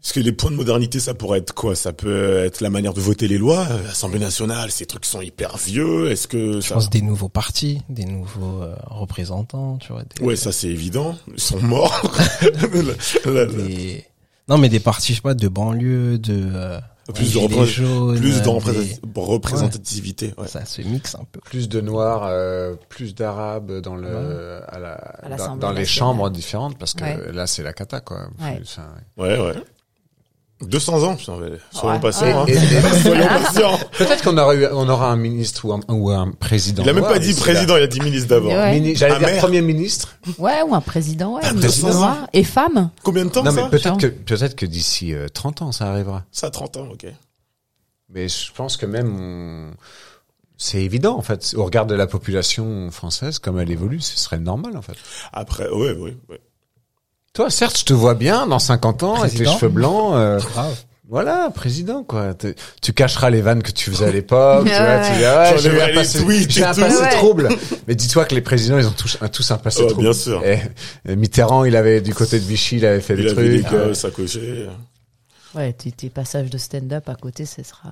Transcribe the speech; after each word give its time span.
Parce 0.00 0.12
que 0.14 0.20
les 0.20 0.32
points 0.32 0.50
de 0.50 0.57
modernité, 0.57 0.98
ça 0.98 1.14
pourrait 1.14 1.38
être 1.38 1.55
quoi? 1.55 1.76
Ça 1.76 1.92
peut 1.92 2.38
être 2.44 2.61
la 2.61 2.70
manière 2.70 2.92
de 2.92 3.00
voter 3.00 3.28
les 3.28 3.38
lois, 3.38 3.66
euh, 3.70 3.82
l'Assemblée 3.84 4.18
nationale, 4.18 4.72
ces 4.72 4.84
trucs 4.84 5.05
sont 5.05 5.20
hyper 5.20 5.57
vieux. 5.59 6.11
Est-ce 6.11 6.26
que 6.26 6.55
Je 6.61 6.66
ça... 6.66 6.74
pense 6.74 6.90
des 6.90 7.03
nouveaux 7.03 7.28
partis, 7.28 7.82
des 7.88 8.05
nouveaux 8.05 8.62
euh, 8.62 8.74
représentants, 8.88 9.76
tu 9.78 9.92
vois. 9.92 10.03
Des, 10.03 10.24
Ouais, 10.24 10.34
ça 10.34 10.50
c'est 10.50 10.66
évident. 10.68 11.16
Ils 11.32 11.40
sont 11.40 11.61
morts. 11.62 12.03
Des- 13.24 14.05
Non, 14.48 14.59
mais 14.59 14.68
des 14.68 14.80
partis, 14.80 15.12
je 15.12 15.18
sais 15.18 15.22
pas, 15.22 15.34
de 15.34 15.48
banlieue, 15.48 16.18
de 16.18 16.50
euh, 16.53 16.80
Plus 17.14 17.34
de 17.34 17.38
repré- 17.38 17.66
jaunes, 17.66 18.16
Plus 18.18 18.42
de 18.42 18.48
représent- 18.48 18.98
représentativité. 19.14 20.34
Ouais. 20.38 20.48
Ça 20.48 20.64
se 20.64 20.82
mixe 20.82 21.14
un 21.14 21.24
peu. 21.30 21.40
plus 21.40 21.68
de 21.68 21.80
noirs, 21.80 22.24
euh, 22.24 22.74
plus 22.88 23.14
d'arabes 23.14 23.80
dans 23.80 23.96
le, 23.96 24.60
à 24.68 24.78
la, 24.78 24.92
À 25.22 25.36
dans, 25.36 25.56
dans 25.56 25.72
les 25.72 25.84
chambres 25.84 26.30
différentes 26.30 26.78
parce 26.78 26.94
que 26.94 27.04
Ouais. 27.04 27.32
là, 27.32 27.46
c'est 27.46 27.62
la 27.62 27.72
cata, 27.72 28.00
quoi. 28.00 28.28
Ouais. 28.40 28.60
Enfin, 28.62 28.88
Ouais, 29.16 29.38
ouais. 29.38 29.54
200 30.62 31.02
ans, 31.02 31.16
putain, 31.16 31.36
mais 31.40 31.58
soyons 31.70 31.94
Ouais. 31.96 32.00
patients. 32.00 32.42
Hein. 32.42 32.46
et- 32.46 32.54
Soyons 33.02 33.26
patients. 33.26 33.78
Peut-être 33.98 34.22
qu'on 34.24 34.36
aura 34.38 34.54
eu, 34.54 34.66
on 34.72 34.88
aura 34.88 35.10
un 35.10 35.16
ministre 35.16 35.64
ou 35.64 35.72
un, 35.72 35.80
ou 35.88 36.10
un 36.10 36.30
président. 36.32 36.82
Il 36.82 36.88
a 36.88 36.92
même 36.92 37.04
pas 37.04 37.18
dit 37.18 37.32
là. 37.32 37.40
président, 37.40 37.76
il 37.76 37.82
a 37.82 37.86
dit 37.86 38.00
ministre 38.00 38.28
d'abord. 38.28 38.52
Mini- 38.72 38.94
J'allais 38.96 39.14
Un 39.14 39.18
dire 39.18 39.28
maire. 39.28 39.38
premier 39.40 39.62
ministre. 39.62 40.16
Ouais, 40.38 40.62
ou 40.62 40.74
un 40.74 40.80
président, 40.80 41.34
ouais. 41.36 41.44
Un 41.44 41.52
ministre 41.52 41.82
président. 41.82 42.00
noir. 42.00 42.28
Et 42.32 42.44
femme. 42.44 42.90
Combien 43.02 43.24
de 43.24 43.30
temps 43.30 43.42
non, 43.42 43.50
ça 43.50 43.62
mais 43.64 43.70
peut-être 43.70 43.98
que, 43.98 44.06
peut-être 44.06 44.54
que 44.56 44.66
d'ici 44.66 45.12
euh, 45.14 45.28
30 45.28 45.62
ans, 45.62 45.72
ça 45.72 45.86
arrivera. 45.90 46.24
Ça, 46.32 46.50
30 46.50 46.76
ans, 46.78 46.88
ok. 46.92 47.06
Mais 48.08 48.28
je 48.28 48.52
pense 48.52 48.76
que 48.76 48.86
même 48.86 49.16
on- 49.18 49.74
c'est 50.58 50.82
évident, 50.82 51.16
en 51.16 51.22
fait. 51.22 51.54
Au 51.56 51.64
regard 51.64 51.86
de 51.86 51.94
la 51.94 52.06
population 52.06 52.90
française, 52.90 53.38
comme 53.38 53.58
elle 53.58 53.70
évolue, 53.70 54.00
ce 54.00 54.16
serait 54.18 54.38
normal, 54.38 54.76
en 54.76 54.82
fait. 54.82 54.94
Après, 55.32 55.68
ouais, 55.70 55.92
ouais, 55.92 56.16
ouais. 56.28 56.40
Toi, 57.34 57.48
certes, 57.50 57.78
je 57.78 57.84
te 57.84 57.92
vois 57.94 58.14
bien 58.14 58.46
dans 58.46 58.58
50 58.58 59.02
ans 59.04 59.22
avec 59.22 59.38
les 59.38 59.46
cheveux 59.46 59.68
blancs. 59.70 60.12
euh, 60.14 60.38
Grave. 60.38 60.76
voilà, 61.08 61.50
président, 61.54 62.02
quoi. 62.04 62.34
Tu 62.82 62.92
cacheras 62.92 63.30
les 63.30 63.40
vannes 63.40 63.62
que 63.62 63.70
tu 63.70 63.90
faisais 63.90 64.04
à 64.06 64.10
l'époque. 64.10 64.66
tu 64.66 64.70
Ouais, 64.70 64.78
vois, 64.78 65.06
tu 65.06 65.12
dis, 65.16 65.24
ah, 65.24 65.56
j'ai 65.56 65.80
un 65.80 65.86
les 65.86 65.94
passé, 65.94 66.18
j'ai 66.48 66.62
un 66.64 66.72
Ouais. 66.74 67.10
trouble. 67.10 67.48
Mais 67.88 67.94
dis-toi 67.94 68.26
que 68.26 68.34
les 68.34 68.42
présidents, 68.42 68.76
ils 68.78 68.86
ont 68.86 68.90
tous, 68.92 69.16
un- 69.22 69.28
tous 69.28 69.50
un 69.50 69.56
passé 69.56 69.80
Ouais, 69.80 69.86
trouble. 69.88 70.02
bien 70.02 70.12
sûr. 70.12 70.44
Et, 70.44 70.60
et 71.08 71.16
Mitterrand, 71.16 71.64
il 71.64 71.74
avait 71.74 72.02
du 72.02 72.14
côté 72.14 72.38
de 72.38 72.44
Vichy, 72.44 72.76
il 72.76 72.84
avait 72.86 73.00
fait 73.00 73.14
Il 73.14 73.24
des 73.24 73.30
avait 73.30 73.62
trucs. 73.62 73.66
Ah 73.72 73.86
gosses 73.88 74.04
à 74.04 74.10
cocher. 74.10 74.68
Ouais, 75.54 75.72
tes, 75.72 75.90
tes 75.92 76.10
passages 76.10 76.50
de 76.50 76.58
stand-up 76.58 77.08
à 77.08 77.14
côté, 77.14 77.46
ce 77.46 77.62
sera. 77.62 77.90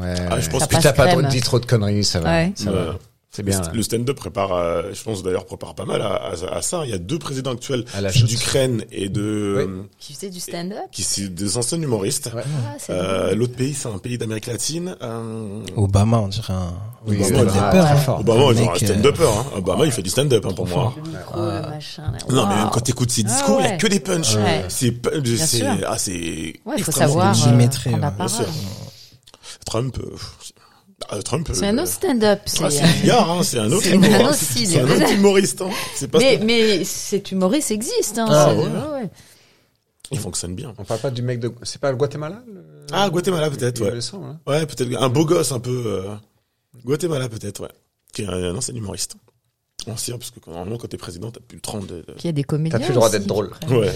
Ouais. 0.00 0.14
Ah, 0.30 0.40
je 0.40 0.48
pense 0.50 0.60
Ça 0.62 0.66
que 0.66 0.74
Puis 0.74 0.82
t'as 0.82 0.92
pas 0.92 1.14
dit 1.22 1.40
trop 1.42 1.60
de 1.60 1.66
conneries, 1.66 2.02
ça 2.04 2.18
va. 2.20 2.28
Ouais. 2.30 2.52
Ça 2.56 2.70
Ouais. 2.72 2.76
va. 2.76 2.98
C'est 3.34 3.42
bien. 3.42 3.58
Le 3.60 3.64
st- 3.64 3.72
Le 3.74 3.82
stand-up 3.82 4.16
prépare, 4.16 4.52
euh, 4.52 4.82
je 4.92 5.02
pense 5.02 5.22
d'ailleurs 5.22 5.46
prépare 5.46 5.74
pas 5.74 5.86
mal 5.86 6.02
à, 6.02 6.12
à- 6.16 6.56
à 6.56 6.60
ça. 6.60 6.82
Il 6.84 6.90
y 6.90 6.92
a 6.92 6.98
deux 6.98 7.18
présidents 7.18 7.52
actuels 7.52 7.86
d'Ukraine 8.26 8.84
et 8.92 9.08
de 9.08 9.22
euh, 9.22 9.82
Qui 9.98 10.12
faisait 10.12 10.28
du 10.28 10.38
stand-up 10.38 10.76
qui 10.92 11.02
sont 11.02 11.22
des 11.30 11.56
anciens 11.56 11.80
humoristes. 11.80 12.30
Ouais. 12.34 12.42
ah, 12.44 12.92
Euh, 12.92 13.34
L'autre 13.34 13.56
pays, 13.56 13.72
c'est 13.72 13.88
un 13.88 13.96
pays 13.96 14.18
d'Amérique 14.18 14.48
latine. 14.48 14.96
Euh, 15.00 15.62
Obama, 15.76 16.18
on 16.18 16.28
dirait 16.28 16.52
un. 16.52 16.74
Oui, 17.06 17.16
Obama, 17.24 17.40
il 17.74 17.80
très 17.80 17.96
fort. 17.96 18.20
Obama, 18.20 18.44
il 18.52 18.68
un 18.68 18.74
stand-upper. 18.74 19.24
Hein. 19.24 19.44
Obama, 19.56 19.86
il 19.86 19.92
fait 19.92 20.02
du 20.02 20.10
stand-up 20.10 20.44
hein, 20.46 20.52
pour 20.54 20.68
moi. 20.68 20.92
Le 20.94 21.10
micro, 21.10 21.40
le 21.40 21.60
machin. 21.70 22.12
là. 22.12 22.18
Non, 22.34 22.46
mais 22.48 22.54
même 22.56 22.68
quand 22.70 22.80
t'écoutes 22.80 23.10
ses 23.12 23.24
Ah 23.26 23.28
discours, 23.32 23.60
il 23.60 23.64
y 23.64 23.68
a 23.68 23.76
que 23.78 23.86
des 23.86 24.00
punchs. 24.00 24.34
Ouais. 24.36 24.66
C'est, 24.68 24.90
pas- 24.92 25.10
c'est, 25.38 25.64
ah, 25.86 25.96
c'est. 25.96 26.10
Ouais, 26.12 26.52
il 26.76 26.84
faut 26.84 26.90
extrêmement 26.90 27.32
savoir 27.32 27.48
euh, 27.48 27.68
prendre 27.88 27.98
la 28.20 28.28
sûr. 28.28 28.44
parole. 28.44 28.54
Trump. 29.64 29.96
Ah, 31.08 31.22
Trump. 31.22 31.48
C'est 31.52 31.64
euh, 31.66 31.68
un 31.70 31.78
autre 31.78 31.88
stand-up. 31.92 32.40
ah, 32.44 32.70
C'est 32.70 32.82
hein, 33.10 33.42
c'est 33.42 33.58
un 33.58 33.70
autre 33.72 33.82
C'est 33.84 33.90
humoriste. 33.94 34.14
un 34.20 34.24
autre 34.24 34.34
style. 34.34 34.66
C'est 34.68 34.80
un 34.80 34.90
autre 34.90 35.12
humoriste. 35.12 35.62
Hein. 35.62 35.70
C'est 35.94 36.08
pas 36.08 36.18
mais, 36.18 36.38
mais 36.42 36.84
cet 36.84 37.32
humoriste 37.32 37.70
existe. 37.70 38.18
Hein, 38.18 38.26
Ah, 38.28 38.50
c'est- 38.50 38.56
ouais. 38.56 39.00
ouais. 39.02 39.10
Il 40.10 40.18
fonctionne 40.18 40.54
bien. 40.54 40.74
On 40.78 40.84
parle 40.84 41.00
pas 41.00 41.10
du 41.10 41.22
mec 41.22 41.40
de, 41.40 41.50
c'est 41.62 41.80
pas 41.80 41.90
le 41.90 41.96
Guatemala? 41.96 42.42
le- 42.46 42.62
Ah, 42.92 43.08
Guatemala 43.08 43.48
peut-être, 43.50 43.78
Il 43.80 43.84
ouais. 43.84 43.98
hein. 44.14 44.38
Ouais, 44.46 44.66
peut-être 44.66 45.00
un 45.00 45.08
beau 45.08 45.24
gosse 45.24 45.52
un 45.52 45.60
peu. 45.60 45.82
Euh... 45.86 46.14
Guatemala 46.84 47.28
peut-être, 47.28 47.62
ouais. 47.62 47.68
Qui 48.12 48.22
est 48.22 48.26
un, 48.26 48.32
un 48.32 48.54
ancien 48.56 48.74
humoriste. 48.74 49.16
Ancien, 49.88 50.16
parce 50.18 50.30
que 50.30 50.38
normalement 50.48 50.76
quand 50.78 50.86
t'es 50.88 50.96
président, 50.98 51.30
t'as 51.30 51.40
plus 51.40 51.56
le 51.56 51.60
30 51.62 51.86
de... 51.86 52.04
y 52.22 52.28
a 52.28 52.32
des 52.32 52.44
comédiens. 52.44 52.78
T'as 52.78 52.84
plus 52.84 52.90
le 52.90 52.94
droit 52.96 53.08
aussi 53.08 53.18
d'être 53.18 53.26
drôle. 53.26 53.50
qui 53.66 53.74
Ouais. 53.74 53.90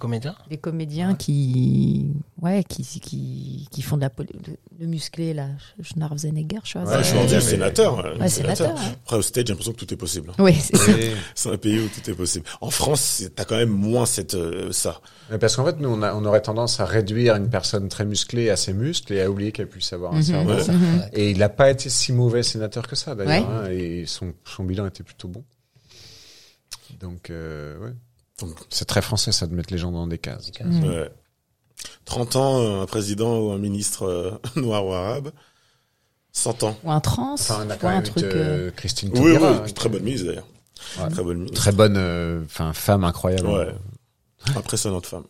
Un 0.00 0.08
comédien 0.08 0.34
Des 0.48 0.56
comédiens 0.56 1.14
qui, 1.14 2.06
ouais, 2.40 2.64
qui, 2.64 2.84
qui, 2.84 3.68
qui 3.70 3.82
font 3.82 3.96
de 3.98 4.00
la 4.00 4.08
poli- 4.08 4.32
de, 4.32 4.56
de 4.82 4.86
musclé 4.86 5.34
là. 5.34 5.48
Schwarzenegger, 5.82 6.56
Ouais, 6.56 6.60
Schwarzenegger. 6.64 7.02
je 7.02 7.08
suis 7.08 7.18
rendu 7.18 7.34
mais- 7.34 7.40
sénateur. 7.42 7.98
ouais, 7.98 8.18
Ouais, 8.18 8.28
sénateur. 8.30 8.74
ouais. 8.74 8.80
Après, 9.04 9.16
au 9.16 9.22
stage, 9.22 9.44
j'ai 9.46 9.52
l'impression 9.52 9.72
que 9.72 9.76
tout 9.84 9.92
est 9.92 9.98
possible. 9.98 10.32
Oui, 10.38 10.54
c'est 10.54 10.74
ça. 10.74 10.90
Et- 10.92 11.12
C'est 11.34 11.50
un 11.50 11.58
pays 11.58 11.80
où 11.80 11.88
tout 11.88 12.10
est 12.10 12.14
possible. 12.14 12.46
En 12.62 12.70
France, 12.70 13.24
t'as 13.36 13.44
quand 13.44 13.56
même 13.58 13.68
moins 13.68 14.06
cette 14.06 14.32
euh, 14.34 14.72
ça. 14.72 15.02
Mais 15.30 15.36
parce 15.38 15.54
qu'en 15.56 15.66
fait, 15.66 15.78
nous, 15.78 15.90
on, 15.90 16.00
a, 16.00 16.14
on 16.14 16.24
aurait 16.24 16.40
tendance 16.40 16.80
à 16.80 16.86
réduire 16.86 17.36
une 17.36 17.50
personne 17.50 17.88
très 17.90 18.06
musclée 18.06 18.48
à 18.48 18.56
ses 18.56 18.72
muscles 18.72 19.12
et 19.12 19.20
à 19.20 19.30
oublier 19.30 19.52
qu'elle 19.52 19.68
puisse 19.68 19.92
avoir 19.92 20.14
un 20.14 20.16
Mhm. 20.16 20.22
cerveau. 20.22 20.54
Ouais. 20.54 20.66
Mhm. 20.72 21.02
Et 21.12 21.30
il 21.30 21.38
n'a 21.38 21.50
pas 21.50 21.70
été 21.70 21.90
si 21.90 22.14
mauvais 22.14 22.42
sénateur 22.42 22.88
que 22.88 22.96
ça, 22.96 23.14
d'ailleurs. 23.14 23.46
Ouais. 23.46 23.54
hein, 23.54 23.70
et 23.70 24.06
son, 24.06 24.32
son 24.46 24.64
bilan 24.64 24.86
était 24.86 25.02
plutôt 25.04 25.28
bon. 25.28 25.44
Donc, 27.00 27.28
euh, 27.28 27.78
ouais. 27.80 27.92
C'est 28.68 28.84
très 28.86 29.02
français, 29.02 29.32
ça, 29.32 29.46
de 29.46 29.54
mettre 29.54 29.72
les 29.72 29.78
gens 29.78 29.90
dans 29.92 30.06
des 30.06 30.18
cases. 30.18 30.50
Ouais. 30.60 31.10
30 32.04 32.36
ans, 32.36 32.82
un 32.82 32.86
président 32.86 33.38
ou 33.38 33.50
un 33.52 33.58
ministre 33.58 34.04
euh, 34.06 34.30
noir 34.60 34.84
ou 34.86 34.92
arabe. 34.92 35.30
100 36.32 36.62
ans. 36.62 36.76
Ou 36.84 36.90
un 36.92 37.00
trans, 37.00 37.34
Enfin, 37.34 37.64
on 37.66 37.70
a 37.70 37.76
ou 37.76 37.86
un 37.88 38.02
truc. 38.02 38.22
eu, 38.22 38.26
euh, 38.26 38.68
euh, 38.68 38.70
Christine 38.70 39.10
Oui, 39.14 39.32
oui, 39.32 39.38
hein, 39.42 39.62
très 39.74 39.88
bonne 39.88 40.02
mise 40.02 40.24
d'ailleurs. 40.24 40.46
Ouais. 41.00 41.08
Très 41.10 41.22
bonne 41.24 41.38
mise. 41.38 41.52
Très 41.52 41.72
bonne, 41.72 41.96
euh, 41.96 42.42
enfin, 42.44 42.72
femme 42.72 43.04
incroyable. 43.04 43.48
Ouais. 43.48 43.74
Impressionnante 44.56 45.06
femme. 45.06 45.24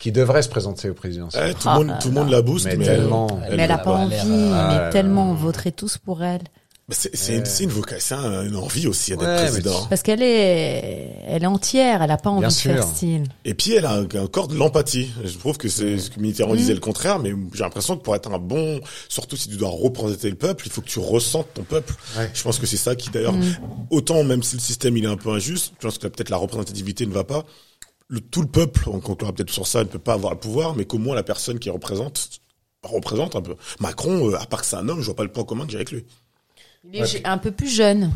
Qui 0.00 0.12
devrait 0.12 0.42
se 0.42 0.48
présenter 0.48 0.88
au 0.88 0.94
présidentiel. 0.94 1.50
Eh, 1.50 1.54
tout, 1.54 1.68
Ah 1.68 1.74
le 1.74 1.78
monde, 1.80 1.88
là 1.88 1.98
tout 2.00 2.08
le 2.08 2.14
monde 2.14 2.30
la 2.30 2.40
booste, 2.42 2.66
Mais 2.66 2.76
mais, 2.76 2.84
tellement. 2.84 3.26
elle 3.44 3.56
mais 3.56 3.62
elle 3.64 3.70
a 3.72 3.78
pas 3.78 3.92
envie, 3.94 4.14
euh, 4.24 4.68
mais 4.68 4.90
tellement 4.90 5.30
on 5.30 5.34
voterait 5.34 5.72
tous 5.72 5.98
pour 5.98 6.22
elle. 6.22 6.42
C'est 6.90 7.36
une, 7.36 7.44
c'est 7.44 7.64
une 7.64 7.70
vocation, 7.70 8.16
c'est 8.18 8.46
une 8.48 8.56
envie 8.56 8.86
aussi 8.86 9.10
d'être 9.10 9.20
Ouais, 9.22 9.36
président. 9.36 9.84
Parce 9.90 10.02
qu'elle 10.02 10.22
est, 10.22 11.10
elle 11.26 11.42
est 11.42 11.46
entière, 11.46 12.00
elle 12.02 12.10
a 12.10 12.16
pas 12.16 12.30
envie 12.30 12.40
Bien 12.40 12.48
de 12.48 12.52
sûr. 12.54 12.72
faire 12.72 12.82
style. 12.84 13.24
Et 13.44 13.52
puis 13.52 13.74
elle 13.74 13.84
a 13.84 14.04
corps 14.32 14.48
de 14.48 14.54
l'empathie. 14.56 15.10
Je 15.22 15.36
trouve 15.36 15.58
que 15.58 15.68
c'est 15.68 15.98
ce 15.98 16.08
que 16.08 16.18
Mitterrand 16.18 16.54
Mm. 16.54 16.56
disait 16.56 16.72
le 16.72 16.80
contraire, 16.80 17.18
mais 17.18 17.34
j'ai 17.52 17.62
l'impression 17.62 17.94
que 17.98 18.02
pour 18.02 18.16
être 18.16 18.30
un 18.32 18.38
bon, 18.38 18.80
surtout 19.10 19.36
si 19.36 19.50
tu 19.50 19.56
dois 19.56 19.68
représenter 19.68 20.30
le 20.30 20.36
peuple, 20.36 20.66
il 20.66 20.72
faut 20.72 20.80
que 20.80 20.88
tu 20.88 20.98
ressentes 20.98 21.48
ton 21.52 21.62
peuple. 21.62 21.94
Ouais. 22.16 22.30
Je 22.32 22.42
pense 22.42 22.58
que 22.58 22.64
c'est 22.66 22.78
ça 22.78 22.96
qui 22.96 23.10
d'ailleurs, 23.10 23.34
autant 23.90 24.24
même 24.24 24.42
si 24.42 24.56
le 24.56 24.60
système 24.62 24.96
il 24.96 25.04
est 25.04 25.08
un 25.08 25.18
peu 25.18 25.28
injuste, 25.28 25.72
je 25.78 25.86
pense 25.86 25.98
que 25.98 26.06
peut-être 26.08 26.30
la 26.30 26.38
représentativité 26.38 27.04
ne 27.04 27.12
va 27.12 27.24
pas. 27.24 27.44
Le, 28.08 28.20
tout 28.22 28.40
le 28.40 28.48
peuple, 28.48 28.84
on 28.88 29.00
conclura 29.00 29.34
peut-être 29.34 29.50
sur 29.50 29.66
ça, 29.66 29.80
ne 29.80 29.84
peut 29.84 29.98
pas 29.98 30.14
avoir 30.14 30.32
le 30.32 30.38
pouvoir, 30.38 30.74
mais 30.74 30.86
qu'au 30.86 30.96
moins 30.96 31.14
la 31.14 31.22
personne 31.22 31.58
qui 31.58 31.68
représente 31.68 32.30
représente 32.82 33.36
un 33.36 33.42
peu. 33.42 33.56
Macron, 33.80 34.30
euh, 34.30 34.36
à 34.40 34.46
part 34.46 34.60
que 34.62 34.66
c'est 34.66 34.76
un 34.76 34.88
homme, 34.88 35.00
je 35.00 35.04
vois 35.06 35.16
pas 35.16 35.24
le 35.24 35.32
point 35.32 35.44
commun 35.44 35.66
que 35.66 35.72
j'ai 35.72 35.76
avec 35.76 35.90
lui. 35.90 36.06
Il 36.92 36.96
est 36.96 37.26
un 37.26 37.38
peu 37.38 37.50
plus 37.50 37.68
jeune 37.68 38.12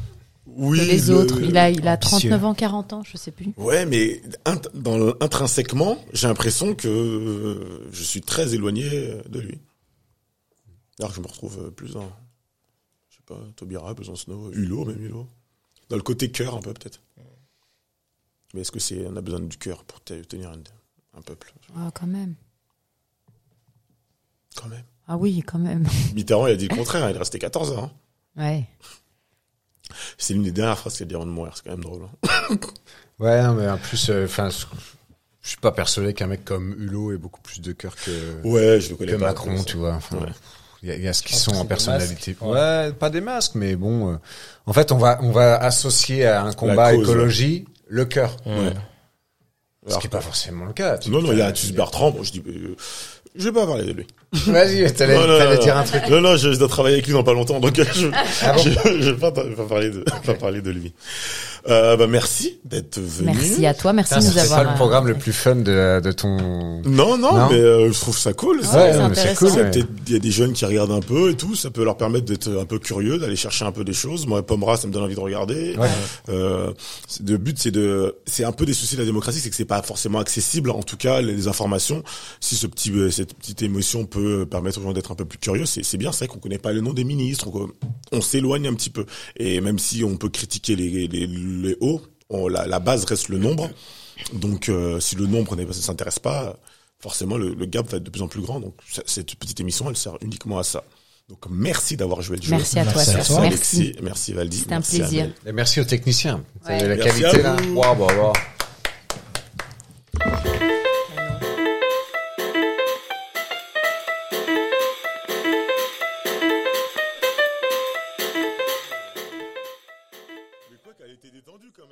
Oui, 0.47 0.79
que 0.79 0.85
les 0.85 0.99
le- 1.03 1.15
autres. 1.15 1.41
Il 1.43 1.57
a, 1.57 1.71
il 1.71 1.87
a 1.87 1.93
ambitieux. 1.95 2.31
39 2.31 2.45
ans, 2.45 2.55
40 2.55 2.93
ans, 2.95 3.03
je 3.05 3.17
sais 3.17 3.31
plus. 3.31 3.53
Ouais, 3.57 3.85
mais 3.87 4.23
int- 4.45 4.69
dans 4.75 5.15
intrinsèquement, 5.21 6.03
j'ai 6.13 6.27
l'impression 6.29 6.75
que 6.75 6.89
euh, 6.89 7.89
je 7.93 8.03
suis 8.03 8.21
très 8.23 8.55
éloigné 8.55 8.89
euh, 8.93 9.23
de 9.29 9.41
lui. 9.41 9.59
Alors 10.99 11.13
je 11.13 11.21
me 11.21 11.27
retrouve 11.27 11.59
euh, 11.67 11.71
plus 11.71 11.93
dans, 11.93 12.11
je 13.11 13.17
sais 13.17 13.23
pas, 13.27 13.39
Taubira, 13.57 13.93
Besancenot, 13.95 14.53
Hulot, 14.53 14.85
même 14.87 15.05
Hulot. 15.05 15.27
Dans 15.89 15.97
le 15.97 16.03
côté 16.03 16.31
cœur 16.31 16.57
un 16.57 16.61
peu 16.61 16.73
peut-être. 16.73 17.01
Mais 18.55 18.61
est-ce 18.63 18.73
que 18.73 18.81
c'est, 18.81 19.07
on 19.07 19.17
a 19.17 19.21
besoin 19.23 19.41
du 19.41 19.57
cœur 19.59 19.85
pour 19.85 20.01
te- 20.03 20.23
tenir 20.25 20.51
un, 20.51 20.59
un 21.19 21.23
peuple? 21.23 21.53
Ah, 21.77 21.91
quand 21.95 22.07
même. 22.07 22.35
Quand 24.57 24.69
même. 24.69 24.85
Ah 25.09 25.17
oui, 25.17 25.43
quand 25.47 25.59
même. 25.59 25.87
Mitterrand, 26.15 26.47
il 26.47 26.53
a 26.53 26.57
dit 26.57 26.69
le 26.69 26.77
contraire, 26.77 27.09
il 27.11 27.17
est 27.17 27.19
resté 27.19 27.39
14 27.39 27.73
ans. 27.73 27.91
Ouais. 28.37 28.65
C'est 30.17 30.33
l'une 30.35 30.43
des 30.45 30.53
dernières 30.53 30.79
phrases 30.79 30.95
qu'il 30.97 31.05
a 31.05 31.07
dit 31.09 31.15
avant 31.15 31.27
de 31.27 31.31
mourir, 31.31 31.53
c'est 31.57 31.65
quand 31.65 31.71
même 31.71 31.83
drôle. 31.85 32.03
hein. 32.25 32.57
Ouais, 33.19 33.41
non, 33.43 33.53
mais 33.55 33.69
en 33.69 33.77
plus, 33.79 34.09
euh, 34.11 34.25
enfin, 34.25 34.49
je 34.51 35.49
suis 35.49 35.59
pas 35.59 35.71
persuadé 35.71 36.13
qu'un 36.13 36.27
mec 36.27 36.45
comme 36.45 36.75
Hulot 36.77 37.13
ait 37.13 37.19
beaucoup 37.19 37.41
plus 37.41 37.61
de 37.61 37.73
cœur 37.73 37.95
que, 37.95 38.11
Ouais, 38.43 38.81
je 38.81 38.91
le 38.91 38.97
connais 38.97 39.13
que 39.13 39.17
pas. 39.19 39.27
Macron, 39.27 39.63
tu 39.63 39.77
vois. 39.77 39.93
Enfin, 39.95 40.17
Ouais. 40.17 40.33
il 40.83 40.89
y 40.89 40.93
a, 40.93 40.97
il 40.97 41.03
y 41.03 41.09
a 41.09 41.13
ce 41.13 41.23
qui 41.23 41.37
sont 41.37 41.55
en 41.55 41.65
personnalité. 41.65 42.33
masques. 42.41 42.43
Ouais. 42.55 42.93
pas 42.99 43.11
des 43.11 43.21
masques, 43.21 43.55
mais 43.55 43.77
bon. 43.77 44.13
euh, 44.15 44.17
en 44.67 44.73
fait, 44.73 44.91
on 44.91 44.99
va 44.99 45.19
on 45.23 45.31
va 45.31 45.57
associer 45.57 46.27
à 46.27 46.43
un 46.43 46.53
combat 46.53 46.93
cause, 46.95 47.03
écologie 47.09 47.65
le 47.87 48.07
cœur, 48.07 48.37
Ouais. 48.47 48.73
ce 49.85 49.89
Alors 49.91 50.01
qui 50.01 50.07
est 50.09 50.11
pas 50.11 50.21
forcément 50.23 50.65
le 50.65 50.73
cas. 50.73 50.99
tu- 50.99 51.11
Non, 51.11 51.23
non, 51.23 51.31
il 51.33 51.39
y 51.39 51.43
a 51.43 51.47
Atus 51.47 51.71
Bertrand, 51.73 52.11
bon, 52.11 52.23
je 52.25 52.33
dis, 52.33 52.43
euh, 52.45 52.75
je 53.37 53.45
vais 53.45 53.53
pas 53.53 53.67
parler 53.67 53.85
de 53.85 53.93
lui. 53.93 54.07
Vas-y, 54.33 54.91
t'allais 54.95 55.15
Non, 55.15 55.27
non, 55.27 55.39
t'allais 55.39 55.57
non, 55.57 55.63
dire 55.63 55.77
un 55.77 55.85
truc. 55.85 56.03
Non, 56.11 56.21
non, 56.21 56.37
je, 56.37 56.53
je 56.53 56.59
dois 56.59 56.69
travailler 56.69 56.95
avec 56.97 57.07
lui 57.07 57.13
dans 57.13 57.23
pas 57.25 57.35
longtemps, 57.35 57.61
donc 57.61 57.79
euh, 57.79 57.85
je, 57.95 58.07
Ah 58.43 58.53
bon 58.55 58.63
je, 58.63 59.03
je 59.03 59.11
vais 59.11 59.17
pas, 59.19 59.31
pas 59.31 59.43
parler 59.69 59.91
de, 59.91 60.05
pas 60.25 60.35
parler 60.35 60.61
de 60.63 60.71
lui. 60.71 60.93
Euh, 61.69 61.97
bah, 61.97 62.07
merci 62.09 62.59
d'être 62.65 62.99
venu. 62.99 63.27
Merci 63.35 63.67
à 63.67 63.75
toi, 63.75 63.93
merci 63.93 64.15
de 64.15 64.21
nous 64.25 64.31
C'est 64.33 64.41
avoir. 64.41 64.65
pas 64.65 64.71
le 64.71 64.75
programme 64.77 65.07
le 65.07 65.15
plus 65.15 65.33
fun 65.33 65.55
de, 65.57 66.01
de 66.01 66.13
ton. 66.13 66.81
Non, 66.85 67.17
non, 67.19 67.35
Non 67.37 67.49
mais 67.51 67.57
euh, 67.59 67.93
je 67.93 68.01
trouve 68.01 68.19
ça 68.19 68.33
cool. 68.33 68.59
Ouais, 68.59 68.65
ça. 68.65 68.93
c'est 68.93 69.09
mais 69.09 69.15
c'est 69.15 69.35
cool. 69.37 69.49
Ça, 69.51 69.57
ouais. 69.61 69.71
il 70.09 70.13
y 70.13 70.17
a 70.17 70.19
des 70.19 70.31
jeunes 70.33 70.55
qui 70.55 70.65
regardent 70.65 70.91
un 70.93 71.01
peu 71.01 71.31
et 71.31 71.35
tout, 71.37 71.55
ça 71.55 71.71
peut 71.71 71.85
leur 71.85 71.97
permettre 71.97 72.25
d'être 72.25 72.49
un 72.49 72.65
peu 72.65 72.79
curieux, 72.81 73.19
d'aller 73.19 73.37
chercher 73.37 73.65
un 73.65 73.71
peu 73.71 73.85
des 73.85 73.93
choses. 73.93 74.27
Moi, 74.27 74.45
Pomera, 74.45 74.77
ça 74.77 74.89
me 74.89 74.93
donne 74.93 75.05
envie 75.05 75.15
de 75.15 75.21
regarder. 75.21 75.77
Ouais. 75.77 75.89
Euh, 76.31 76.73
c'est- 77.07 77.29
le 77.29 77.37
but, 77.37 77.59
c'est 77.61 77.71
de, 77.71 78.17
c'est 78.27 78.45
un 78.45 78.53
peu 78.53 78.67
des 78.67 78.73
soucis 78.75 78.97
de 78.97 79.01
la 79.01 79.07
démocratie, 79.07 79.39
c'est 79.39 79.51
que 79.51 79.57
c'est 79.57 79.65
pas 79.65 79.83
forcément 79.83 80.19
accessible. 80.19 80.71
En 80.71 80.83
tout 80.83 80.97
cas, 80.97 81.21
les 81.21 81.47
informations. 81.47 82.03
Si 82.41 82.57
ce 82.57 82.67
petit, 82.67 82.91
euh, 82.91 83.11
cette 83.11 83.35
petite 83.35 83.63
émotion 83.63 84.05
peut 84.05 84.22
permettre 84.51 84.79
aux 84.79 84.83
gens 84.83 84.93
d'être 84.93 85.13
un 85.13 85.15
peu 85.15 85.25
plus 85.25 85.39
curieux, 85.39 85.67
c'est, 85.67 85.83
c'est 85.83 85.99
bien. 85.99 86.13
C'est 86.13 86.25
vrai 86.27 86.29
qu'on 86.35 86.39
connaît 86.41 86.59
pas 86.59 86.73
le 86.73 86.81
nom 86.81 86.93
des 86.93 87.05
ministres, 87.05 87.49
on, 87.53 87.69
on 88.13 88.21
s'éloigne 88.21 88.67
un 88.67 88.75
petit 88.75 88.91
peu. 88.91 89.07
Et 89.37 89.61
même 89.61 89.79
si 89.79 90.05
on 90.05 90.17
peut 90.17 90.29
critiquer 90.29 90.77
les, 90.77 91.07
les, 91.09 91.27
les 91.27 91.77
hauts, 91.81 92.01
on- 92.31 92.49
la, 92.49 92.67
la 92.67 92.79
base 92.81 93.05
reste 93.05 93.29
le 93.29 93.39
nombre. 93.39 93.71
Donc, 94.33 94.69
euh, 94.69 95.01
si 95.01 95.17
le 95.17 95.27
nombre 95.27 95.57
ne 95.57 95.73
s'intéresse 95.73 96.19
pas, 96.19 96.57
forcément, 97.01 97.37
le, 97.37 97.55
le 97.55 97.67
gap 97.67 97.89
va 97.91 97.97
être 97.99 98.05
de 98.05 98.11
plus 98.11 98.23
en 98.23 98.29
plus 98.29 98.41
grand. 98.41 98.61
Donc, 98.61 98.75
cette 99.07 99.35
petite 99.37 99.59
émission, 99.61 99.89
elle 99.91 99.97
sert 99.97 100.17
uniquement 100.21 100.59
à 100.59 100.63
ça. 100.63 100.85
Donc, 101.29 101.39
merci 101.51 101.97
d'avoir 101.97 102.21
joué 102.23 102.37
le 102.37 102.43
jeu. 102.43 102.51
Merci 102.51 102.79
à 102.79 102.85
toi, 102.85 102.93
Merci 102.97 103.11
à 103.11 103.13
Serge. 103.15 103.27
toi. 103.29 103.41
Alexis, 103.43 103.79
Merci. 103.79 104.03
merci 104.03 104.33
Valdi. 104.33 104.57
C'était 104.59 104.73
un 104.75 104.79
merci 104.79 104.99
plaisir. 104.99 105.31
Et 105.47 105.53
merci 105.53 105.81
aux 105.81 105.85
techniciens. 105.85 106.45
Ouais. 106.69 106.87
La 106.87 106.97
Merci 106.97 107.21
qualité 107.23 107.43
là. 107.43 107.57
Waouh, 107.75 107.97
bah, 108.07 108.33
bah. 110.25 110.72